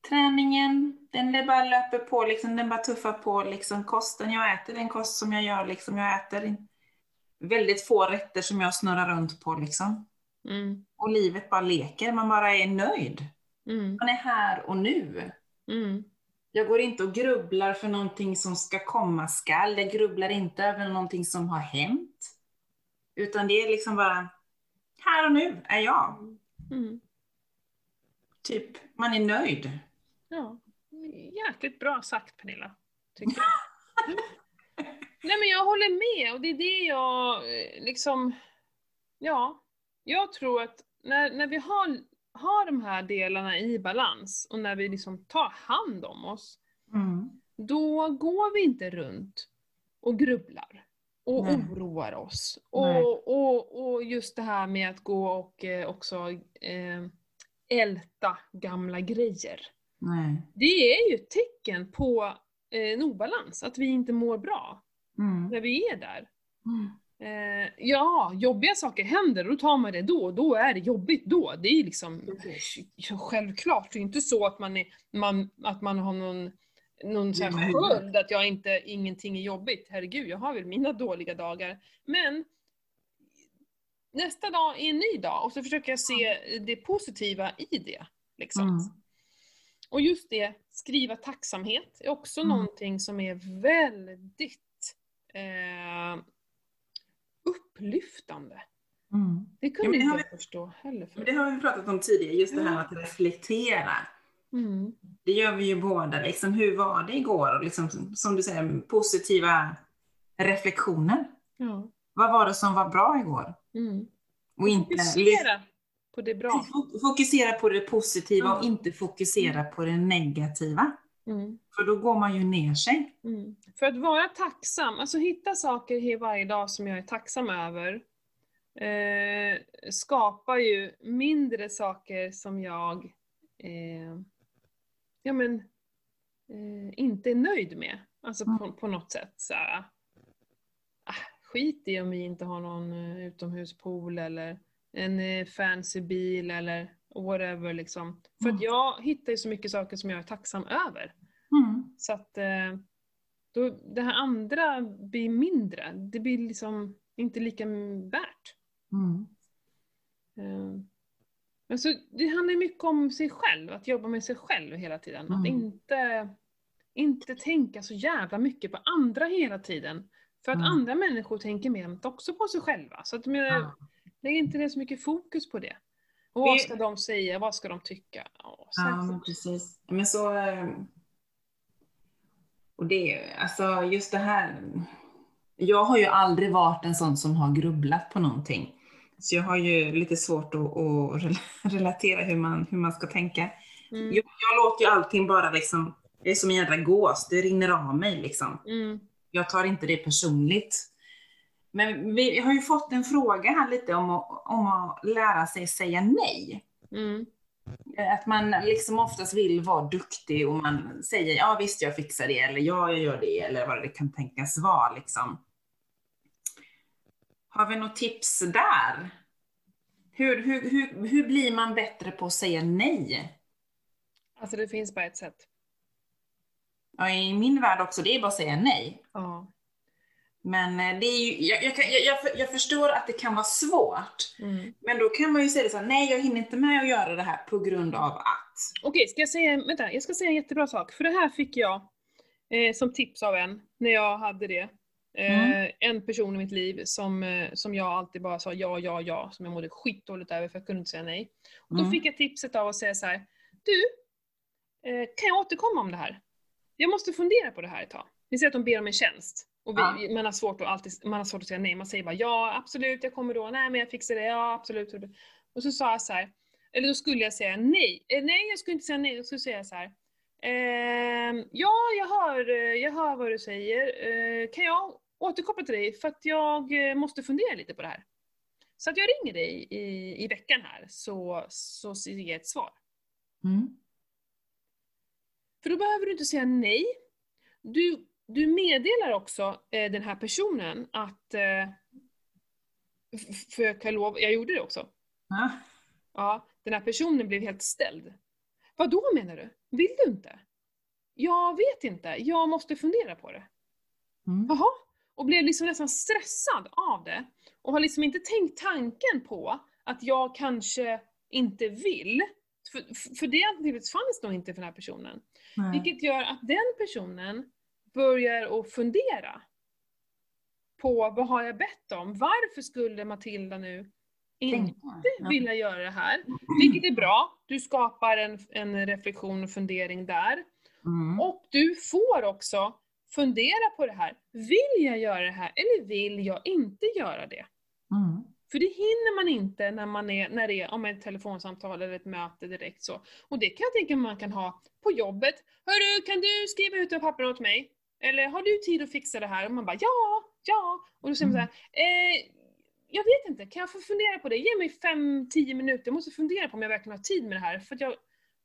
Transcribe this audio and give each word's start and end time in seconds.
Träningen, 0.10 0.98
den 1.12 1.48
bara 1.48 1.63
löper 1.63 2.00
på, 2.00 2.24
liksom, 2.24 2.56
den 2.56 2.70
bara 2.70 2.84
tuffar 2.84 3.13
på. 3.13 3.44
Liksom, 3.44 3.84
kosten, 3.84 4.32
jag 4.32 4.54
äter 4.54 4.74
den 4.74 4.89
kost 4.89 5.17
som 5.17 5.34
jag 5.34 5.44
gör. 5.44 5.65
Liksom, 5.65 5.98
jag 5.98 6.15
äter 6.15 6.58
väldigt 7.39 7.88
få 7.88 8.06
rätter 8.06 8.41
som 8.41 8.62
jag 8.62 8.76
snurrar 8.76 9.15
runt 9.15 9.41
på. 9.41 9.54
Liksom. 9.54 10.08
Mm. 10.50 10.86
Och 10.98 11.10
livet 11.10 11.50
bara 11.50 11.62
leker, 11.62 12.12
man 12.12 12.30
bara 12.30 12.56
är 12.56 12.67
nöjd. 12.67 13.26
Mm. 13.65 13.97
Man 14.00 14.10
är 14.10 14.13
här 14.13 14.69
och 14.69 14.78
nu. 14.78 15.32
Mm. 15.67 16.04
Jag 16.52 16.67
går 16.67 16.80
inte 16.80 17.04
och 17.04 17.13
grubblar 17.13 17.74
för 17.74 17.88
någonting 17.88 18.36
som 18.36 18.56
ska 18.56 18.86
komma 18.86 19.28
skall. 19.28 19.78
Jag 19.78 19.91
grubblar 19.91 20.30
inte 20.30 20.63
över 20.63 20.89
någonting 20.89 21.26
som 21.26 21.50
har 21.50 21.60
hänt. 21.60 22.38
Utan 23.15 23.47
det 23.47 23.54
är 23.54 23.69
liksom 23.69 23.95
bara, 23.95 24.30
här 25.00 25.26
och 25.26 25.32
nu 25.32 25.62
är 25.63 25.80
jag. 25.80 26.38
Mm. 26.71 27.02
Typ, 28.41 28.97
man 28.97 29.13
är 29.13 29.19
nöjd. 29.19 29.80
Ja. 30.28 30.60
Jäkligt 31.47 31.80
bra 31.80 32.02
sagt 32.02 32.38
Pernilla, 32.38 32.76
tycker 33.15 33.38
jag. 33.38 34.15
Nej 35.24 35.39
men 35.39 35.47
jag 35.50 35.65
håller 35.65 35.89
med 35.89 36.34
och 36.34 36.41
det 36.41 36.50
är 36.50 36.58
det 36.58 36.86
jag 36.86 37.36
eh, 37.36 37.84
liksom, 37.84 38.36
ja. 39.19 39.63
Jag 40.04 40.34
tror 40.34 40.62
att 40.62 40.80
när, 41.04 41.32
när 41.32 41.47
vi 41.47 41.58
har, 41.58 41.97
har 42.34 42.66
de 42.66 42.82
här 42.82 43.03
delarna 43.03 43.60
i 43.60 43.80
balans 43.80 44.47
och 44.49 44.60
när 44.60 44.76
vi 44.76 44.89
liksom 44.89 45.26
tar 45.26 45.49
hand 45.49 46.06
om 46.06 46.26
oss, 46.26 46.58
Mm. 46.93 47.30
då 47.58 48.08
går 48.12 48.53
vi 48.53 48.64
inte 48.64 48.89
runt 48.89 49.47
och 50.01 50.20
grubblar 50.20 50.86
och 51.24 51.43
Nej. 51.45 51.56
oroar 51.72 52.14
oss. 52.16 52.60
Och, 52.70 53.28
och, 53.28 53.91
och 53.93 54.03
just 54.03 54.36
det 54.36 54.41
här 54.41 54.68
med 54.68 54.89
att 54.89 54.99
gå 54.99 55.28
och 55.32 55.66
eh, 55.66 55.89
också 55.89 56.30
eh, 56.62 57.06
älta 57.70 58.38
gamla 58.53 58.99
grejer. 58.99 59.60
Nej. 59.99 60.41
Det 60.53 60.66
är 60.95 61.10
ju 61.10 61.16
ett 61.16 61.30
tecken 61.30 61.91
på 61.91 62.24
eh, 62.70 62.82
en 62.93 63.03
obalans, 63.03 63.64
att 63.64 63.78
vi 63.78 63.86
inte 63.86 64.14
mår 64.14 64.38
bra 64.38 64.84
Mm. 65.18 65.47
när 65.47 65.62
vi 65.62 65.88
är 65.89 65.97
där. 65.97 66.30
Mm. 66.66 66.89
Eh, 67.22 67.69
ja, 67.78 68.32
jobbiga 68.36 68.76
saker 68.76 69.03
händer, 69.03 69.43
då 69.43 69.55
tar 69.55 69.78
man 69.78 69.91
det 69.91 70.01
då, 70.01 70.32
då 70.32 70.55
är 70.55 70.74
det 70.74 70.80
jobbigt 70.80 71.26
då. 71.26 71.55
Det 71.59 71.67
är 71.67 71.84
liksom 71.84 72.38
ja, 72.95 73.17
självklart, 73.17 73.91
det 73.91 73.99
är 73.99 74.01
inte 74.01 74.22
så 74.22 74.45
att 74.45 74.59
man, 74.59 74.78
är, 74.78 74.86
man, 75.13 75.49
att 75.63 75.82
man 75.82 75.99
har 75.99 76.13
någon, 76.13 76.51
någon 77.03 77.34
sån 77.36 77.53
här 77.53 77.74
sköld, 77.74 78.15
att 78.15 78.32
jag 78.32 78.47
inte, 78.47 78.82
ingenting 78.86 79.38
är 79.38 79.41
jobbigt. 79.41 79.88
Herregud, 79.89 80.28
jag 80.28 80.38
har 80.38 80.53
väl 80.53 80.65
mina 80.65 80.93
dåliga 80.93 81.36
dagar. 81.36 81.80
Men 82.05 82.45
nästa 84.13 84.49
dag 84.49 84.80
är 84.80 84.89
en 84.89 84.97
ny 84.97 85.22
dag 85.22 85.45
och 85.45 85.51
så 85.51 85.63
försöker 85.63 85.91
jag 85.91 85.99
se 85.99 86.38
det 86.65 86.76
positiva 86.76 87.51
i 87.57 87.78
det. 87.78 88.05
Liksom. 88.38 88.63
Mm. 88.63 88.80
Och 89.89 90.01
just 90.01 90.30
det, 90.30 90.53
skriva 90.72 91.15
tacksamhet 91.15 91.97
är 91.99 92.09
också 92.09 92.41
Mm. 92.41 92.49
någonting 92.49 92.99
som 92.99 93.19
är 93.19 93.61
väldigt 93.61 94.95
eh, 95.34 96.24
upplyftande. 97.46 98.62
Mm. 99.14 99.46
Det 99.62 99.68
Ja, 99.68 99.74
kunde 99.74 99.89
men 99.89 99.92
det 99.92 99.98
inte 99.98 100.12
har 100.12 100.18
jag 100.20 100.30
förstå 100.30 100.74
heller. 100.84 101.00
Men 101.00 101.10
För. 101.10 101.26
det 101.26 101.32
har 101.32 101.52
vi 101.52 101.62
pratat 101.62 101.88
om 101.88 102.00
tidigare, 102.00 102.34
just 102.36 102.56
det 102.56 102.62
här 102.62 102.70
Ja. 102.70 102.76
med 102.76 102.86
att 102.86 102.94
reflektera. 102.94 103.92
Mm. 104.54 104.92
Det 105.26 105.32
gör 105.32 105.56
vi 105.56 105.66
ju 105.66 105.82
båda. 105.82 106.22
Liksom, 106.22 106.54
hur 106.54 106.78
var 106.78 107.04
det 107.04 107.14
igår? 107.16 107.56
Och 107.58 107.64
liksom, 107.64 107.89
som 108.16 108.36
du 108.36 108.44
säger, 108.44 108.80
positiva 108.82 109.76
reflektioner. 110.38 111.26
Ja. 111.58 111.92
Vad 112.14 112.32
var 112.32 112.46
det 112.46 112.54
som 112.54 112.74
var 112.74 112.89
bra 112.89 113.20
igår? 113.22 113.54
Mm. 113.76 114.06
Och 114.58 114.68
inte 114.70 114.89
Fokusera 114.98 115.62
på 116.16 116.22
det 116.22 116.36
bra. 116.36 116.50
Fok- 116.74 117.00
Fokusera 117.02 117.52
på 117.60 117.70
det 117.70 117.80
positiva 117.80 118.54
och 118.54 118.64
Ja. 118.64 118.68
inte 118.68 118.92
fokusera 118.92 119.64
på 119.64 119.86
det 119.86 119.98
negativa. 119.98 120.92
Mm. 121.32 121.60
För 121.76 121.84
då 121.84 121.96
går 121.96 122.20
man 122.20 122.36
ju 122.36 122.44
ner 122.44 122.74
sig. 122.74 123.16
Mm. 123.24 123.56
För 123.80 123.86
att 123.86 123.98
vara 123.98 124.28
tacksam, 124.28 125.00
alltså 125.00 125.18
hitta 125.18 125.56
saker 125.56 126.18
varje 126.18 126.46
dag 126.46 126.70
som 126.70 126.88
jag 126.88 126.98
är 126.98 127.02
tacksam 127.04 127.50
över, 127.50 127.94
eh, 128.76 129.62
skapar 129.90 130.58
ju 130.58 130.92
mindre 131.02 131.70
saker 131.70 132.32
som 132.32 132.62
jag 132.62 133.06
eh, 133.58 134.20
ja, 135.24 135.34
men, 135.34 135.56
eh, 136.50 136.94
inte 136.98 137.32
är 137.32 137.36
nöjd 137.36 137.78
med. 137.78 138.00
Alltså 138.24 138.46
på, 138.46 138.72
på 138.72 138.88
något 138.88 139.12
sätt. 139.12 139.34
Så 139.38 139.54
här, 139.54 139.84
ah, 141.04 141.14
skit 141.44 141.84
i 141.86 142.02
om 142.02 142.10
vi 142.10 142.18
inte 142.18 142.46
har 142.46 142.60
någon 142.60 142.94
eh, 142.94 143.28
utomhuspool 143.28 144.18
eller 144.18 144.60
en 144.94 145.20
eh, 145.20 145.46
fancy 145.46 146.02
bil 146.02 146.52
eller 146.52 146.96
whatever 147.16 147.74
liksom. 147.74 148.22
För 148.42 148.50
Mm. 148.50 148.56
att 148.56 148.62
jag 148.64 149.02
hittar 149.02 149.32
ju 149.32 149.38
så 149.38 149.50
mycket 149.50 149.72
saker 149.72 149.98
som 149.98 150.10
jag 150.10 150.20
är 150.20 150.24
tacksam 150.24 150.64
över. 150.68 151.14
Mm. 151.52 151.93
Så 151.97 152.14
att 152.14 152.38
eh, 152.38 152.78
då, 153.52 153.70
det 153.70 154.02
här 154.02 154.14
andra 154.14 154.82
blir 154.82 155.30
mindre. 155.30 155.91
Det 155.93 156.20
blir 156.20 156.38
liksom 156.38 156.95
inte 157.16 157.39
lika 157.39 157.66
värt. 158.12 158.56
Mm. 158.91 159.28
Eh, 160.38 160.82
Men 161.68 161.80
så, 161.80 161.93
det 162.12 162.28
handlar 162.28 162.58
mycket 162.58 162.84
om 162.84 163.12
sig 163.12 163.30
själv, 163.30 163.72
att 163.72 163.88
jobba 163.88 164.08
med 164.08 164.24
sig 164.24 164.36
själv 164.36 164.76
hela 164.76 164.99
tiden. 164.99 165.26
Att 165.26 165.45
Mm. 165.45 165.45
inte, 165.45 166.30
inte 166.93 167.36
tänka 167.36 167.84
så 167.84 167.93
jävla 167.93 168.38
mycket 168.38 168.72
på 168.72 168.78
andra 168.99 169.26
hela 169.26 169.60
tiden. 169.60 170.10
För 170.45 170.52
att 170.52 170.56
Mm. 170.58 170.68
andra 170.72 170.95
människor 170.95 171.38
tänker 171.38 171.70
mer 171.70 171.99
också 172.08 172.34
på 172.34 172.47
sig 172.47 172.62
själva. 172.62 173.02
Så 173.04 173.16
att, 173.16 173.26
men, 173.26 173.39
Ja. 173.45 173.76
lägg 174.22 174.38
inte 174.38 174.58
det 174.58 174.70
så 174.70 174.80
mycket 174.80 175.04
fokus 175.04 175.49
på 175.49 175.60
det. 175.60 175.78
Och 176.34 176.41
vad 176.41 176.62
ska 176.62 176.76
de 176.76 176.97
säga? 176.97 177.39
Vad 177.39 177.56
ska 177.56 177.70
de 177.70 177.80
tycka? 177.80 178.28
Ja, 178.38 178.70
men 179.08 179.22
precis. 179.22 179.80
Men 179.88 180.06
så... 180.06 180.30
Och 182.82 182.88
det, 182.88 183.22
alltså 183.38 183.84
just 183.84 184.12
det 184.12 184.18
här. 184.18 184.56
Jag 185.58 185.84
har 185.84 185.98
ju 185.98 186.06
aldrig 186.06 186.52
varit 186.52 186.86
en 186.86 186.96
sån 186.96 187.18
som 187.18 187.36
har 187.36 187.56
grubblat 187.56 188.10
på 188.14 188.20
någonting. 188.20 188.74
Så 189.20 189.36
jag 189.36 189.44
har 189.44 189.58
ju 189.58 189.92
lite 189.92 190.16
svårt 190.16 190.56
att, 190.56 190.62
att 190.62 191.22
rel- 191.24 191.40
relatera 191.64 192.24
hur 192.24 192.36
man, 192.36 192.66
hur 192.70 192.78
man 192.78 192.92
ska 192.92 193.08
tänka. 193.08 193.42
Mm, 193.92 194.06
Jag, 194.06 194.16
jag 194.26 194.66
låter 194.66 194.86
ju 194.86 194.92
allting 194.92 195.28
bara 195.28 195.52
liksom, 195.52 195.96
det 196.24 196.32
är 196.32 196.36
som 196.36 196.50
en 196.50 196.56
jädra 196.56 196.78
gås, 196.78 197.28
det 197.30 197.36
rinner 197.42 197.70
av 197.70 197.96
mig 197.98 198.22
liksom. 198.22 198.60
mm, 198.66 199.00
Jag 199.32 199.50
tar 199.50 199.64
inte 199.64 199.86
det 199.86 199.98
personligt. 199.98 200.88
Men 201.72 202.16
vi 202.16 202.40
har 202.40 202.54
ju 202.54 202.62
fått 202.62 202.92
en 202.92 203.04
fråga 203.04 203.50
här 203.52 203.70
lite 203.70 203.94
om 203.94 204.10
att, 204.10 204.44
om 204.46 204.68
att 204.68 205.00
lära 205.06 205.48
sig 205.48 205.68
säga 205.68 206.02
nej. 206.02 206.64
mm, 206.92 207.26
Att 207.97 208.26
man 208.26 208.51
liksom 208.51 208.99
oftast 208.99 209.34
vill 209.34 209.61
vara 209.61 209.88
duktig 209.88 210.49
och 210.49 210.55
man 210.55 211.03
säger 211.03 211.36
ja 211.36 211.57
visst 211.59 211.82
jag 211.82 211.95
fixar 211.95 212.28
det 212.28 212.39
eller 212.39 212.59
ja 212.59 212.89
jag 212.89 212.99
gör 212.99 213.17
det 213.22 213.39
eller 213.39 213.67
vad 213.67 213.82
det 213.82 213.88
kan 213.88 214.11
tänkas 214.11 214.57
vara 214.57 214.95
liksom. 214.95 215.45
Har 217.49 217.69
vi 217.69 217.76
något 217.76 217.95
tips 217.95 218.39
där? 218.39 219.09
Hur, 220.11 220.43
hur, 220.43 220.69
hur, 220.69 221.07
hur 221.07 221.28
blir 221.28 221.55
man 221.55 221.76
bättre 221.76 222.11
på 222.11 222.26
att 222.26 222.34
säga 222.34 222.63
nej? 222.63 223.38
Alltså 224.39 224.57
det 224.57 224.67
finns 224.67 224.95
bara 224.95 225.05
ett 225.05 225.17
sätt. 225.17 225.36
Ja, 226.97 227.09
I 227.09 227.34
min 227.34 227.61
värld 227.61 227.82
också, 227.82 228.01
det 228.01 228.15
är 228.15 228.22
bara 228.22 228.28
att 228.28 228.34
säga 228.34 228.55
nej. 228.55 229.03
Ja. 229.13 229.53
Men 230.44 230.80
eh, 230.80 231.00
det 231.00 231.06
är 231.06 231.26
ju, 231.26 231.46
jag, 231.48 231.64
jag, 231.64 231.76
kan- 231.76 231.86
jag, 232.06 232.39
jag, 232.39 232.52
förstår 232.52 232.89
att 232.89 233.08
det 233.08 233.14
kan 233.14 233.36
vara 233.36 233.44
svårt. 233.44 234.16
Mm. 234.39 234.74
Men 234.80 235.00
då 235.00 235.10
kan 235.10 235.32
man 235.34 235.42
ju 235.42 235.50
säga 235.50 235.64
det 235.64 235.70
så 235.70 235.78
här, 235.78 235.86
nej 235.86 236.12
jag 236.12 236.20
hinner 236.22 236.38
inte 236.38 236.58
med 236.58 236.82
att 236.82 236.88
göra 236.88 237.16
det 237.16 237.24
här 237.24 237.38
på 237.38 237.60
grund 237.60 237.96
av 237.96 238.12
att. 238.12 238.58
Okej, 238.84 239.08
ska 239.08 239.22
jag 239.22 239.30
säga, 239.30 239.58
vänta, 239.68 239.92
jag 239.94 240.04
ska 240.04 240.14
säga 240.14 240.30
en 240.30 240.36
jättebra 240.36 240.68
sak. 240.68 240.92
För 240.92 241.04
det 241.04 241.10
här 241.10 241.30
fick 241.30 241.58
jag 241.58 241.76
eh, 242.50 242.74
som 242.74 242.94
tips 242.94 243.24
av 243.24 243.36
en, 243.36 243.62
när 243.80 243.89
jag 243.92 244.18
hade 244.18 244.48
det. 244.48 244.70
Eh, 245.18 245.68
En 245.80 246.06
person 246.06 246.36
i 246.36 246.38
mitt 246.38 246.52
liv 246.52 246.82
som, 246.86 247.24
eh, 247.24 247.50
som 247.54 247.76
jag 247.76 247.88
alltid 247.88 248.22
bara 248.22 248.39
sa 248.39 248.54
ja, 248.54 248.80
ja, 248.80 249.02
ja, 249.02 249.30
som 249.34 249.46
jag 249.46 249.54
mådde 249.54 249.70
skitdåligt 249.72 250.32
över 250.32 250.48
för 250.50 250.60
jag 250.60 250.66
kunde 250.68 250.80
inte 250.80 250.92
säga 250.92 251.04
nej. 251.04 251.32
Och 251.70 251.76
då 251.76 251.80
Mm. 251.82 251.92
fick 251.92 252.06
jag 252.06 252.18
tipset 252.18 252.56
av 252.56 252.68
att 252.68 252.76
säga 252.76 252.96
så 252.96 253.06
här, 253.06 253.26
du, 253.64 253.82
eh, 254.92 255.06
kan 255.18 255.28
jag 255.28 255.38
återkomma 255.39 255.82
om 255.82 255.92
det 255.92 255.98
här? 255.98 256.20
Jag 256.78 256.89
måste 256.89 257.14
fundera 257.14 257.52
på 257.52 257.62
det 257.62 257.68
här 257.68 257.84
ett 257.84 257.89
tag. 257.89 258.06
Vi 258.30 258.38
säger 258.38 258.48
att 258.48 258.54
de 258.54 258.64
ber 258.64 258.80
om 258.80 258.88
en 258.88 258.94
tjänst. 258.94 259.48
Och 259.64 259.78
vi, 259.78 259.82
Ja. 259.82 260.14
man, 260.14 260.26
har 260.26 260.32
svårt 260.32 260.62
att 260.62 260.68
alltid, 260.68 260.91
man 261.05 261.18
har 261.20 261.26
svårt 261.26 261.41
att 261.41 261.47
säga 261.47 261.59
nej. 261.59 261.76
Man 261.76 261.88
säger 261.88 262.03
bara 262.03 262.16
ja, 262.16 262.55
absolut, 262.55 263.03
jag 263.03 263.14
kommer 263.14 263.34
då. 263.34 263.49
Nej, 263.49 263.70
men 263.70 263.80
jag 263.80 263.89
fixar 263.89 264.16
det. 264.16 264.26
Ja, 264.26 264.53
absolut. 264.53 264.93
Och 265.55 265.64
så 265.64 265.72
sa 265.72 265.91
jag 265.91 266.01
så 266.01 266.14
här, 266.14 266.32
eller 266.74 266.88
då 266.88 266.93
skulle 266.93 267.24
jag 267.24 267.34
säga 267.34 267.57
nej. 267.57 268.05
Eh, 268.07 268.24
nej, 268.24 268.49
jag 268.49 268.59
skulle 268.59 268.74
inte 268.74 268.86
säga 268.86 268.97
nej. 268.97 269.16
Jag 269.16 269.26
skulle 269.26 269.39
säga 269.39 269.64
så 269.64 269.76
här. 269.76 269.91
Ehm, 270.43 271.45
ja, 271.51 271.74
jag 271.97 272.07
hör, 272.07 272.49
jag 272.76 272.91
hör 272.91 273.16
vad 273.16 273.32
du 273.32 273.39
säger. 273.39 274.07
Eh, 274.07 274.49
kan 274.53 274.64
jag 274.64 274.99
återkoppla 275.20 275.66
till 275.66 275.76
dig? 275.76 275.93
För 275.93 276.07
att 276.07 276.26
jag 276.26 276.89
eh, 276.89 276.95
måste 276.95 277.24
fundera 277.24 277.55
lite 277.55 277.74
på 277.74 277.82
det 277.82 277.88
här. 277.88 278.03
Så 278.78 278.89
att 278.89 278.97
jag 278.97 279.07
ringer 279.09 279.34
dig 279.34 279.68
i, 279.70 280.16
i 280.24 280.28
veckan 280.28 280.62
här, 280.62 280.86
så, 280.89 281.45
så 281.49 281.93
ger 282.05 282.30
jag 282.32 282.36
ett 282.36 282.47
svar. 282.47 282.72
Mm. 283.43 283.78
För 285.64 285.70
då 285.70 285.78
behöver 285.78 286.05
du 286.05 286.12
inte 286.12 286.26
säga 286.26 286.45
nej. 286.45 286.86
Du, 287.62 288.05
du 288.34 288.48
meddelar 288.48 289.12
också 289.12 289.62
eh, 289.72 289.92
den 289.92 290.02
här 290.02 290.16
personen 290.16 290.88
att... 290.92 291.34
Eh, 291.34 291.70
för 293.56 293.64
jag 293.64 293.82
kan 293.82 293.94
lova, 293.94 294.20
jag 294.20 294.34
gjorde 294.34 294.54
det 294.54 294.62
också. 294.62 294.88
Ja. 295.30 295.52
Ja, 296.14 296.48
den 296.64 296.74
här 296.74 296.82
personen 296.82 297.28
blev 297.28 297.42
helt 297.42 297.62
ställd. 297.62 298.14
Vad 298.76 298.90
då 298.90 299.04
menar 299.16 299.36
du? 299.36 299.50
Vill 299.78 299.96
du 299.98 300.12
inte? 300.12 300.40
Jag 301.14 301.58
vet 301.58 301.84
inte, 301.84 302.16
jag 302.20 302.50
måste 302.50 302.76
fundera 302.76 303.16
på 303.16 303.32
det. 303.32 303.44
Mm. 304.28 304.46
Jaha. 304.50 304.70
Och 305.16 305.26
blev 305.26 305.44
liksom 305.44 305.68
nästan 305.68 305.90
stressad 305.90 306.68
av 306.72 307.04
det. 307.04 307.26
Och 307.62 307.74
har 307.74 307.80
liksom 307.80 308.04
inte 308.04 308.20
tänkt 308.20 308.58
tanken 308.58 309.22
på 309.28 309.60
att 309.84 310.04
jag 310.04 310.36
kanske 310.36 311.02
inte 311.30 311.70
vill. 311.70 312.22
För, 312.72 313.16
för 313.16 313.28
det 313.28 313.44
alternativet 313.44 313.90
fanns 313.90 314.20
nog 314.24 314.34
inte 314.34 314.54
för 314.54 314.62
den 314.62 314.68
här 314.68 314.76
personen. 314.76 315.22
Nej. 315.58 315.72
Vilket 315.72 316.04
gör 316.04 316.22
att 316.22 316.40
den 316.42 316.74
personen 316.78 317.52
börjar 317.94 318.60
att 318.60 318.72
fundera 318.72 319.42
på 320.82 321.14
vad 321.16 321.28
har 321.28 321.44
jag 321.44 321.58
bett 321.58 321.92
om? 321.92 322.14
Varför 322.14 322.62
skulle 322.62 323.06
Matilda 323.06 323.58
nu 323.58 323.92
inte. 324.39 324.74
Ja. 325.20 325.30
vilja 325.30 325.54
göra 325.54 325.84
det 325.84 325.92
här? 325.92 326.24
Vilket 326.62 326.92
är 326.92 326.96
bra. 326.96 327.39
Du 327.46 327.60
skapar 327.60 328.18
en, 328.18 328.39
en 328.50 328.86
reflektion 328.86 329.44
och 329.44 329.50
fundering 329.50 330.06
där. 330.06 330.44
Mm. 330.86 331.20
Och 331.20 331.48
du 331.50 331.76
får 331.92 332.24
också 332.24 332.74
fundera 333.16 333.70
på 333.78 333.86
det 333.86 333.94
här. 333.94 334.14
Vill 334.32 334.86
jag 334.86 335.00
göra 335.00 335.26
det 335.26 335.32
här 335.32 335.52
eller 335.56 335.86
vill 335.88 336.26
jag 336.26 336.42
inte 336.44 336.86
göra 336.86 337.28
det? 337.28 337.46
Mm. 337.92 338.24
För 338.52 338.60
det 338.60 338.66
hinner 338.66 339.16
man 339.16 339.30
inte 339.30 339.72
när, 339.72 339.86
man 339.86 340.10
är, 340.10 340.30
när 340.30 340.48
det 340.48 340.62
är 340.62 340.72
om 340.72 340.86
ett 340.86 341.02
telefonsamtal 341.02 341.82
eller 341.82 341.94
ett 341.94 342.06
möte 342.06 342.48
direkt 342.48 342.84
så. 342.84 343.02
Och 343.30 343.39
det 343.39 343.50
kan 343.50 343.64
jag 343.64 343.74
tänka 343.74 343.96
mig 343.96 344.04
man 344.04 344.18
kan 344.18 344.32
ha 344.32 344.62
på 344.84 344.92
jobbet. 344.92 345.36
Hörru, 345.66 346.02
kan 346.06 346.22
du 346.22 346.48
skriva 346.48 346.78
ut 346.78 346.92
några 346.92 347.06
papper 347.06 347.24
åt 347.24 347.39
mig? 347.39 347.72
Eller 348.02 348.28
har 348.28 348.41
du 348.41 348.58
tid 348.58 348.82
att 348.82 348.91
fixa 348.91 349.20
det 349.20 349.28
här? 349.28 349.45
Och 349.45 349.52
man 349.52 349.66
bara 349.66 349.78
ja, 349.80 350.24
ja. 350.43 350.80
Och 351.02 351.10
då 351.10 351.16
säger 351.16 351.32
man 351.32 351.34
så 351.34 351.39
här, 351.39 351.49
eh, 351.72 352.32
jag 352.88 353.04
vet 353.04 353.30
inte, 353.30 353.45
kan 353.45 353.60
jag 353.60 353.72
få 353.72 353.80
fundera 353.80 354.20
på 354.20 354.30
det? 354.30 354.36
Ge 354.36 354.58
mig 354.58 354.70
fem, 354.70 355.30
tio 355.30 355.54
minuter, 355.56 355.84
jag 355.86 355.93
måste 355.93 356.12
fundera 356.12 356.47
på 356.47 356.58
om 356.58 356.62
jag 356.62 356.70
verkligen 356.70 356.97
har 356.97 357.04
tid 357.04 357.24
med 357.24 357.32
det 357.32 357.39
här. 357.39 357.60
För 357.60 357.76
att 357.76 357.82
jag, 357.82 357.93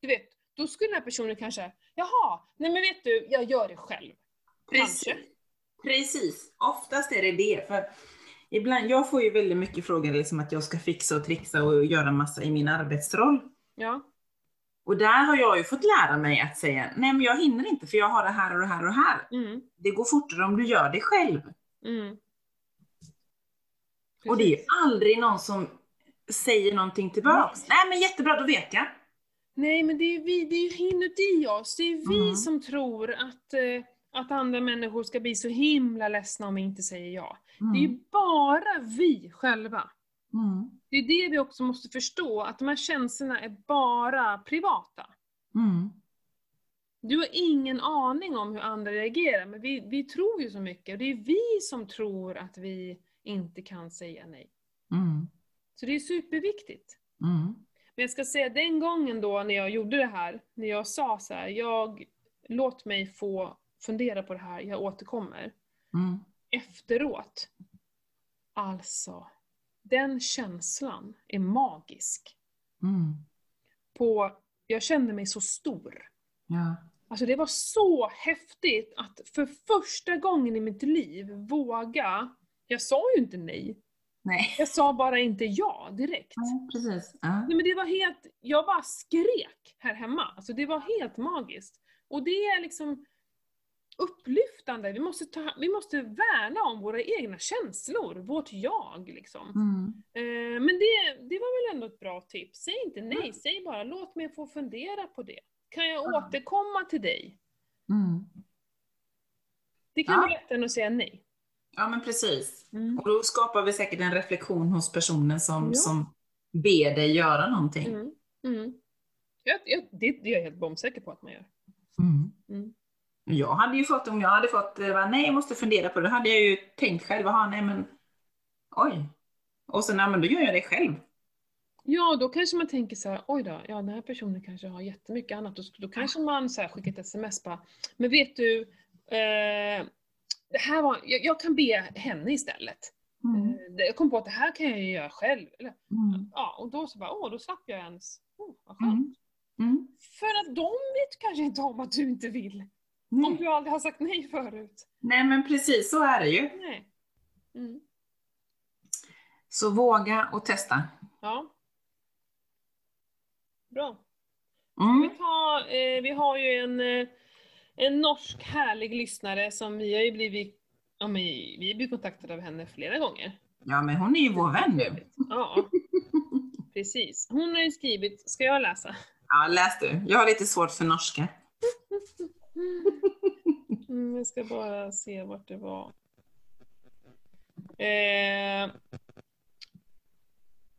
du 0.00 0.08
vet, 0.08 0.28
då 0.56 0.66
skulle 0.66 0.88
den 0.88 0.94
här 0.94 1.04
personen 1.04 1.36
kanske, 1.36 1.72
jaha, 1.94 2.40
nej 2.56 2.72
men 2.72 2.82
vet 2.82 3.04
du, 3.04 3.26
jag 3.30 3.44
gör 3.44 3.68
det 3.68 3.76
själv. 3.76 4.12
Precis. 4.70 5.04
Kanske. 5.04 5.22
Precis. 5.82 6.52
Oftast 6.58 7.12
är 7.12 7.22
det 7.22 7.32
det. 7.32 7.68
För 7.68 7.84
ibland, 8.50 8.90
jag 8.90 9.10
får 9.10 9.22
ju 9.22 9.30
väldigt 9.30 9.58
mycket 9.58 9.86
frågor 9.86 10.12
liksom 10.12 10.40
att 10.40 10.52
jag 10.52 10.62
ska 10.62 10.78
fixa 10.78 11.16
och 11.16 11.24
trixa 11.24 11.62
och 11.62 11.84
göra 11.84 12.12
massa 12.12 12.42
i 12.42 12.50
min 12.50 12.68
arbetsroll. 12.68 13.40
Ja. 13.74 14.00
Och 14.86 14.96
där 14.96 15.24
har 15.24 15.36
jag 15.36 15.58
ju 15.58 15.64
fått 15.64 15.84
lära 15.84 16.16
mig 16.16 16.40
att 16.40 16.56
säga, 16.58 16.90
nej 16.96 17.12
men 17.12 17.22
jag 17.22 17.40
hinner 17.40 17.66
inte 17.68 17.86
för 17.86 17.96
jag 17.98 18.08
har 18.08 18.22
det 18.24 18.30
här 18.30 18.54
och 18.54 18.60
det 18.60 18.66
här 18.66 18.78
och 18.80 18.86
det 18.86 18.92
här. 18.92 19.28
Mm, 19.30 19.60
Det 19.76 19.90
går 19.90 20.04
fortare 20.04 20.44
om 20.44 20.56
du 20.56 20.64
gör 20.66 20.92
det 20.92 21.00
själv. 21.00 21.40
mm. 21.84 22.16
Och 24.28 24.36
det 24.36 24.44
är 24.44 24.48
ju 24.48 24.64
aldrig 24.84 25.18
någon 25.18 25.38
som 25.38 25.66
säger 26.30 26.74
någonting 26.74 27.10
tillbaks. 27.10 27.68
Nej 27.68 27.88
men 27.88 28.00
jättebra, 28.00 28.40
då 28.40 28.46
vet 28.46 28.72
jag. 28.74 28.86
Nej, 29.54 29.82
men 29.82 29.98
det 29.98 30.04
är, 30.16 30.20
vi, 30.24 30.44
det 30.44 30.56
är 30.56 30.70
ju 30.78 30.88
inuti 30.88 31.46
oss. 31.46 31.76
Det 31.76 31.82
är 31.82 32.08
vi 32.08 32.22
Mm. 32.22 32.34
som 32.36 32.62
tror 32.62 33.12
att, 33.12 33.54
eh, 33.54 33.84
att 34.20 34.30
andra 34.30 34.60
människor 34.60 35.02
ska 35.02 35.20
bli 35.20 35.34
så 35.34 35.48
himla 35.48 36.08
ledsna 36.08 36.46
om 36.48 36.54
vi 36.54 36.62
inte 36.62 36.82
säger 36.82 37.10
ja. 37.14 37.38
Mm. 37.60 37.72
Det 37.72 37.78
är 37.78 37.82
ju 37.82 37.98
bara 38.12 38.78
vi 38.98 39.30
själva. 39.34 39.90
Mm. 40.36 40.70
Det 40.88 40.96
är 40.96 41.02
det 41.02 41.30
vi 41.30 41.38
också 41.38 41.62
måste 41.62 41.88
förstå, 41.88 42.40
att 42.40 42.58
de 42.58 42.68
här 42.68 42.76
känslorna 42.76 43.40
är 43.40 43.48
bara 43.48 44.38
privata. 44.38 45.06
Mm. 45.54 45.90
Du 47.00 47.16
har 47.16 47.28
ingen 47.32 47.80
aning 47.80 48.36
om 48.36 48.52
hur 48.52 48.60
andra 48.60 48.92
reagerar, 48.92 49.46
men 49.46 49.60
vi, 49.60 49.80
vi 49.80 50.04
tror 50.04 50.42
ju 50.42 50.50
så 50.50 50.60
mycket. 50.60 50.92
Och 50.92 50.98
det 50.98 51.10
är 51.10 51.16
vi 51.16 51.60
som 51.60 51.88
tror 51.88 52.36
att 52.36 52.58
vi 52.58 53.00
inte 53.22 53.62
kan 53.62 53.90
säga 53.90 54.26
nej. 54.26 54.50
Mm. 54.92 55.28
Så 55.74 55.86
det 55.86 55.94
är 55.94 56.00
superviktigt. 56.00 56.98
Mm. 57.22 57.44
Men 57.96 58.02
jag 58.02 58.10
ska 58.10 58.24
säga 58.24 58.48
den 58.48 58.80
gången 58.80 59.20
då 59.20 59.42
när 59.42 59.54
jag 59.54 59.70
gjorde 59.70 59.96
det 59.96 60.06
här, 60.06 60.42
när 60.54 60.66
jag 60.66 60.86
sa 60.86 61.18
så 61.18 61.34
här, 61.34 61.48
jag, 61.48 62.04
låt 62.48 62.84
mig 62.84 63.06
få 63.06 63.58
fundera 63.80 64.22
på 64.22 64.32
det 64.32 64.40
här, 64.40 64.60
jag 64.60 64.82
återkommer. 64.82 65.52
Mm. 65.94 66.18
Efteråt, 66.50 67.48
alltså, 68.52 69.26
den 69.90 70.20
känslan 70.20 71.14
är 71.28 71.38
magisk. 71.38 72.36
Mm. 72.82 73.14
På, 73.98 74.38
jag 74.66 74.82
kände 74.82 75.12
mig 75.12 75.26
så 75.26 75.40
stor. 75.40 76.02
Ja. 76.46 76.76
Alltså 77.08 77.26
det 77.26 77.36
var 77.36 77.46
så 77.46 78.08
häftigt 78.08 78.94
att 78.96 79.20
för 79.34 79.46
första 79.46 80.16
gången 80.16 80.56
i 80.56 80.60
mitt 80.60 80.82
liv 80.82 81.30
våga, 81.30 82.36
jag 82.66 82.82
sa 82.82 83.02
ju 83.16 83.22
inte 83.22 83.36
nej, 83.36 83.80
Nej. 84.22 84.54
jag 84.58 84.68
sa 84.68 84.92
bara 84.92 85.18
inte 85.18 85.44
ja 85.44 85.90
direkt. 85.92 86.32
Ja, 86.36 86.68
precis. 86.72 87.18
Ja. 87.22 87.40
Nej 87.40 87.56
men 87.56 87.64
det 87.64 87.74
var 87.74 87.86
helt, 87.86 88.26
jag 88.40 88.66
bara 88.66 88.82
skrek 88.82 89.76
här 89.78 89.94
hemma. 89.94 90.32
Alltså 90.36 90.52
det 90.52 90.66
var 90.66 91.00
helt 91.00 91.16
magiskt. 91.16 91.80
Och 92.08 92.24
det 92.24 92.30
är 92.30 92.60
liksom 92.60 93.04
upplyftande. 93.98 94.92
Vi 94.92 95.00
måste, 95.00 95.24
ta, 95.24 95.54
vi 95.60 95.68
måste 95.68 96.02
värna 96.02 96.60
om 96.62 96.80
våra 96.80 97.02
egna 97.02 97.38
känslor, 97.38 98.14
vårt 98.14 98.52
jag 98.52 99.08
liksom. 99.08 99.48
Mm. 99.50 100.02
Eh, 100.14 100.60
men 100.60 100.78
det, 100.78 101.28
det 101.28 101.38
var 101.38 101.68
väl 101.70 101.74
ändå 101.76 101.86
ett 101.86 102.00
bra 102.00 102.20
tips. 102.20 102.58
Säg 102.58 102.74
inte 102.86 103.00
nej, 103.00 103.32
säg 103.32 103.62
bara 103.64 103.84
låt 103.84 104.16
mig 104.16 104.28
få 104.34 104.46
fundera 104.46 105.06
på 105.06 105.22
det. 105.22 105.40
Kan 105.68 105.88
jag 105.88 106.04
Ja. 106.04 106.26
återkomma 106.28 106.84
till 106.90 107.02
dig? 107.02 107.38
Mm. 107.90 108.24
Det 109.92 110.04
kan 110.04 110.14
Ja. 110.14 110.20
vara 110.20 110.30
lättare 110.30 110.58
än 110.58 110.64
att 110.64 110.70
säga 110.72 110.90
nej. 110.90 111.22
Ja, 111.76 111.88
men 111.88 112.00
precis. 112.04 112.72
Mm. 112.72 112.98
Och 112.98 113.08
då 113.08 113.22
skapar 113.22 113.62
vi 113.62 113.72
säkert 113.72 114.00
en 114.00 114.14
reflektion 114.14 114.68
hos 114.68 114.92
personen 114.92 115.40
som, 115.40 115.66
Ja. 115.66 115.74
som 115.74 116.14
ber 116.52 116.94
dig 116.94 117.12
göra 117.16 117.50
någonting. 117.50 117.86
Mm. 117.86 118.12
Mm. 118.44 118.74
Jag, 119.42 119.60
jag, 119.64 119.88
det, 119.90 120.12
det 120.22 120.28
är 120.28 120.32
jag 120.36 120.42
helt 120.42 120.56
bombsäker 120.56 121.00
på 121.00 121.10
att 121.10 121.22
man 121.22 121.32
gör. 121.32 121.44
Jag 123.28 123.54
hade 123.54 123.76
ju 123.76 123.84
fått, 123.84 124.08
om 124.08 124.20
jag 124.20 124.28
hade 124.28 124.48
fått, 124.48 124.78
eh, 124.78 125.10
nej 125.10 125.24
jag 125.24 125.34
måste 125.34 125.54
fundera 125.54 125.88
på 125.88 126.00
det, 126.00 126.08
då 126.08 126.10
hade 126.14 126.28
jag 126.28 126.40
ju 126.40 126.56
tänkt 126.56 127.04
själv, 127.04 127.26
aha, 127.26 127.46
nej 127.50 127.62
men, 127.62 127.86
oj. 128.76 129.04
Och 129.66 129.84
sen, 129.84 129.96
nej 129.96 130.10
men 130.10 130.20
då 130.20 130.26
gör 130.26 130.40
jag 130.40 130.54
det 130.54 130.62
själv. 130.62 130.94
Ja, 131.84 132.16
då 132.20 132.28
kanske 132.28 132.56
man 132.56 132.68
tänker 132.68 132.96
så 132.96 133.08
här, 133.08 133.20
oj 133.26 133.42
då, 133.42 133.60
ja 133.68 133.76
den 133.76 133.88
här 133.88 134.02
personen 134.02 134.42
kanske 134.42 134.68
har 134.68 134.80
jättemycket 134.80 135.38
annat. 135.38 135.56
Då, 135.56 135.62
då 135.78 135.88
kanske 135.88 136.20
man 136.20 136.50
så 136.50 136.60
här 136.60 136.68
skickar 136.68 136.90
ett 136.90 136.98
sms 136.98 137.42
bara, 137.42 137.60
men 137.96 138.10
vet 138.10 138.36
du, 138.36 138.60
eh, 139.06 139.86
det 140.50 140.58
här 140.58 140.82
var, 140.82 140.98
jag, 141.04 141.24
jag 141.24 141.40
kan 141.40 141.54
be 141.54 141.90
henne 141.94 142.32
istället. 142.32 142.78
Mm. 143.24 143.48
Eh, 143.48 143.84
jag 143.86 143.96
kom 143.96 144.10
på 144.10 144.18
att 144.18 144.24
det 144.24 144.30
här 144.30 144.54
kan 144.54 144.70
jag 144.70 144.78
ju 144.80 144.90
göra 144.90 145.10
själv. 145.10 145.46
Eller, 145.58 145.74
Mm. 145.90 146.30
ja, 146.34 146.56
och 146.58 146.70
då 146.70 146.86
så 146.86 146.98
bara, 146.98 147.12
åh, 147.12 147.30
då 147.30 147.38
slapp 147.38 147.62
jag 147.66 147.78
ens. 147.78 148.20
Oh, 148.36 148.54
vad 148.66 148.76
skönt. 148.78 148.92
Mm. 148.92 149.70
Mm. 149.70 149.88
För 150.20 150.26
att 150.50 150.56
de 150.56 150.70
vet 150.70 151.18
kanske 151.18 151.42
inte 151.42 151.60
om 151.62 151.80
att 151.80 151.92
du 151.92 152.02
inte 152.02 152.28
vill. 152.28 152.64
Om 153.10 153.20
Nej. 153.20 153.36
du 153.38 153.46
aldrig 153.46 153.72
har 153.72 153.80
sagt 153.80 154.00
nej 154.00 154.28
förut. 154.28 154.88
nej 155.00 155.24
men 155.24 155.48
precis, 155.48 155.90
så 155.90 156.02
är 156.02 156.20
det 156.20 156.28
ju. 156.28 156.42
Nej. 156.42 156.88
Mm. 157.54 157.80
Så 159.48 159.70
våga 159.70 160.28
och 160.32 160.44
testa. 160.44 160.82
Ja. 161.20 161.52
Bra. 163.68 163.96
Mm. 164.80 165.02
Vi, 165.02 165.08
tar, 165.08 165.60
eh, 165.60 166.02
vi 166.02 166.10
har 166.10 166.36
ju 166.38 166.50
en, 166.58 166.80
eh, 166.80 167.08
en 167.76 168.00
norsk 168.00 168.42
härlig 168.42 168.94
lyssnare 168.94 169.50
som 169.50 169.78
vi 169.78 169.94
har 169.94 170.02
ju 170.02 170.12
blivit, 170.12 170.60
ja, 170.98 171.06
men 171.08 171.22
vi 171.22 171.56
blivit 171.74 171.90
kontaktade 171.90 172.34
av 172.34 172.40
henne 172.40 172.66
flera 172.66 172.98
gånger. 172.98 173.38
Ja 173.64 173.82
men 173.82 173.96
hon 173.96 174.16
är 174.16 174.20
ju 174.20 174.32
vår 174.32 174.52
vän 174.52 174.76
nu. 174.76 175.06
Ja, 175.28 175.68
precis. 176.74 177.28
Hon 177.30 177.54
har 177.54 177.62
ju 177.62 177.70
skrivit, 177.70 178.30
ska 178.30 178.44
jag 178.44 178.62
läsa? 178.62 178.96
Ja, 179.28 179.46
läs 179.52 179.78
du. 179.80 180.04
Jag 180.08 180.18
har 180.18 180.26
lite 180.26 180.46
svårt 180.46 180.70
för 180.70 180.84
norska. 180.84 181.28
Mm, 183.88 184.16
jag 184.16 184.26
ska 184.26 184.44
bara 184.44 184.92
se 184.92 185.22
vart 185.22 185.48
det 185.48 185.56
var. 185.56 185.92
Eh, 187.78 188.70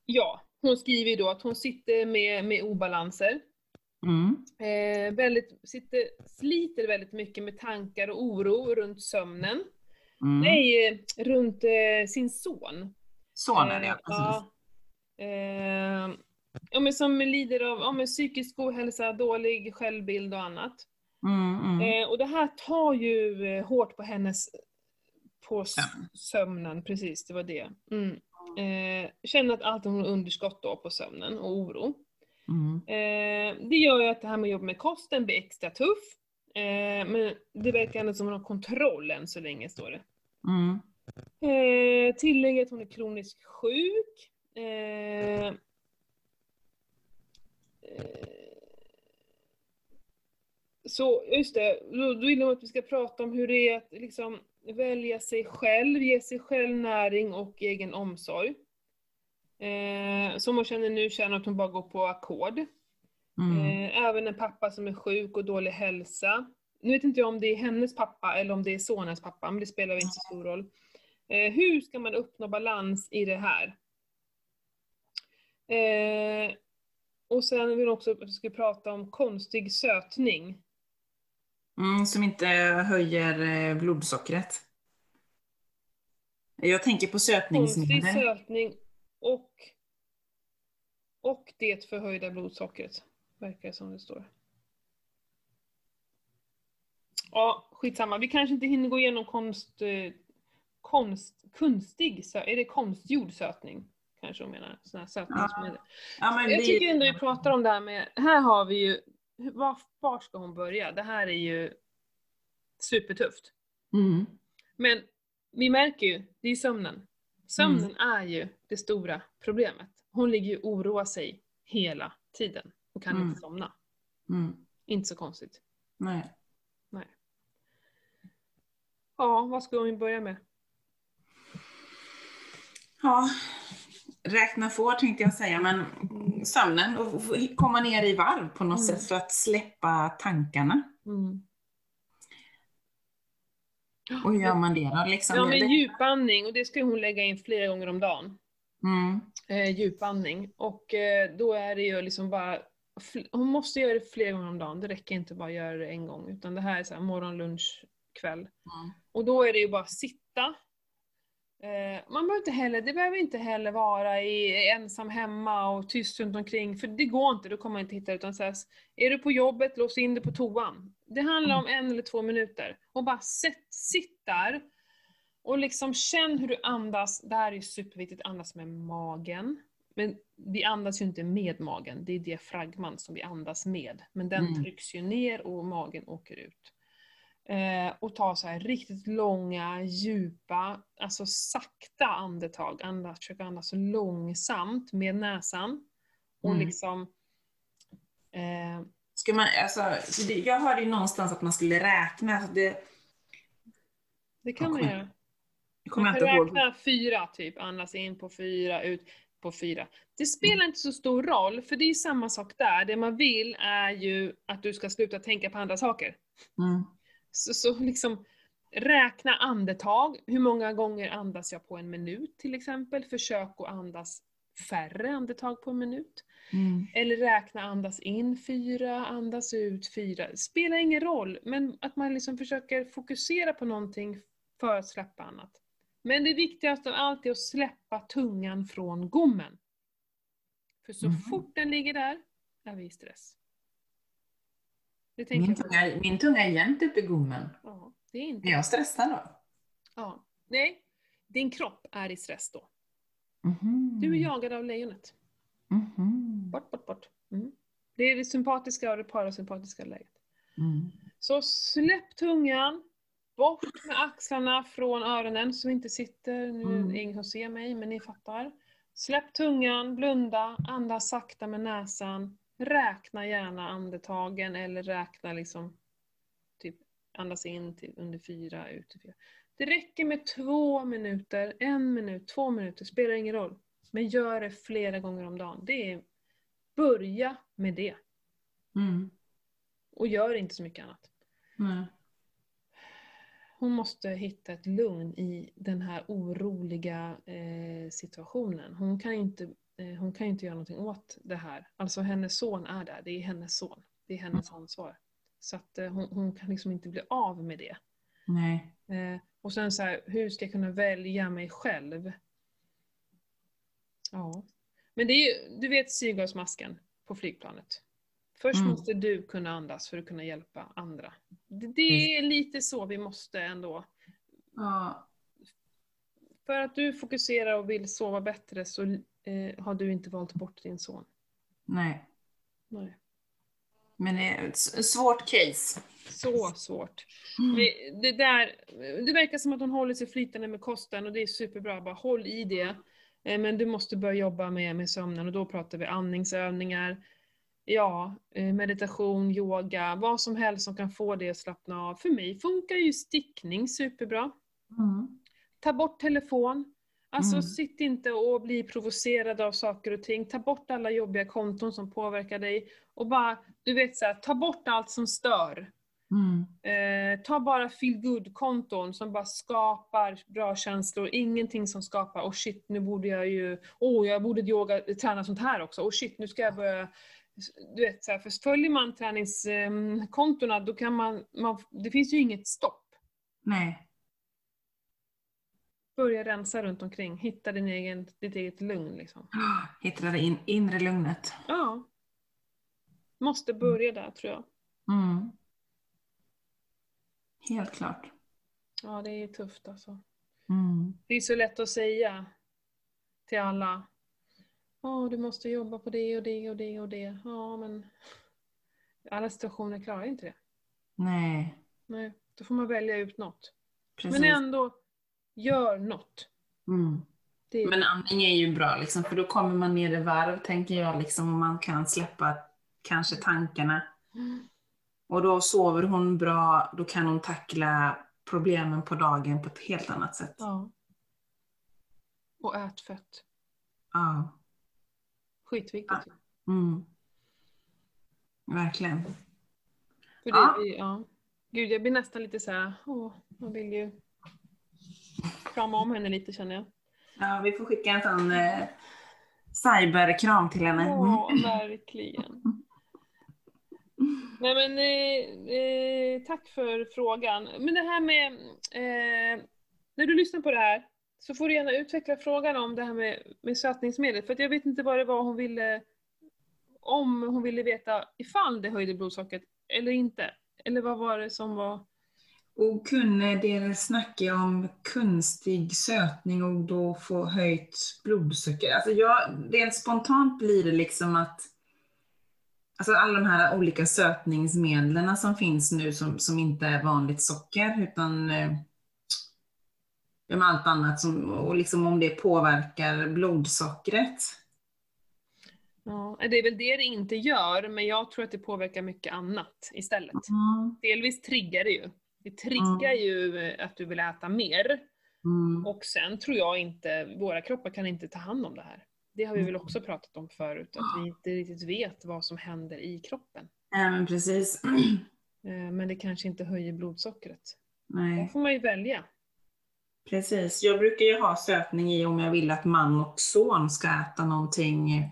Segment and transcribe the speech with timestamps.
[0.05, 3.41] ja, hon skriver ju då att hon sitter med, med obalanser.
[4.05, 4.45] Mm.
[4.59, 9.63] Eh, väldigt, sitter, sliter väldigt mycket med tankar och oro runt sömnen.
[10.21, 10.39] Mm.
[10.41, 12.95] Nej, runt eh, sin son.
[13.33, 13.93] Son är det, ja.
[13.93, 14.51] Eh, Precis.
[15.17, 16.09] Eh,
[16.71, 20.75] ja, men som lider av ja, men psykisk ohälsa, dålig självbild och annat.
[21.23, 21.81] Mm, mm.
[21.81, 24.49] Eh, och det här tar ju eh, hårt på hennes
[25.49, 25.65] på
[26.13, 27.69] sömnen, precis det var det.
[27.91, 28.19] Mm.
[28.57, 31.93] Eh, känner att allt hon underskott då på sömnen och oro.
[32.47, 32.81] Mm.
[32.87, 36.17] Eh, det gör ju att det här med att jobba med kosten blir extra tuff.
[36.55, 40.01] Eh, men det verkar ändå som att hon har kontroll än så länge, står det.
[40.47, 40.79] Mm.
[42.17, 44.31] Tillägger att hon är kroniskt sjuk.
[50.87, 53.87] Så just det, då vill de att vi ska prata om hur det är att
[53.91, 54.39] liksom
[54.73, 58.55] välja sig själv, ge sig själv näring och egen omsorg.
[59.59, 62.59] Eh, som hon känner nu känner att hon bara går på ackord.
[63.37, 63.59] Mm.
[63.59, 66.47] Eh, även en pappa som är sjuk och dålig hälsa.
[66.81, 69.51] Nu vet inte jag om det är hennes pappa eller om det är sonens pappa,
[69.51, 70.59] men det spelar inte så stor roll.
[71.29, 73.77] Eh, hur ska man uppnå balans i det här?
[75.67, 76.53] Eh,
[77.27, 80.61] och sen vill hon också att vi ska prata om konstig sötning.
[81.77, 82.45] Mm, som inte
[82.87, 84.61] höjer eh, blodsockret.
[86.55, 88.13] Jag tänker på Konstig sötningsmedel.
[88.13, 88.73] sötning
[89.19, 89.51] och,
[91.21, 93.03] och det förhöjda blodsockret.
[93.39, 94.31] Verkar det som det står.
[97.31, 98.17] Ja, skitsamma.
[98.17, 100.13] Vi kanske inte hinner gå igenom konst, eh,
[100.81, 103.87] konst, kunstig, sö- är det konstgjord sötning?
[104.21, 105.77] Kanske hon menar, sådana här sötningsmedel.
[106.19, 109.01] Ja, men Jag tycker ändå vi pratar om det här med, här har vi ju,
[109.37, 110.91] var, var ska hon börja?
[110.91, 111.73] Det här är ju
[112.79, 113.53] supertufft.
[113.93, 114.25] Mm.
[114.75, 115.01] Men
[115.51, 117.07] vi märker ju, det är sömnen.
[117.47, 119.89] Sömnen är ju det stora problemet.
[120.11, 123.27] Hon ligger ju och oroar sig hela tiden och kan Mm.
[123.27, 123.73] inte somna.
[124.29, 124.65] Mm.
[124.85, 125.61] Inte så konstigt.
[125.97, 126.33] Nej.
[129.17, 130.35] Ja, vad ska vi börja med?
[133.01, 133.29] Ja,
[134.27, 135.85] räkna får tänkte jag säga, men
[136.45, 137.21] sömnen och
[137.55, 138.87] komma ner i varv på något Mm.
[138.87, 140.83] sätt för att släppa tankarna.
[141.05, 141.41] Mm.
[144.25, 145.05] Och hur gör man det då?
[145.07, 148.37] Liksom, Ja, men djupandning, och det ska hon lägga in flera gånger om dagen.
[148.83, 149.19] Mm.
[149.47, 150.51] Eh, djupandning.
[150.57, 152.59] Och eh, då är det ju liksom bara,
[153.31, 154.79] hon måste göra det flera gånger om dagen.
[154.79, 156.29] Det räcker inte bara att göra det en gång.
[156.29, 157.85] Utan det här är så här morgon, lunch,
[158.21, 158.39] kväll.
[158.39, 158.49] Mm.
[159.11, 160.55] Och då är det ju bara sitta.
[161.63, 166.19] Eh, man behöver inte heller, det behöver inte heller vara i, ensam hemma och tyst
[166.19, 168.53] runt omkring, för det går inte, då kommer man inte hitta utan så här,
[168.95, 170.93] är du på jobbet, lås in dig på toan.
[171.05, 172.77] Det handlar om en eller två minuter.
[172.93, 174.61] Och bara sätt, sitt där
[175.43, 177.21] och liksom känn hur du andas.
[177.21, 179.61] Det här är superviktigt, andas med magen.
[179.95, 184.01] Men vi andas ju inte med magen, det är diafragman som vi andas med.
[184.13, 184.63] Men den Mm.
[184.63, 186.73] trycks ju ner och magen åker ut.
[187.49, 192.81] Eh, och ta så här riktigt långa, djupa, alltså sakta andetag.
[192.83, 195.83] Andas, försöka andas långsamt med näsan.
[196.41, 196.65] Och Mm.
[196.65, 197.01] liksom...
[198.31, 199.81] Eh, Ska man, alltså,
[200.29, 202.33] jag hörde ju någonstans att man skulle räkna.
[202.37, 202.83] Alltså det,
[204.43, 205.09] det kan man göra.
[205.83, 206.47] jag kommer Man inte kan ihåg.
[206.47, 207.57] räkna fyra, typ.
[207.57, 209.09] Andas in på fyra, ut
[209.41, 209.87] på fyra.
[210.17, 212.85] Det spelar inte så stor roll, för det är samma sak där.
[212.85, 216.15] Det man vill är ju att du ska sluta tänka på andra saker.
[216.57, 216.83] Mm.
[217.37, 218.25] Så, så liksom,
[218.71, 220.17] räkna andetag.
[220.27, 223.03] Hur många gånger andas jag på en minut till exempel?
[223.05, 224.21] Försök att andas
[224.69, 226.23] färre andetag på en minut.
[226.53, 226.87] Mm.
[226.95, 230.35] Eller räkna andas in fyra, andas ut fyra.
[230.35, 234.21] Spelar ingen roll, men att man liksom försöker fokusera på någonting
[234.59, 235.51] för att släppa annat.
[236.03, 239.57] Men det viktigaste av allt är att släppa tungan från gommen.
[240.85, 241.17] För så Mhm.
[241.21, 242.21] fort den ligger där
[242.63, 243.36] är vi i stress.
[245.29, 245.61] Min, på.
[245.63, 247.49] tunga, min tunga är jämt uppe i gommen.
[247.63, 249.29] Ja, det är inte Är jag stressad då?
[249.95, 250.25] Ja.
[250.49, 250.81] Nej,
[251.27, 252.69] din kropp är i stress då.
[253.43, 253.99] Mhm.
[254.01, 255.13] Du är jagad av lejonet.
[255.69, 256.51] Mhm.
[256.51, 257.05] Bort, bort, bort.
[257.31, 257.51] Mm.
[257.95, 260.11] Det är det sympatiska och det parasympatiska läget.
[260.57, 260.91] Mm.
[261.19, 262.83] Så släpp tungan,
[263.37, 266.51] bort med axlarna från öronen som inte sitter.
[266.51, 266.89] Nu är Mm.
[266.89, 268.51] det ingen som ser mig, men ni fattar.
[268.93, 272.37] Släpp tungan, blunda, andas sakta med näsan.
[272.57, 275.77] Räkna gärna andetagen eller räkna liksom
[276.59, 276.75] typ
[277.13, 279.13] andas in till under fyra, ut till fyra.
[279.55, 283.59] Det räcker med två minuter, en minut, två minuter, spelar ingen roll.
[283.91, 285.59] Men gör det flera gånger om dagen.
[285.65, 286.03] Det är,
[286.75, 287.95] börja med det.
[288.75, 289.09] Mm.
[289.91, 291.11] Och gör inte så mycket annat.
[291.55, 291.85] Nej.
[293.59, 298.73] Hon måste hitta ett lugn i den här oroliga eh, situationen.
[298.73, 299.49] Hon kan, inte,
[299.83, 301.67] hon kan inte göra någonting åt det här.
[301.77, 303.83] Alltså hennes son är där, det är hennes son.
[304.05, 304.97] Det är hennes ansvar.
[305.39, 307.77] Så att eh, hon, hon kan liksom inte bli av med det.
[308.27, 308.73] Nej.
[308.97, 312.11] Eh, och sen så här, hur ska jag kunna välja mig själv?
[314.11, 314.43] Ja.
[314.93, 317.83] Men det är ju, du vet syrgasmasken på flygplanet.
[318.41, 318.69] Först Mm.
[318.69, 321.13] måste du kunna andas för att kunna hjälpa andra.
[321.47, 323.85] Det, det är lite så vi måste ändå.
[324.55, 325.07] Ja.
[326.45, 328.97] För att du fokuserar och vill sova bättre så
[329.27, 331.05] eh, har du inte valt bort din son.
[331.65, 332.05] Nej.
[332.67, 332.97] Nej.
[333.95, 335.81] Men det är ett svårt case.
[336.09, 337.05] Så svårt.
[337.39, 337.55] Mm.
[337.55, 338.55] Det, det, där,
[339.05, 341.81] det verkar som att hon håller sig flytande med kosten och det är superbra.
[341.81, 342.75] Bara håll i det.
[343.23, 347.03] Eh, Men du måste börja jobba med, med sömnen och då pratar vi andningsövningar,
[347.65, 351.95] ja, eh, meditation, yoga, vad som helst som kan få dig att slappna av.
[351.95, 354.31] För mig funkar ju stickning superbra.
[354.77, 355.19] Mm.
[355.59, 356.73] Ta bort telefon.
[357.09, 357.41] Alltså Mm.
[357.41, 360.25] sitt inte och bli provocerad av saker och ting.
[360.25, 362.67] Ta bort alla jobbiga konton som påverkar dig.
[362.95, 365.71] Och bara, du vet så här, ta bort allt som stör.
[366.11, 366.45] Mm.
[366.63, 371.09] Eh, ta bara feel good konton som bara skapar bra känslor.
[371.11, 375.39] Ingenting som skapar, oh shit nu borde jag ju, oh jag borde yoga, träna sånt
[375.39, 375.81] här också.
[375.81, 376.87] Oh shit nu ska jag börja
[377.75, 382.19] du vet, så här, för följer man träningskontona då kan man, man, det finns ju
[382.19, 382.83] inget stopp.
[383.43, 383.86] Nej.
[385.97, 389.27] Börja rensa runt omkring, hitta din egen, ditt eget lugn liksom.
[389.81, 391.33] Hittade det in, inre lugnet.
[391.47, 391.83] Ja.
[393.17, 394.43] Måste börja där tror jag.
[394.95, 395.31] Mm.
[397.49, 398.11] Helt klart.
[398.83, 399.99] Ja det är tufft alltså.
[400.49, 400.93] Mm.
[401.07, 402.25] Det är så lätt att säga
[403.25, 403.87] till alla.
[404.81, 407.19] Ja, du måste jobba på det och det och det och det.
[407.23, 407.85] Ja, men
[409.11, 410.33] alla situationer klarar inte det.
[410.95, 413.53] Nej, Nej, då får man välja ut något.
[413.95, 414.19] precis.
[414.19, 414.75] Men ändå,
[415.37, 416.29] gör något.
[416.67, 417.01] Mm.
[417.49, 420.75] Det Men andning är ju bra, liksom, för då kommer man ner i varv, tänker
[420.75, 422.37] jag, liksom, och man kan släppa
[422.81, 423.81] kanske tankarna.
[424.15, 424.47] Mm.
[425.07, 427.97] Och då sover hon bra, då kan hon tackla
[428.29, 430.35] problemen på dagen på ett helt annat sätt.
[430.37, 430.69] Ja.
[432.41, 433.23] Och ät fett.
[433.93, 434.29] Ja.
[435.45, 436.07] Skitviktigt.
[436.47, 436.85] Mm.
[438.45, 439.03] Verkligen.
[440.23, 440.55] För det, Ja.
[440.77, 441.03] ja.
[441.51, 443.91] Gud, jag blir nästan lite så här, åh, jag vill ju
[445.53, 446.65] krama om henne lite känner jag.
[447.19, 448.63] Ja, vi får skicka en sån eh,
[449.63, 450.83] cyberkram till henne.
[450.83, 452.41] Ja, verkligen.
[454.39, 457.43] Nej men, eh, eh, tack för frågan.
[457.59, 458.33] Men det här med,
[458.71, 459.43] eh,
[459.95, 460.85] när du lyssnar på det här,
[461.19, 464.65] så får du gärna utveckla frågan om det här med, med sötningsmedel, för jag vet
[464.65, 465.81] inte vad det var hon ville,
[466.79, 470.33] om hon ville veta ifall det höjde blodsockret eller inte.
[470.65, 471.85] Eller vad var det som var?
[472.57, 478.73] Och kunde det snacka om kunstig sötning och då få höjt blodsocker?
[478.75, 479.19] Alltså jag,
[479.51, 481.41] rent spontant blir det liksom att
[482.79, 487.81] Alltså alla de här olika sötningsmedlen som finns nu som, som inte är vanligt socker
[487.83, 488.51] utan eh,
[490.27, 494.21] med allt annat som, och liksom om det påverkar blodsockret.
[495.83, 499.13] Ja, det är väl det det inte gör, men jag tror att det påverkar mycket
[499.13, 500.29] annat istället.
[500.29, 500.75] Mm.
[500.81, 501.89] Delvis triggar det ju.
[502.29, 504.79] Det triggar ju eh, att du vill äta mer.
[505.25, 505.67] Mm.
[505.67, 508.83] Och sen tror jag inte, våra kroppar kan inte ta hand om det här.
[509.13, 509.61] Det har vi väl Mm.
[509.61, 513.47] också pratat om förut, att vi inte riktigt vet vad som händer i kroppen.
[513.71, 514.61] Ja, men precis.
[514.63, 517.41] Eh, Men det kanske inte höjer blodsockret.
[517.89, 519.03] Nej, får man ju välja.
[520.09, 520.63] precis.
[520.63, 524.25] Jag brukar ju ha sötning i om jag vill att man och son ska äta
[524.25, 525.03] någonting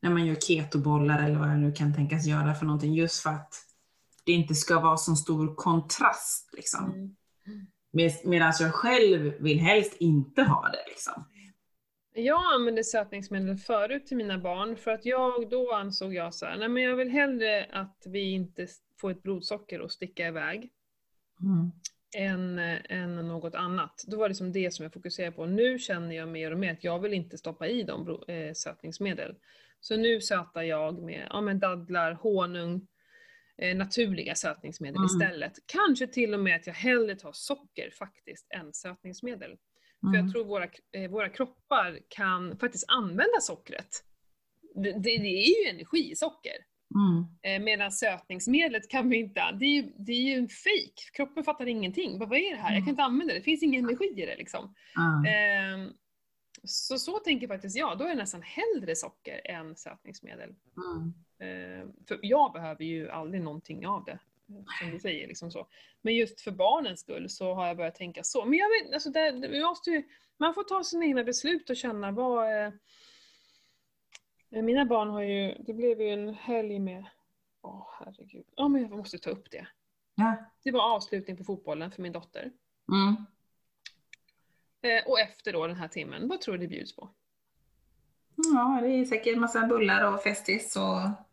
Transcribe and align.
när 0.00 0.10
man 0.10 0.26
gör 0.26 0.34
ketobollar 0.34 1.22
eller 1.24 1.38
vad 1.38 1.48
jag 1.48 1.58
nu 1.58 1.72
kan 1.72 1.94
tänkas 1.94 2.26
göra 2.26 2.54
för 2.54 2.66
någonting. 2.66 2.94
Just 2.94 3.22
för 3.22 3.30
att 3.30 3.54
det 4.24 4.32
inte 4.32 4.54
ska 4.54 4.80
vara 4.80 4.96
så 4.96 5.14
stor 5.14 5.54
kontrast. 5.54 6.50
Liksom. 6.52 6.90
Mm. 6.90 7.16
Med, 7.92 8.12
medan 8.24 8.52
jag 8.60 8.74
själv 8.74 9.32
vill 9.40 9.58
helst 9.58 9.96
inte 10.00 10.42
ha 10.42 10.68
det. 10.68 10.84
Liksom. 10.88 11.24
Jag 12.16 12.54
använde 12.54 12.84
sötningsmedel 12.84 13.56
förut 13.56 14.06
till 14.06 14.16
mina 14.16 14.38
barn 14.38 14.76
för 14.76 14.90
att 14.90 15.04
jag, 15.04 15.50
då 15.50 15.72
ansåg 15.72 16.14
jag 16.14 16.34
så 16.34 16.46
här, 16.46 16.56
nej 16.58 16.68
men 16.68 16.82
jag 16.82 16.96
vill 16.96 17.10
hellre 17.10 17.68
att 17.72 18.02
vi 18.06 18.32
inte 18.32 18.66
får 19.00 19.10
ett 19.10 19.22
blodsocker 19.22 19.80
och 19.80 19.92
sticka 19.92 20.28
iväg 20.28 20.70
Mm. 21.40 21.70
än, 22.16 22.58
än 22.88 23.28
något 23.28 23.54
annat. 23.54 24.04
Då 24.06 24.16
var 24.16 24.28
det 24.28 24.34
som 24.34 24.52
det 24.52 24.74
som 24.74 24.82
jag 24.82 24.92
fokuserade 24.92 25.36
på. 25.36 25.46
Nu 25.46 25.78
känner 25.78 26.16
jag 26.16 26.28
mer 26.28 26.52
och 26.52 26.58
mer 26.58 26.72
att 26.72 26.84
jag 26.84 26.98
vill 26.98 27.12
inte 27.12 27.38
stoppa 27.38 27.68
i 27.68 27.82
dem 27.82 28.24
eh, 28.28 28.52
sötningsmedel. 28.52 29.34
Så 29.80 29.96
nu 29.96 30.20
sötar 30.20 30.62
jag 30.62 31.02
med, 31.02 31.26
ja, 31.30 31.40
med 31.40 31.56
dadlar, 31.56 32.12
honung, 32.12 32.86
naturliga 33.58 34.34
sötningsmedel 34.34 34.96
Mm. 34.96 35.06
istället. 35.06 35.52
Kanske 35.66 36.06
till 36.06 36.34
och 36.34 36.40
med 36.40 36.56
att 36.56 36.66
jag 36.66 36.74
hellre 36.74 37.16
tar 37.16 37.32
socker 37.32 37.90
faktiskt 37.98 38.46
än 38.54 38.72
sötningsmedel. 38.74 39.50
För 40.00 40.06
jag 40.14 40.20
Mm. 40.20 40.32
tror 40.32 40.44
våra, 40.44 40.68
eh, 40.92 41.10
våra 41.10 41.28
kroppar 41.28 41.98
kan 42.08 42.58
faktiskt 42.58 42.84
använda 42.88 43.40
sockret. 43.40 43.88
Det, 44.74 44.92
det, 44.92 44.98
det 45.18 45.28
är 45.28 45.64
ju 45.64 45.70
energisocker. 45.70 46.56
Mm. 46.94 47.24
Eh, 47.60 47.64
medan 47.64 47.92
sötningsmedlet 47.92 48.90
kan 48.90 49.08
vi 49.08 49.16
inte, 49.16 49.52
det 49.60 49.64
är 49.64 49.82
ju, 49.82 49.92
det 49.98 50.12
är 50.12 50.22
ju 50.22 50.34
en 50.34 50.48
fejk. 50.48 50.94
Kroppen 51.12 51.44
fattar 51.44 51.66
ingenting. 51.66 52.18
Vad 52.18 52.32
är 52.32 52.50
det 52.56 52.60
här? 52.62 52.74
Jag 52.74 52.82
kan 52.82 52.88
inte 52.88 53.02
använda 53.02 53.32
det, 53.34 53.38
det 53.40 53.44
finns 53.44 53.62
ingen 53.62 53.84
energi 53.84 54.14
i 54.16 54.26
det 54.26 54.36
liksom. 54.36 54.74
Ja. 54.94 55.26
Ehm, 55.30 55.92
så 56.64 56.98
så 56.98 57.18
tänker 57.18 57.48
faktiskt 57.48 57.76
jag, 57.76 57.98
då 57.98 58.04
är 58.04 58.08
det 58.08 58.14
nästan 58.14 58.42
hellre 58.42 58.96
socker 58.96 59.40
än 59.44 59.76
sötningsmedel. 59.76 60.48
Mm. 60.50 61.14
Ehm, 61.44 61.92
för 62.08 62.18
jag 62.22 62.52
behöver 62.52 62.84
ju 62.84 63.10
aldrig 63.10 63.42
någonting 63.42 63.86
av 63.86 64.04
det. 64.04 64.18
Som 64.80 64.90
du 64.90 65.00
säger, 65.00 65.28
liksom 65.28 65.50
så. 65.50 65.66
Men 66.02 66.14
just 66.14 66.40
för 66.40 66.50
barnens 66.50 67.00
skull 67.00 67.30
så 67.30 67.54
har 67.54 67.66
jag 67.66 67.76
börjat 67.76 67.94
tänka 67.94 68.24
så. 68.24 68.44
Men 68.44 68.58
jag 68.58 68.68
vet, 68.68 68.94
alltså 68.94 69.10
det, 69.10 69.48
vi 69.48 69.64
måste 69.64 69.90
ju, 69.90 70.02
man 70.36 70.54
får 70.54 70.64
ta 70.64 70.84
sina 70.84 71.04
egna 71.04 71.24
beslut 71.24 71.70
och 71.70 71.76
känna 71.76 72.10
vad... 72.10 72.64
Eh, 72.64 72.72
mina 74.50 74.84
barn 74.84 75.10
har 75.10 75.22
ju, 75.22 75.54
det 75.58 75.74
blev 75.74 76.00
ju 76.00 76.08
en 76.08 76.34
helg 76.34 76.78
med, 76.78 77.04
åh 77.62 77.88
herregud, 77.98 78.46
ja 78.56 78.68
men 78.68 78.82
jag 78.82 78.90
måste 78.90 79.18
ta 79.18 79.30
upp 79.30 79.50
det. 79.50 79.66
Ja. 80.14 80.36
Det 80.62 80.70
var 80.70 80.94
avslutning 80.94 81.36
på 81.36 81.44
fotbollen 81.44 81.90
för 81.90 82.02
min 82.02 82.12
dotter. 82.12 82.52
Mm. 82.92 83.16
Eh, 84.82 85.10
och 85.10 85.20
efter 85.20 85.52
då 85.52 85.66
den 85.66 85.76
här 85.76 85.88
timmen, 85.88 86.28
vad 86.28 86.40
tror 86.40 86.54
du 86.54 86.60
det 86.60 86.68
bjuds 86.68 86.96
på? 86.96 87.10
ja, 88.36 88.78
det 88.82 88.88
är 88.88 89.04
säkert 89.04 89.38
massa 89.38 89.66
bullar 89.66 90.14
och 90.14 90.22
festis 90.22 90.76
och... 90.76 91.23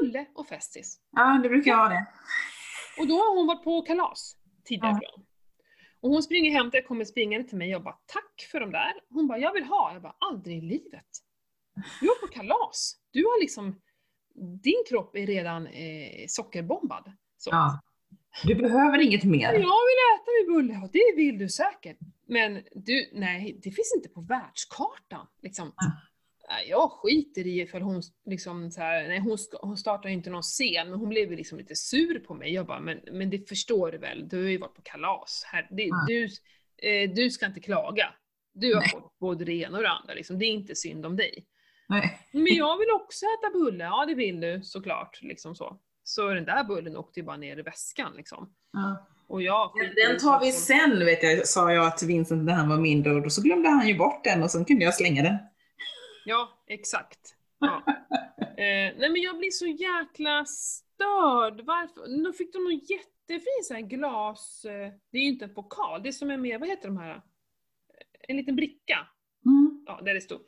Bulle 0.00 0.26
och 0.34 0.46
Festis. 0.48 0.98
Ja, 1.12 1.40
det 1.42 1.48
brukar 1.48 1.70
jag 1.70 1.78
ha 1.78 1.88
det. 1.88 2.06
Och 3.00 3.06
då 3.08 3.14
har 3.14 3.36
hon 3.36 3.46
varit 3.46 3.64
på 3.64 3.82
kalas 3.82 4.36
tidigare 4.64 4.98
Ja. 5.02 5.10
från. 5.14 5.26
Och 6.00 6.10
hon 6.10 6.22
springer 6.22 6.50
hem 6.50 6.70
till, 6.70 6.84
kommer 6.84 7.04
springande 7.04 7.48
till 7.48 7.58
mig 7.58 7.76
och 7.76 7.82
bara 7.82 7.98
tack 8.06 8.48
för 8.50 8.60
de 8.60 8.70
där. 8.72 8.92
Hon 9.10 9.26
bara 9.26 9.38
jag 9.38 9.52
vill 9.52 9.64
ha. 9.64 9.92
Jag 9.92 10.02
bara 10.02 10.16
aldrig 10.18 10.58
i 10.58 10.60
livet. 10.60 11.06
Du 12.00 12.06
var 12.06 12.26
på 12.26 12.32
kalas. 12.32 12.96
Du 13.10 13.24
har 13.24 13.40
liksom, 13.40 13.80
din 14.62 14.84
kropp 14.88 15.16
är 15.16 15.26
redan 15.26 15.66
eh, 15.66 16.24
sockerbombad. 16.28 17.12
Så. 17.36 17.50
Ja. 17.50 17.80
Du 18.44 18.54
behöver 18.54 18.98
inget 18.98 19.24
mer. 19.24 19.52
Jag 19.52 19.58
vill 19.58 20.00
äta 20.14 20.30
min 20.40 20.54
bulle, 20.56 20.84
och 20.84 20.90
det 20.92 21.14
vill 21.16 21.38
du 21.38 21.48
säkert. 21.48 21.98
Men 22.26 22.62
du, 22.74 23.10
nej, 23.12 23.60
det 23.62 23.70
finns 23.70 23.92
inte 23.96 24.08
på 24.08 24.20
världskartan. 24.20 25.26
Liksom. 25.42 25.72
Ja. 25.76 25.92
Nej, 26.48 26.68
Jag 26.68 26.90
skiter 26.92 27.46
i 27.46 27.60
ifall 27.60 27.82
hon 27.82 28.02
liksom 28.26 28.70
så 28.70 28.80
här, 28.80 29.08
nej 29.08 29.20
hon, 29.20 29.38
hon 29.60 29.76
startar 29.76 30.08
inte 30.08 30.30
någon 30.30 30.42
scen, 30.42 30.90
men 30.90 30.98
hon 30.98 31.08
blev 31.08 31.30
ju 31.30 31.36
liksom 31.36 31.58
lite 31.58 31.76
sur 31.76 32.18
på 32.18 32.34
mig. 32.34 32.54
Jag 32.54 32.66
bara, 32.66 32.80
men, 32.80 33.00
men 33.12 33.30
det 33.30 33.48
förstår 33.48 33.92
du 33.92 33.98
väl, 33.98 34.28
du 34.28 34.42
har 34.42 34.50
ju 34.50 34.58
varit 34.58 34.74
på 34.74 34.82
kalas. 34.82 35.42
Här, 35.46 35.68
det, 35.70 35.82
Ja. 35.82 36.04
du, 36.08 36.24
eh, 36.88 37.10
du 37.10 37.30
ska 37.30 37.46
inte 37.46 37.60
klaga. 37.60 38.06
Du 38.54 38.74
har 38.74 38.80
Nej. 38.80 38.90
fått 38.90 39.18
både 39.18 39.44
det 39.44 39.52
ena 39.52 39.76
och 39.76 39.82
det 39.82 39.88
andra, 39.90 40.14
liksom. 40.14 40.38
det 40.38 40.44
är 40.44 40.50
inte 40.50 40.74
synd 40.74 41.06
om 41.06 41.16
dig. 41.16 41.46
Nej. 41.88 42.20
Men 42.32 42.54
jag 42.54 42.78
vill 42.78 42.90
också 42.90 43.24
äta 43.26 43.52
bulle, 43.58 43.84
ja 43.84 44.04
det 44.08 44.14
vill 44.14 44.40
du 44.40 44.60
såklart. 44.62 45.22
Liksom 45.22 45.54
så. 45.54 45.78
så 46.02 46.28
den 46.28 46.44
där 46.44 46.64
bullen 46.64 46.96
åkte 46.96 47.20
ju 47.20 47.26
bara 47.26 47.36
ner 47.36 47.58
i 47.58 47.62
väskan 47.62 48.12
liksom. 48.16 48.52
Ja. 48.72 49.08
Och 49.26 49.42
jag 49.42 49.70
Den 49.96 50.18
tar 50.18 50.40
vi 50.40 50.52
sen, 50.52 50.98
vet 51.04 51.22
jag, 51.22 51.46
sa 51.46 51.72
jag 51.72 51.98
till 51.98 52.08
Vincent 52.08 52.44
när 52.44 52.52
han 52.52 52.68
var 52.68 52.76
mindre 52.76 53.12
och 53.14 53.22
då 53.22 53.30
så 53.30 53.42
glömde 53.42 53.68
han 53.68 53.88
ju 53.88 53.98
bort 53.98 54.24
den 54.24 54.42
och 54.42 54.50
sen 54.50 54.64
kunde 54.64 54.84
jag 54.84 54.94
slänga 54.94 55.22
den. 55.22 55.36
Ja, 56.24 56.48
exakt. 56.66 57.36
Ja. 57.58 57.82
eh, 58.40 58.94
nej 58.98 59.10
men 59.10 59.22
jag 59.22 59.38
blir 59.38 59.50
så 59.50 59.66
jäkla 59.66 60.44
störd. 60.44 61.60
Varför? 61.60 62.24
Då 62.24 62.32
fick 62.32 62.52
de 62.52 62.64
någon 62.64 62.78
jättefin 62.78 63.62
så 63.62 63.74
här 63.74 63.80
glas... 63.80 64.64
Eh, 64.64 64.92
det 65.10 65.18
är 65.18 65.22
ju 65.22 65.28
inte 65.28 65.44
en 65.44 65.54
pokal, 65.54 66.02
det 66.02 66.08
är 66.08 66.12
som 66.12 66.30
en 66.30 66.42
mer, 66.42 66.58
vad 66.58 66.68
heter 66.68 66.88
de 66.88 66.96
här? 66.96 67.22
En 68.28 68.36
liten 68.36 68.56
bricka. 68.56 69.06
Mm. 69.46 69.84
Ja, 69.86 70.00
där 70.04 70.14
det 70.14 70.20
stod. 70.20 70.40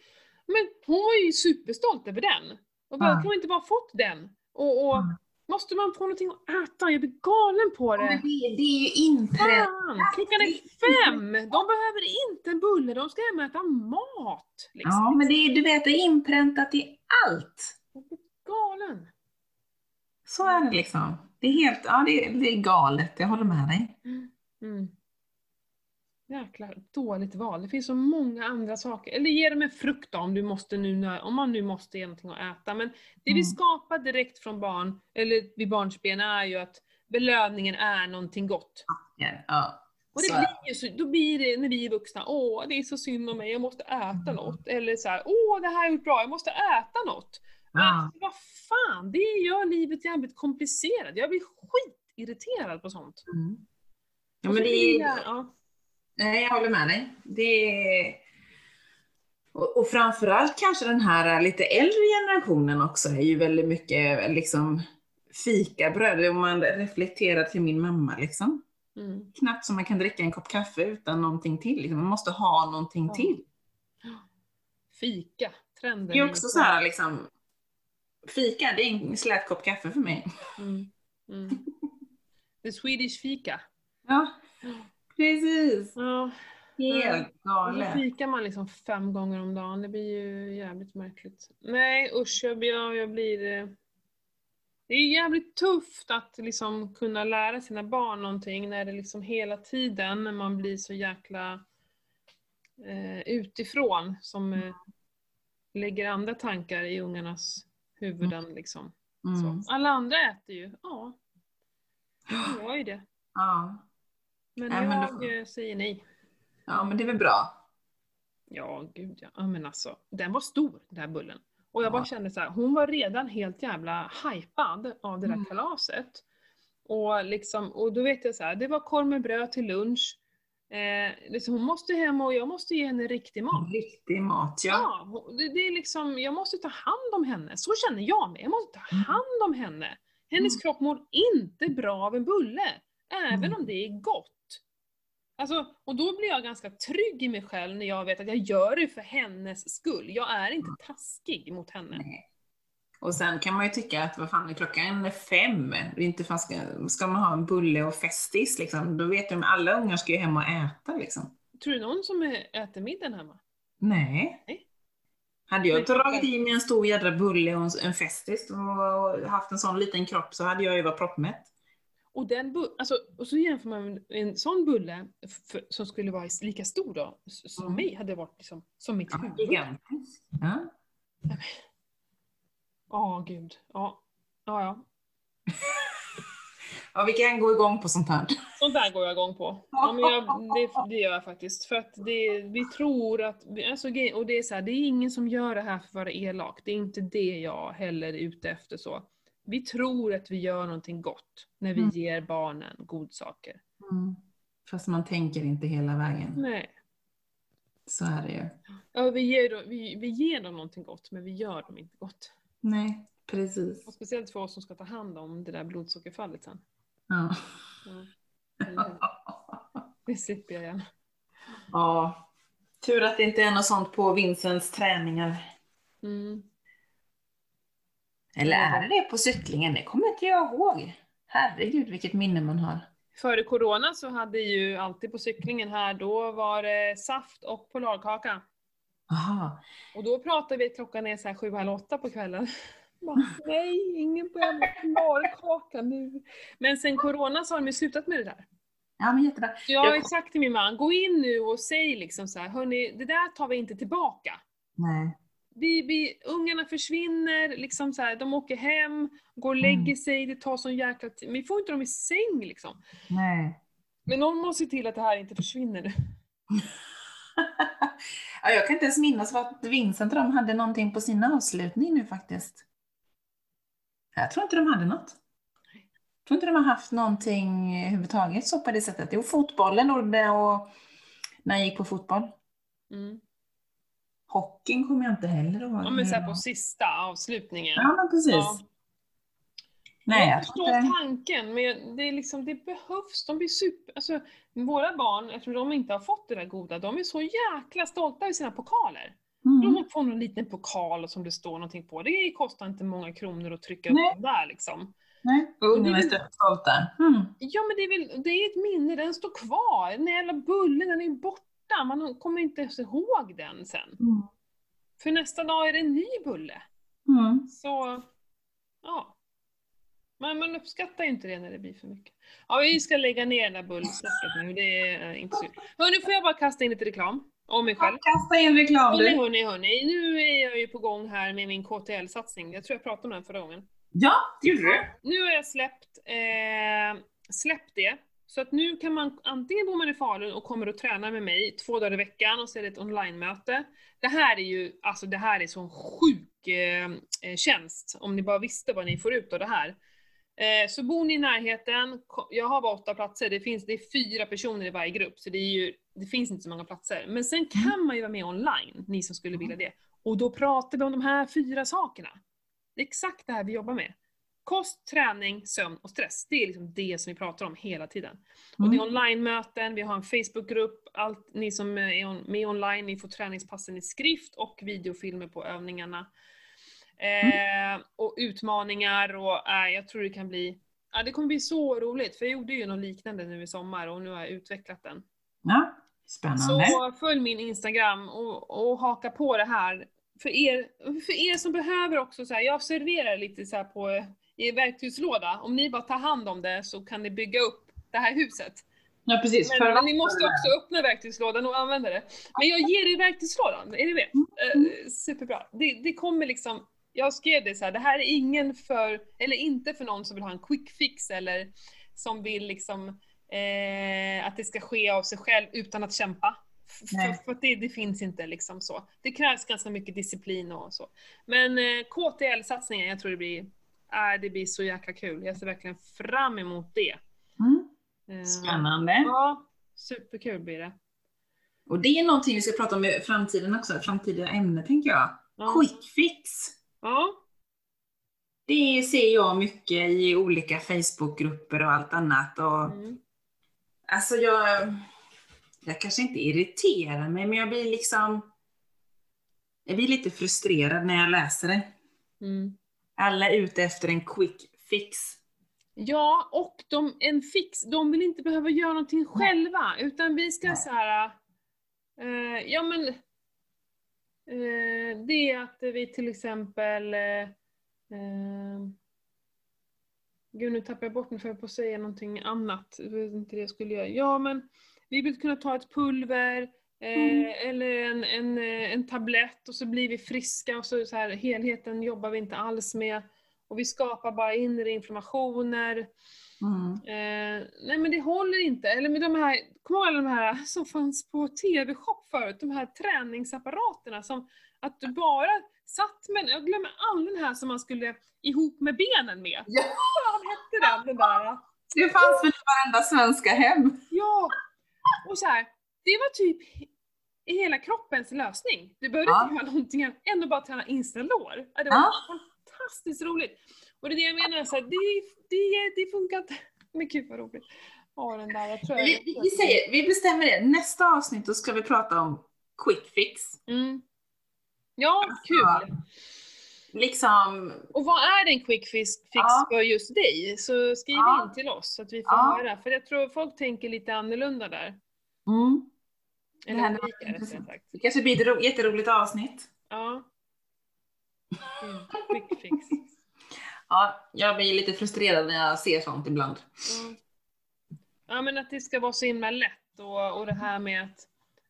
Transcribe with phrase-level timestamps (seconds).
[0.47, 2.59] Men hon var ju superstolt över den.
[2.91, 3.15] Och bara, Ja.
[3.15, 4.37] kan hon inte bara fått den?
[4.53, 5.17] Och, och Mm.
[5.49, 6.91] Måste man få någonting att äta?
[6.91, 8.17] Jag blir galen på Men det.
[8.29, 9.67] det, det är ju inpräntat.
[9.67, 10.53] Fan, klockan är
[10.85, 11.33] fem!
[11.33, 14.71] De behöver inte en bulle, de ska hem och äta mat.
[14.75, 14.91] Liksom.
[15.05, 17.79] Ja, men det är, du vet, det är inpräntat i allt.
[17.93, 19.07] Jag blir galen.
[20.27, 21.15] Så är det liksom.
[21.39, 23.99] Det är helt, ja det är, det är galet, jag håller med dig.
[24.63, 24.89] Mm.
[26.29, 27.63] Jäkla dåligt val.
[27.63, 29.13] Det finns så många andra saker.
[29.13, 32.07] Eller ge dem en frukt då, om, du måste nu, om man nu måste ge
[32.07, 32.75] någonting att äta.
[32.75, 33.45] Men det vi Mm.
[33.45, 36.77] skapar direkt från barn, eller vid barnsben, är ju att
[37.09, 38.85] belöningen är någonting gott.
[39.17, 39.83] Ja, ja.
[40.15, 42.75] Och det Så- blir ju så, då blir det när vi är vuxna, åh det
[42.75, 44.67] är så synd om mig, jag måste äta något.
[44.69, 47.41] Eller så här, åh det här har jag gjort bra, jag måste äta något.
[47.73, 47.81] Ja.
[48.05, 48.33] Alltså, vad
[48.69, 51.13] fan, det gör livet jävligt komplicerat.
[51.17, 51.41] Jag blir
[52.17, 53.25] irriterad på sånt.
[53.35, 53.57] Mm.
[54.41, 54.69] Ja, men det
[55.01, 55.55] är, ja.
[56.17, 57.09] Nej, jag håller med dig.
[57.23, 58.17] Det
[59.53, 64.83] och, och framförallt kanske den här lite äldre generationen också är ju väldigt mycket liksom
[65.45, 66.31] fikabröd.
[66.31, 68.63] Om man reflekterar till min mamma liksom.
[68.97, 69.33] Mm.
[69.33, 71.77] Knappt som man kan dricka en kopp kaffe utan någonting till.
[71.77, 71.99] Liksom.
[71.99, 73.15] Man måste ha någonting Ja.
[73.15, 73.45] till.
[75.01, 76.07] Fika, trenden.
[76.07, 77.27] Det är också så här liksom,
[78.29, 80.27] fika det är en slät kopp kaffe för mig.
[80.59, 80.91] Mm.
[81.29, 81.51] Mm.
[82.63, 83.61] The Swedish fika.
[84.09, 84.33] Ja,
[85.17, 85.97] precis.
[85.97, 86.31] Ja,
[86.79, 87.93] Helt galet.
[87.93, 89.83] fikar man liksom fem gånger om dagen.
[89.83, 91.51] Det blir ju jävligt märkligt.
[91.61, 93.59] Nej usch, jag, jag, jag blir...
[93.59, 93.69] eh,
[94.87, 99.57] Det är jävligt tufft att liksom kunna lära sina barn någonting när det liksom hela
[99.57, 101.65] tiden, när man blir så jäkla
[102.87, 104.75] eh, utifrån, som eh,
[105.75, 108.93] lägger andra tankar i ungarnas huvuden liksom.
[109.25, 109.63] Mm.
[109.69, 111.13] Alla andra äter ju, ja.
[112.29, 113.03] De gör ju det.
[113.35, 113.77] Ja.
[114.57, 116.05] Men Nej, men jag då- eh, säger nej.
[116.65, 117.53] ja, men det är väl bra.
[118.49, 119.29] Ja, gud ja.
[119.37, 119.47] ja.
[119.47, 121.39] men alltså, den var stor, den här bullen.
[121.73, 121.91] Och jag Ja.
[121.91, 125.45] bara kände så här, hon var redan helt jävla hypad av det där Mm.
[125.45, 126.25] kalaset.
[126.89, 130.19] Och, liksom, och då vet jag så här, det var korv med bröd till lunch.
[130.71, 133.73] Eh, liksom, hon måste hem och jag måste ge henne riktig mat.
[133.73, 134.73] Riktig mat, ja.
[135.13, 137.53] Ja, det, det är liksom, jag måste ta hand om henne.
[137.57, 138.43] Så känner jag mig.
[138.43, 139.05] Jag måste ta Mm.
[139.05, 139.99] hand om henne.
[140.31, 140.61] Hennes Mm.
[140.61, 142.73] kropp mår inte bra av en bulle.
[143.33, 143.55] Även Mm.
[143.61, 144.33] om det är gott.
[145.39, 148.37] Alltså, och då blir jag ganska trygg i mig själv när jag vet att jag
[148.37, 150.07] gör det för hennes skull.
[150.09, 151.97] Jag är inte taskig mot henne.
[151.99, 152.31] Nej.
[153.01, 155.75] Och sen kan man ju tycka att vad fan är klockan fem?
[155.97, 156.55] Inte fan ska,
[156.89, 158.97] ska man ha en bulle och festis liksom?
[158.97, 161.37] Då vet de alla ungar ska ju hem och äta liksom.
[161.65, 162.23] Tror du någon som
[162.53, 163.39] äter middagen hemma?
[163.79, 164.45] Nej.
[164.47, 164.67] Nej.
[165.49, 169.53] Hade jag dragit i mig en stor jädra bulle och en, en festis och haft
[169.53, 171.47] en sån liten kropp så hade jag ju varit proppmätt.
[172.17, 176.29] Och, den alltså, och så jämför man med en sån bulle f- som skulle vara
[176.43, 177.77] lika stor då, som Mm.
[177.77, 179.39] mig, hade varit liksom, som mitt Ja, huvud.
[179.39, 180.23] gigantisk.
[180.41, 180.71] Ja.
[182.91, 183.55] Ja, gud.
[183.73, 184.03] Ja.
[184.45, 184.85] Ja, ja.
[186.95, 188.27] ja, vi kan gå igång på sånt här.
[188.59, 189.67] Sånt där går jag igång på.
[189.71, 191.65] Ja, men jag, det, det gör jag faktiskt.
[191.65, 195.11] För att det, vi tror att, alltså, och det är så här, det är ingen
[195.11, 196.61] som gör det här för att vara elak.
[196.65, 199.03] Det är inte det jag heller är ute efter så.
[199.47, 201.91] Vi tror att vi gör någonting gott när vi Mm.
[201.95, 203.61] ger barnen godsaker.
[203.93, 204.17] Mm.
[204.71, 206.33] Fast man tänker inte hela vägen.
[206.37, 206.71] Nej.
[207.87, 208.47] Så är det ju.
[208.93, 211.97] Ja, vi, ger dem, vi, vi ger dem någonting gott, men vi gör dem inte
[211.99, 212.33] gott.
[212.61, 213.87] Nej, precis.
[213.87, 216.61] Och speciellt för oss som ska ta hand om det där blodsockerfallet sen.
[217.07, 217.37] Ja.
[218.59, 218.99] Ja.
[220.07, 220.87] Det slipper jag gärna.
[221.73, 222.23] ja.
[222.87, 225.37] Tur att det inte är något sånt på Vincents träningar.
[226.03, 226.43] Mm.
[228.37, 229.75] Eller är det det på cyklingen?
[229.75, 230.93] Det kommer inte jag ihåg.
[231.27, 232.79] Herregud vilket minne man har.
[233.17, 238.43] Före corona så hade ju alltid på cyklingen här, då var det saft och polarkaka.
[239.13, 239.63] Aha.
[239.97, 242.47] Och då pratade vi klockan är så här sju, halv åtta på kvällen.
[243.01, 246.23] Bara, Nej, ingen polarkaka nu.
[246.59, 248.45] Men sen corona så har de ju slutat med det där.
[248.99, 249.51] Ja men jättebra.
[249.69, 252.93] Jag har sagt till min man, gå in nu och säg liksom så här, hörni,
[252.99, 254.41] det där tar vi inte tillbaka.
[254.75, 255.19] Nej.
[255.59, 259.97] Vi, vi, ungarna försvinner, liksom så här, de åker hem, går och lägger Mm.
[259.97, 261.33] sig, det tar sån jäkla tid.
[261.33, 262.83] Vi får inte dem i säng liksom.
[263.11, 263.61] Nej.
[264.05, 265.93] Men någon måste se till att det här inte försvinner
[268.43, 271.25] ja, jag kan inte ens minnas vad att Vincent och de hade någonting på sin
[271.25, 272.65] avslutning nu faktiskt.
[274.17, 275.17] Jag tror inte de hade något.
[275.73, 279.09] Jag tror inte de har haft någonting överhuvudtaget så på det sättet.
[279.13, 280.69] Jo, fotbollen och, och
[281.43, 282.31] när jag gick på fotboll.
[282.91, 283.21] Mm.
[284.41, 285.85] Hockeyn kommer jag inte heller ihåg.
[285.85, 287.75] Ja men så här på sista avslutningen.
[287.77, 288.35] Ja, men precis.
[288.35, 288.59] Ja.
[290.05, 290.93] Nej, jag förstår inte...
[291.03, 293.27] tanken, men det, är liksom, det behövs.
[293.27, 293.93] De blir super...
[293.95, 294.21] Alltså,
[294.55, 298.25] våra barn, eftersom de inte har fått det där goda, de är så jäkla stolta
[298.25, 299.15] över sina pokaler.
[299.45, 299.75] Mm.
[299.75, 302.03] De får någon liten pokal som det står någonting på.
[302.03, 304.09] Det kostar inte många kronor att trycka Nej.
[304.09, 304.95] upp den där liksom.
[305.23, 306.73] Nej, och ungarna är Det är- stolta.
[306.99, 307.23] Mm.
[307.39, 309.91] Ja men det är väl, det är ett minne, den står kvar.
[309.91, 311.15] Den jävla bullen, den är ju
[311.69, 311.85] borta.
[311.85, 313.97] Man kommer inte ens ihåg den sen.
[314.01, 314.23] Mm.
[315.03, 316.63] För nästa dag är det en ny bulle.
[317.09, 317.49] Mm.
[317.49, 318.03] Så,
[318.83, 319.17] ja.
[320.19, 322.15] Men man uppskattar ju inte det när det blir för mycket.
[322.49, 325.45] Ja, vi ska lägga ner den där bullsnacket nu, det är eh, inte så.
[325.79, 327.31] Hörni, får jag bara kasta in lite reklam?
[327.49, 327.99] Om mig själv.
[328.01, 329.17] Kasta in reklam Hörni, du.
[329.17, 329.85] hörni, hörni.
[329.87, 332.53] Nu är jag ju på gång här med min KTL-satsning.
[332.53, 333.69] Jag tror jag pratade om den förra gången.
[333.93, 334.85] Ja, det gjorde du.
[335.03, 337.99] Nu har jag släppt, eh, släppt det.
[338.27, 341.23] Så att nu kan man, antingen bor man i Falun och kommer och tränar med
[341.23, 343.65] mig två dagar i veckan och så är det ett online-möte.
[344.01, 346.85] Det här är ju, alltså det här är sån sjuk eh,
[347.23, 349.69] eh, tjänst, om ni bara visste vad ni får ut av det här.
[350.37, 352.01] Eh, så bor ni i närheten,
[352.31, 355.31] jag har bara åtta platser, det, finns, det är fyra personer i varje grupp, så
[355.31, 357.05] det, är ju, det finns inte så många platser.
[357.09, 359.73] Men sen kan man ju vara med online, ni som skulle vilja det.
[360.03, 362.09] Och då pratar vi om de här fyra sakerna.
[362.75, 363.93] Det är exakt det här vi jobbar med.
[364.47, 366.27] Kost, träning, sömn och stress.
[366.31, 368.17] Det är liksom det som vi pratar om hela tiden.
[368.59, 372.97] Och det är online-möten, vi har en Facebookgrupp, allt ni som är med online, ni
[372.97, 376.07] får träningspassen i skrift och videofilmer på övningarna.
[376.99, 380.59] Eh, och utmaningar och eh, jag tror det kan bli,
[380.93, 383.87] ja det kommer bli så roligt, för jag gjorde ju något liknande nu i sommar
[383.87, 385.03] och nu har jag utvecklat den.
[385.43, 385.77] Ja,
[386.07, 386.67] spännande.
[386.67, 389.87] Så följ min Instagram och, och haka på det här.
[390.23, 390.69] För er,
[391.07, 393.89] för er som behöver också så här, jag serverar lite så på
[394.37, 395.41] i verktygslåda.
[395.43, 398.53] Om ni bara tar hand om det så kan ni bygga upp det här huset.
[399.05, 399.51] Ja, precis.
[399.61, 402.03] Men, men ni måste också öppna verktygslådan och använda det.
[402.39, 404.09] Men jag ger er verktygslådan, är ni med?
[404.15, 405.47] Eh, superbra.
[405.53, 409.37] Det, det kommer liksom, jag skrev det så här, det här är ingen för, eller
[409.37, 411.53] inte för någon som vill ha en quick fix eller
[411.95, 412.89] som vill liksom
[413.33, 416.37] eh, att det ska ske av sig själv utan att kämpa.
[416.69, 418.89] För, för det, det finns inte liksom så.
[419.03, 420.89] Det krävs ganska mycket disciplin och så.
[421.27, 423.47] Men eh, KTL-satsningen, jag tror det blir,
[423.93, 425.25] äh, det blir så jäkla kul.
[425.25, 426.97] Jag ser verkligen fram emot det.
[427.41, 427.69] Mm.
[428.09, 428.93] Eh, Spännande.
[429.07, 430.73] Ja, superkul blir det.
[431.71, 435.19] Och det är någonting vi ska prata om i framtiden också, framtida ämne tänker jag.
[435.37, 435.55] Ja.
[435.61, 436.31] Quick fix.
[436.83, 437.09] Ja.
[438.47, 442.39] Det ser jag mycket i olika Facebookgrupper och allt annat.
[442.39, 442.99] Och, Mm.
[443.89, 444.75] Alltså jag,
[445.65, 448.33] jag kanske inte irriterar mig, men jag blir liksom,
[449.65, 451.63] jag blir lite frustrerad när jag läser det.
[452.21, 452.57] Mm.
[452.97, 454.99] Alla är ute efter en quick fix.
[455.75, 460.49] Ja, och de, en fix, de vill inte behöva göra någonting själva, utan vi ska
[460.49, 460.57] Nej.
[460.57, 461.11] så här.
[462.01, 462.89] Eh, ja men,
[464.27, 467.23] eh, det är att vi till exempel, eh,
[467.91, 468.67] eh,
[470.33, 473.37] gud nu tappar jag bort mig för jag på att säga någonting annat, vet inte
[473.37, 473.89] det jag skulle göra.
[473.89, 474.49] Ja men,
[474.89, 477.33] vi vill kunna ta ett pulver, eh, Mm.
[477.51, 481.11] eller en, en, eh, en tablett och så blir vi friska och så, så här,
[481.11, 483.03] helheten jobbar vi inte alls med.
[483.49, 485.87] Och vi skapar bara inre inflammationer.
[486.43, 486.73] Mm.
[486.73, 488.69] Eh, nej men det håller inte.
[488.69, 492.37] Eller med de här, kommer ihåg alla de här som fanns på TV-shop förut?
[492.41, 494.29] De här träningsapparaterna som
[494.61, 495.31] att du bara
[495.67, 499.45] satt med, jag glömmer all den här som man skulle ihop med benen med.
[499.47, 499.63] Ja.
[500.13, 500.87] Vad hette den?
[500.87, 501.39] den där?
[501.75, 503.81] Det fanns väl i varenda svenska hem?
[503.91, 504.29] Ja!
[505.09, 505.47] Och så här,
[505.87, 506.39] det var typ
[507.27, 508.75] hela kroppens lösning.
[508.81, 509.23] Du behövde Ja.
[509.23, 511.35] inte göra någonting annat än att bara träna instalår.
[511.55, 511.93] Ja, det var Ja.
[512.07, 513.39] fantastiskt roligt.
[513.81, 516.35] Och det är det jag menar, så här, det, det, det funkar inte.
[516.73, 517.45] Men gud vad roligt.
[517.97, 520.41] Ja, den där, jag tror jag, Vi, vi, säger, vi bestämmer det.
[520.47, 522.25] Nästa avsnitt då ska vi prata om
[522.65, 523.23] quick fix.
[523.47, 523.83] Mm.
[524.75, 525.17] Ja, Ja.
[525.25, 525.77] kul.
[526.73, 529.47] Liksom, Och vad är en quick fix, fix Ja.
[529.51, 530.35] för just dig?
[530.39, 531.23] Så skriv Ja.
[531.29, 532.39] in till oss så att vi får Ja.
[532.43, 532.57] höra.
[532.63, 534.75] För jag tror folk tänker lite annorlunda där.
[535.29, 535.71] mm,
[536.47, 537.47] Eller rättare intressant.
[537.47, 537.65] sagt.
[537.73, 539.51] det kanske blir ett ro, jätteroligt avsnitt.
[539.69, 540.03] Ja.
[541.63, 541.77] Mm.
[542.09, 542.57] Quick fix.
[543.69, 546.37] Ja, jag blir lite frustrerad när jag ser sånt ibland.
[546.39, 546.95] Ja.
[548.07, 551.09] ja men att det ska vara så himla lätt och, och det här med att,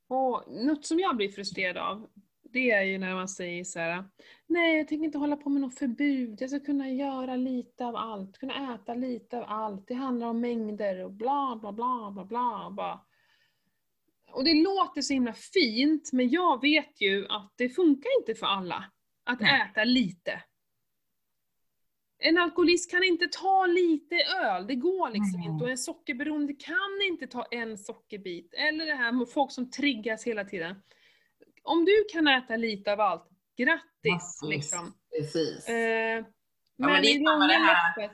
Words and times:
åh, 0.08 0.42
något 0.48 0.86
som 0.86 1.00
jag 1.00 1.16
blir 1.16 1.28
frustrerad 1.32 1.76
av, 1.76 2.08
det 2.42 2.70
är 2.70 2.82
ju 2.82 2.98
när 2.98 3.14
man 3.14 3.28
säger 3.28 3.64
så 3.64 3.78
här: 3.78 4.04
nej 4.46 4.78
jag 4.78 4.88
tänker 4.88 5.04
inte 5.04 5.18
hålla 5.18 5.36
på 5.36 5.48
med 5.48 5.60
något 5.60 5.78
förbud, 5.78 6.40
jag 6.40 6.50
ska 6.50 6.60
kunna 6.60 6.90
göra 6.90 7.36
lite 7.36 7.84
av 7.84 7.96
allt, 7.96 8.38
kunna 8.38 8.74
äta 8.74 8.94
lite 8.94 9.38
av 9.38 9.44
allt, 9.48 9.88
det 9.88 9.94
handlar 9.94 10.26
om 10.26 10.40
mängder 10.40 11.04
och 11.04 11.12
bla 11.12 11.58
bla 11.60 11.72
bla 11.72 12.10
bla 12.10 12.24
bla. 12.24 12.70
bla. 12.70 13.06
Och 14.36 14.44
det 14.44 14.54
låter 14.54 15.02
så 15.02 15.12
himla 15.12 15.32
fint, 15.32 16.10
men 16.12 16.28
jag 16.28 16.60
vet 16.60 17.00
ju 17.00 17.26
att 17.28 17.54
det 17.56 17.68
funkar 17.68 18.10
inte 18.20 18.34
för 18.34 18.46
alla 18.46 18.84
att 19.24 19.40
Nej. 19.40 19.70
äta 19.70 19.84
lite. 19.84 20.42
En 22.18 22.38
alkoholist 22.38 22.90
kan 22.90 23.04
inte 23.04 23.26
ta 23.26 23.66
lite 23.66 24.16
öl, 24.44 24.66
det 24.66 24.74
går 24.74 25.10
liksom 25.10 25.40
Nej. 25.40 25.48
inte. 25.48 25.64
Och 25.64 25.70
en 25.70 25.78
sockerberoende 25.78 26.52
kan 26.52 27.02
inte 27.08 27.26
ta 27.26 27.44
en 27.50 27.78
sockerbit. 27.78 28.54
Eller 28.54 28.86
det 28.86 28.94
här 28.94 29.12
med 29.12 29.30
folk 29.30 29.52
som 29.52 29.70
triggas 29.70 30.26
hela 30.26 30.44
tiden. 30.44 30.76
Om 31.62 31.84
du 31.84 32.04
kan 32.12 32.28
äta 32.28 32.56
lite 32.56 32.92
av 32.92 33.00
allt, 33.00 33.28
grattis! 33.58 33.82
Grattis. 34.02 34.40
Liksom. 34.42 34.94
Precis. 35.18 35.68
Eh, 35.68 36.24
men 36.76 36.92
men 36.92 37.02
det 37.02 37.08
är 37.08 37.24
samma 37.24 37.46
det 37.46 37.54
här. 37.54 38.10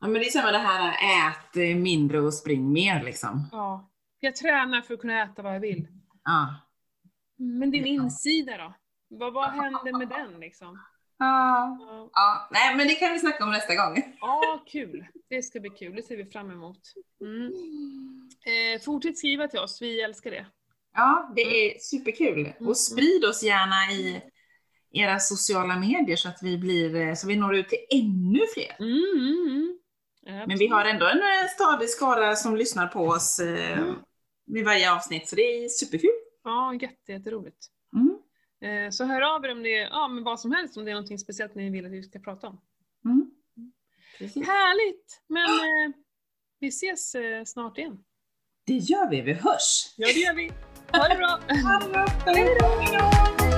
Ja, 0.00 0.06
men 0.08 0.12
det 0.12 0.26
är 0.26 0.30
samma 0.30 0.52
det 0.52 0.58
här, 0.58 0.94
ät 1.28 1.76
mindre 1.76 2.20
och 2.20 2.34
spring 2.34 2.72
mer 2.72 3.04
liksom. 3.04 3.48
ja. 3.52 3.90
Jag 4.20 4.36
tränar 4.36 4.82
för 4.82 4.94
att 4.94 5.00
kunna 5.00 5.22
äta 5.22 5.42
vad 5.42 5.54
jag 5.54 5.60
vill. 5.60 5.88
Ja. 6.24 6.54
Men 7.36 7.70
din 7.70 7.86
insida 7.86 8.56
då? 8.56 8.74
Vad, 9.08 9.32
vad 9.32 9.50
händer 9.50 9.98
med 9.98 10.08
den 10.08 10.40
liksom? 10.40 10.80
Ja. 11.18 11.78
Ja. 11.80 12.10
ja. 12.12 12.48
Nej, 12.50 12.76
men 12.76 12.88
det 12.88 12.94
kan 12.94 13.12
vi 13.12 13.18
snacka 13.18 13.44
om 13.44 13.50
nästa 13.50 13.74
gång. 13.74 14.16
Ja, 14.20 14.64
kul. 14.66 15.06
Det 15.28 15.42
ska 15.42 15.60
bli 15.60 15.70
kul. 15.70 15.96
Det 15.96 16.02
ser 16.02 16.16
vi 16.16 16.24
fram 16.24 16.50
emot. 16.50 16.80
Mm. 17.20 17.52
Eh, 18.46 18.80
fortsätt 18.84 19.18
skriva 19.18 19.48
till 19.48 19.58
oss, 19.58 19.82
vi 19.82 20.02
älskar 20.02 20.30
det. 20.30 20.46
Ja, 20.94 21.32
det 21.36 21.40
är 21.40 21.78
superkul. 21.78 22.40
Mm. 22.40 22.68
Och 22.68 22.76
sprid 22.76 23.24
oss 23.24 23.42
gärna 23.42 23.92
i 23.92 24.22
era 24.92 25.18
sociala 25.18 25.76
medier 25.76 26.16
så 26.16 26.28
att 26.28 26.38
vi 26.42 26.58
blir, 26.58 26.96
eh, 26.96 27.14
så 27.14 27.26
vi 27.26 27.36
når 27.36 27.54
ut 27.56 27.68
till 27.68 27.86
ännu 27.90 28.40
fler. 28.54 28.76
Mm, 28.78 29.02
mm, 29.14 29.78
mm. 30.26 30.48
Men 30.48 30.58
vi 30.58 30.66
har 30.66 30.84
ändå 30.84 31.06
en 31.06 31.18
eh, 31.18 31.48
stadig 31.54 31.90
skara 31.90 32.36
som 32.36 32.56
lyssnar 32.56 32.86
på 32.86 33.00
oss 33.00 33.38
eh, 33.38 33.78
Mm. 33.78 33.94
Vid 34.48 34.64
varje 34.64 34.92
avsnitt, 34.92 35.28
så 35.28 35.36
det 35.36 35.42
är 35.42 35.68
superkul. 35.68 36.10
Ja, 36.44 36.74
jätte, 36.74 37.12
jätteroligt. 37.12 37.66
Mm. 37.92 38.18
Eh, 38.60 38.90
så 38.90 39.04
hör 39.04 39.36
av 39.36 39.44
er 39.44 39.52
om 39.52 39.62
det 39.62 39.76
är, 39.76 39.88
ja 39.88 40.08
men 40.08 40.24
vad 40.24 40.40
som 40.40 40.52
helst, 40.52 40.76
om 40.76 40.84
det 40.84 40.90
är 40.90 40.94
någonting 40.94 41.18
speciellt 41.18 41.54
ni 41.54 41.70
vill 41.70 41.86
att 41.86 41.92
vi 41.92 42.02
ska 42.02 42.18
prata 42.18 42.46
om. 42.46 42.60
Mm. 43.04 43.30
Precis. 44.18 44.46
Härligt! 44.46 45.22
Men 45.26 45.48
eh, 45.48 45.94
vi 46.60 46.68
ses 46.68 47.14
eh, 47.14 47.44
snart 47.44 47.78
igen. 47.78 48.04
Det 48.66 48.76
gör 48.76 49.10
vi, 49.10 49.20
vi 49.20 49.32
hörs! 49.32 49.94
Ja, 49.96 50.06
det 50.06 50.20
gör 50.20 50.34
vi. 50.34 50.52
Ha 50.92 51.08
det 51.08 51.16
bra! 51.16 51.40
Ha 51.48 51.86
det 51.86 51.92
bra. 51.92 52.06
Hej 52.26 52.56
då! 52.60 53.57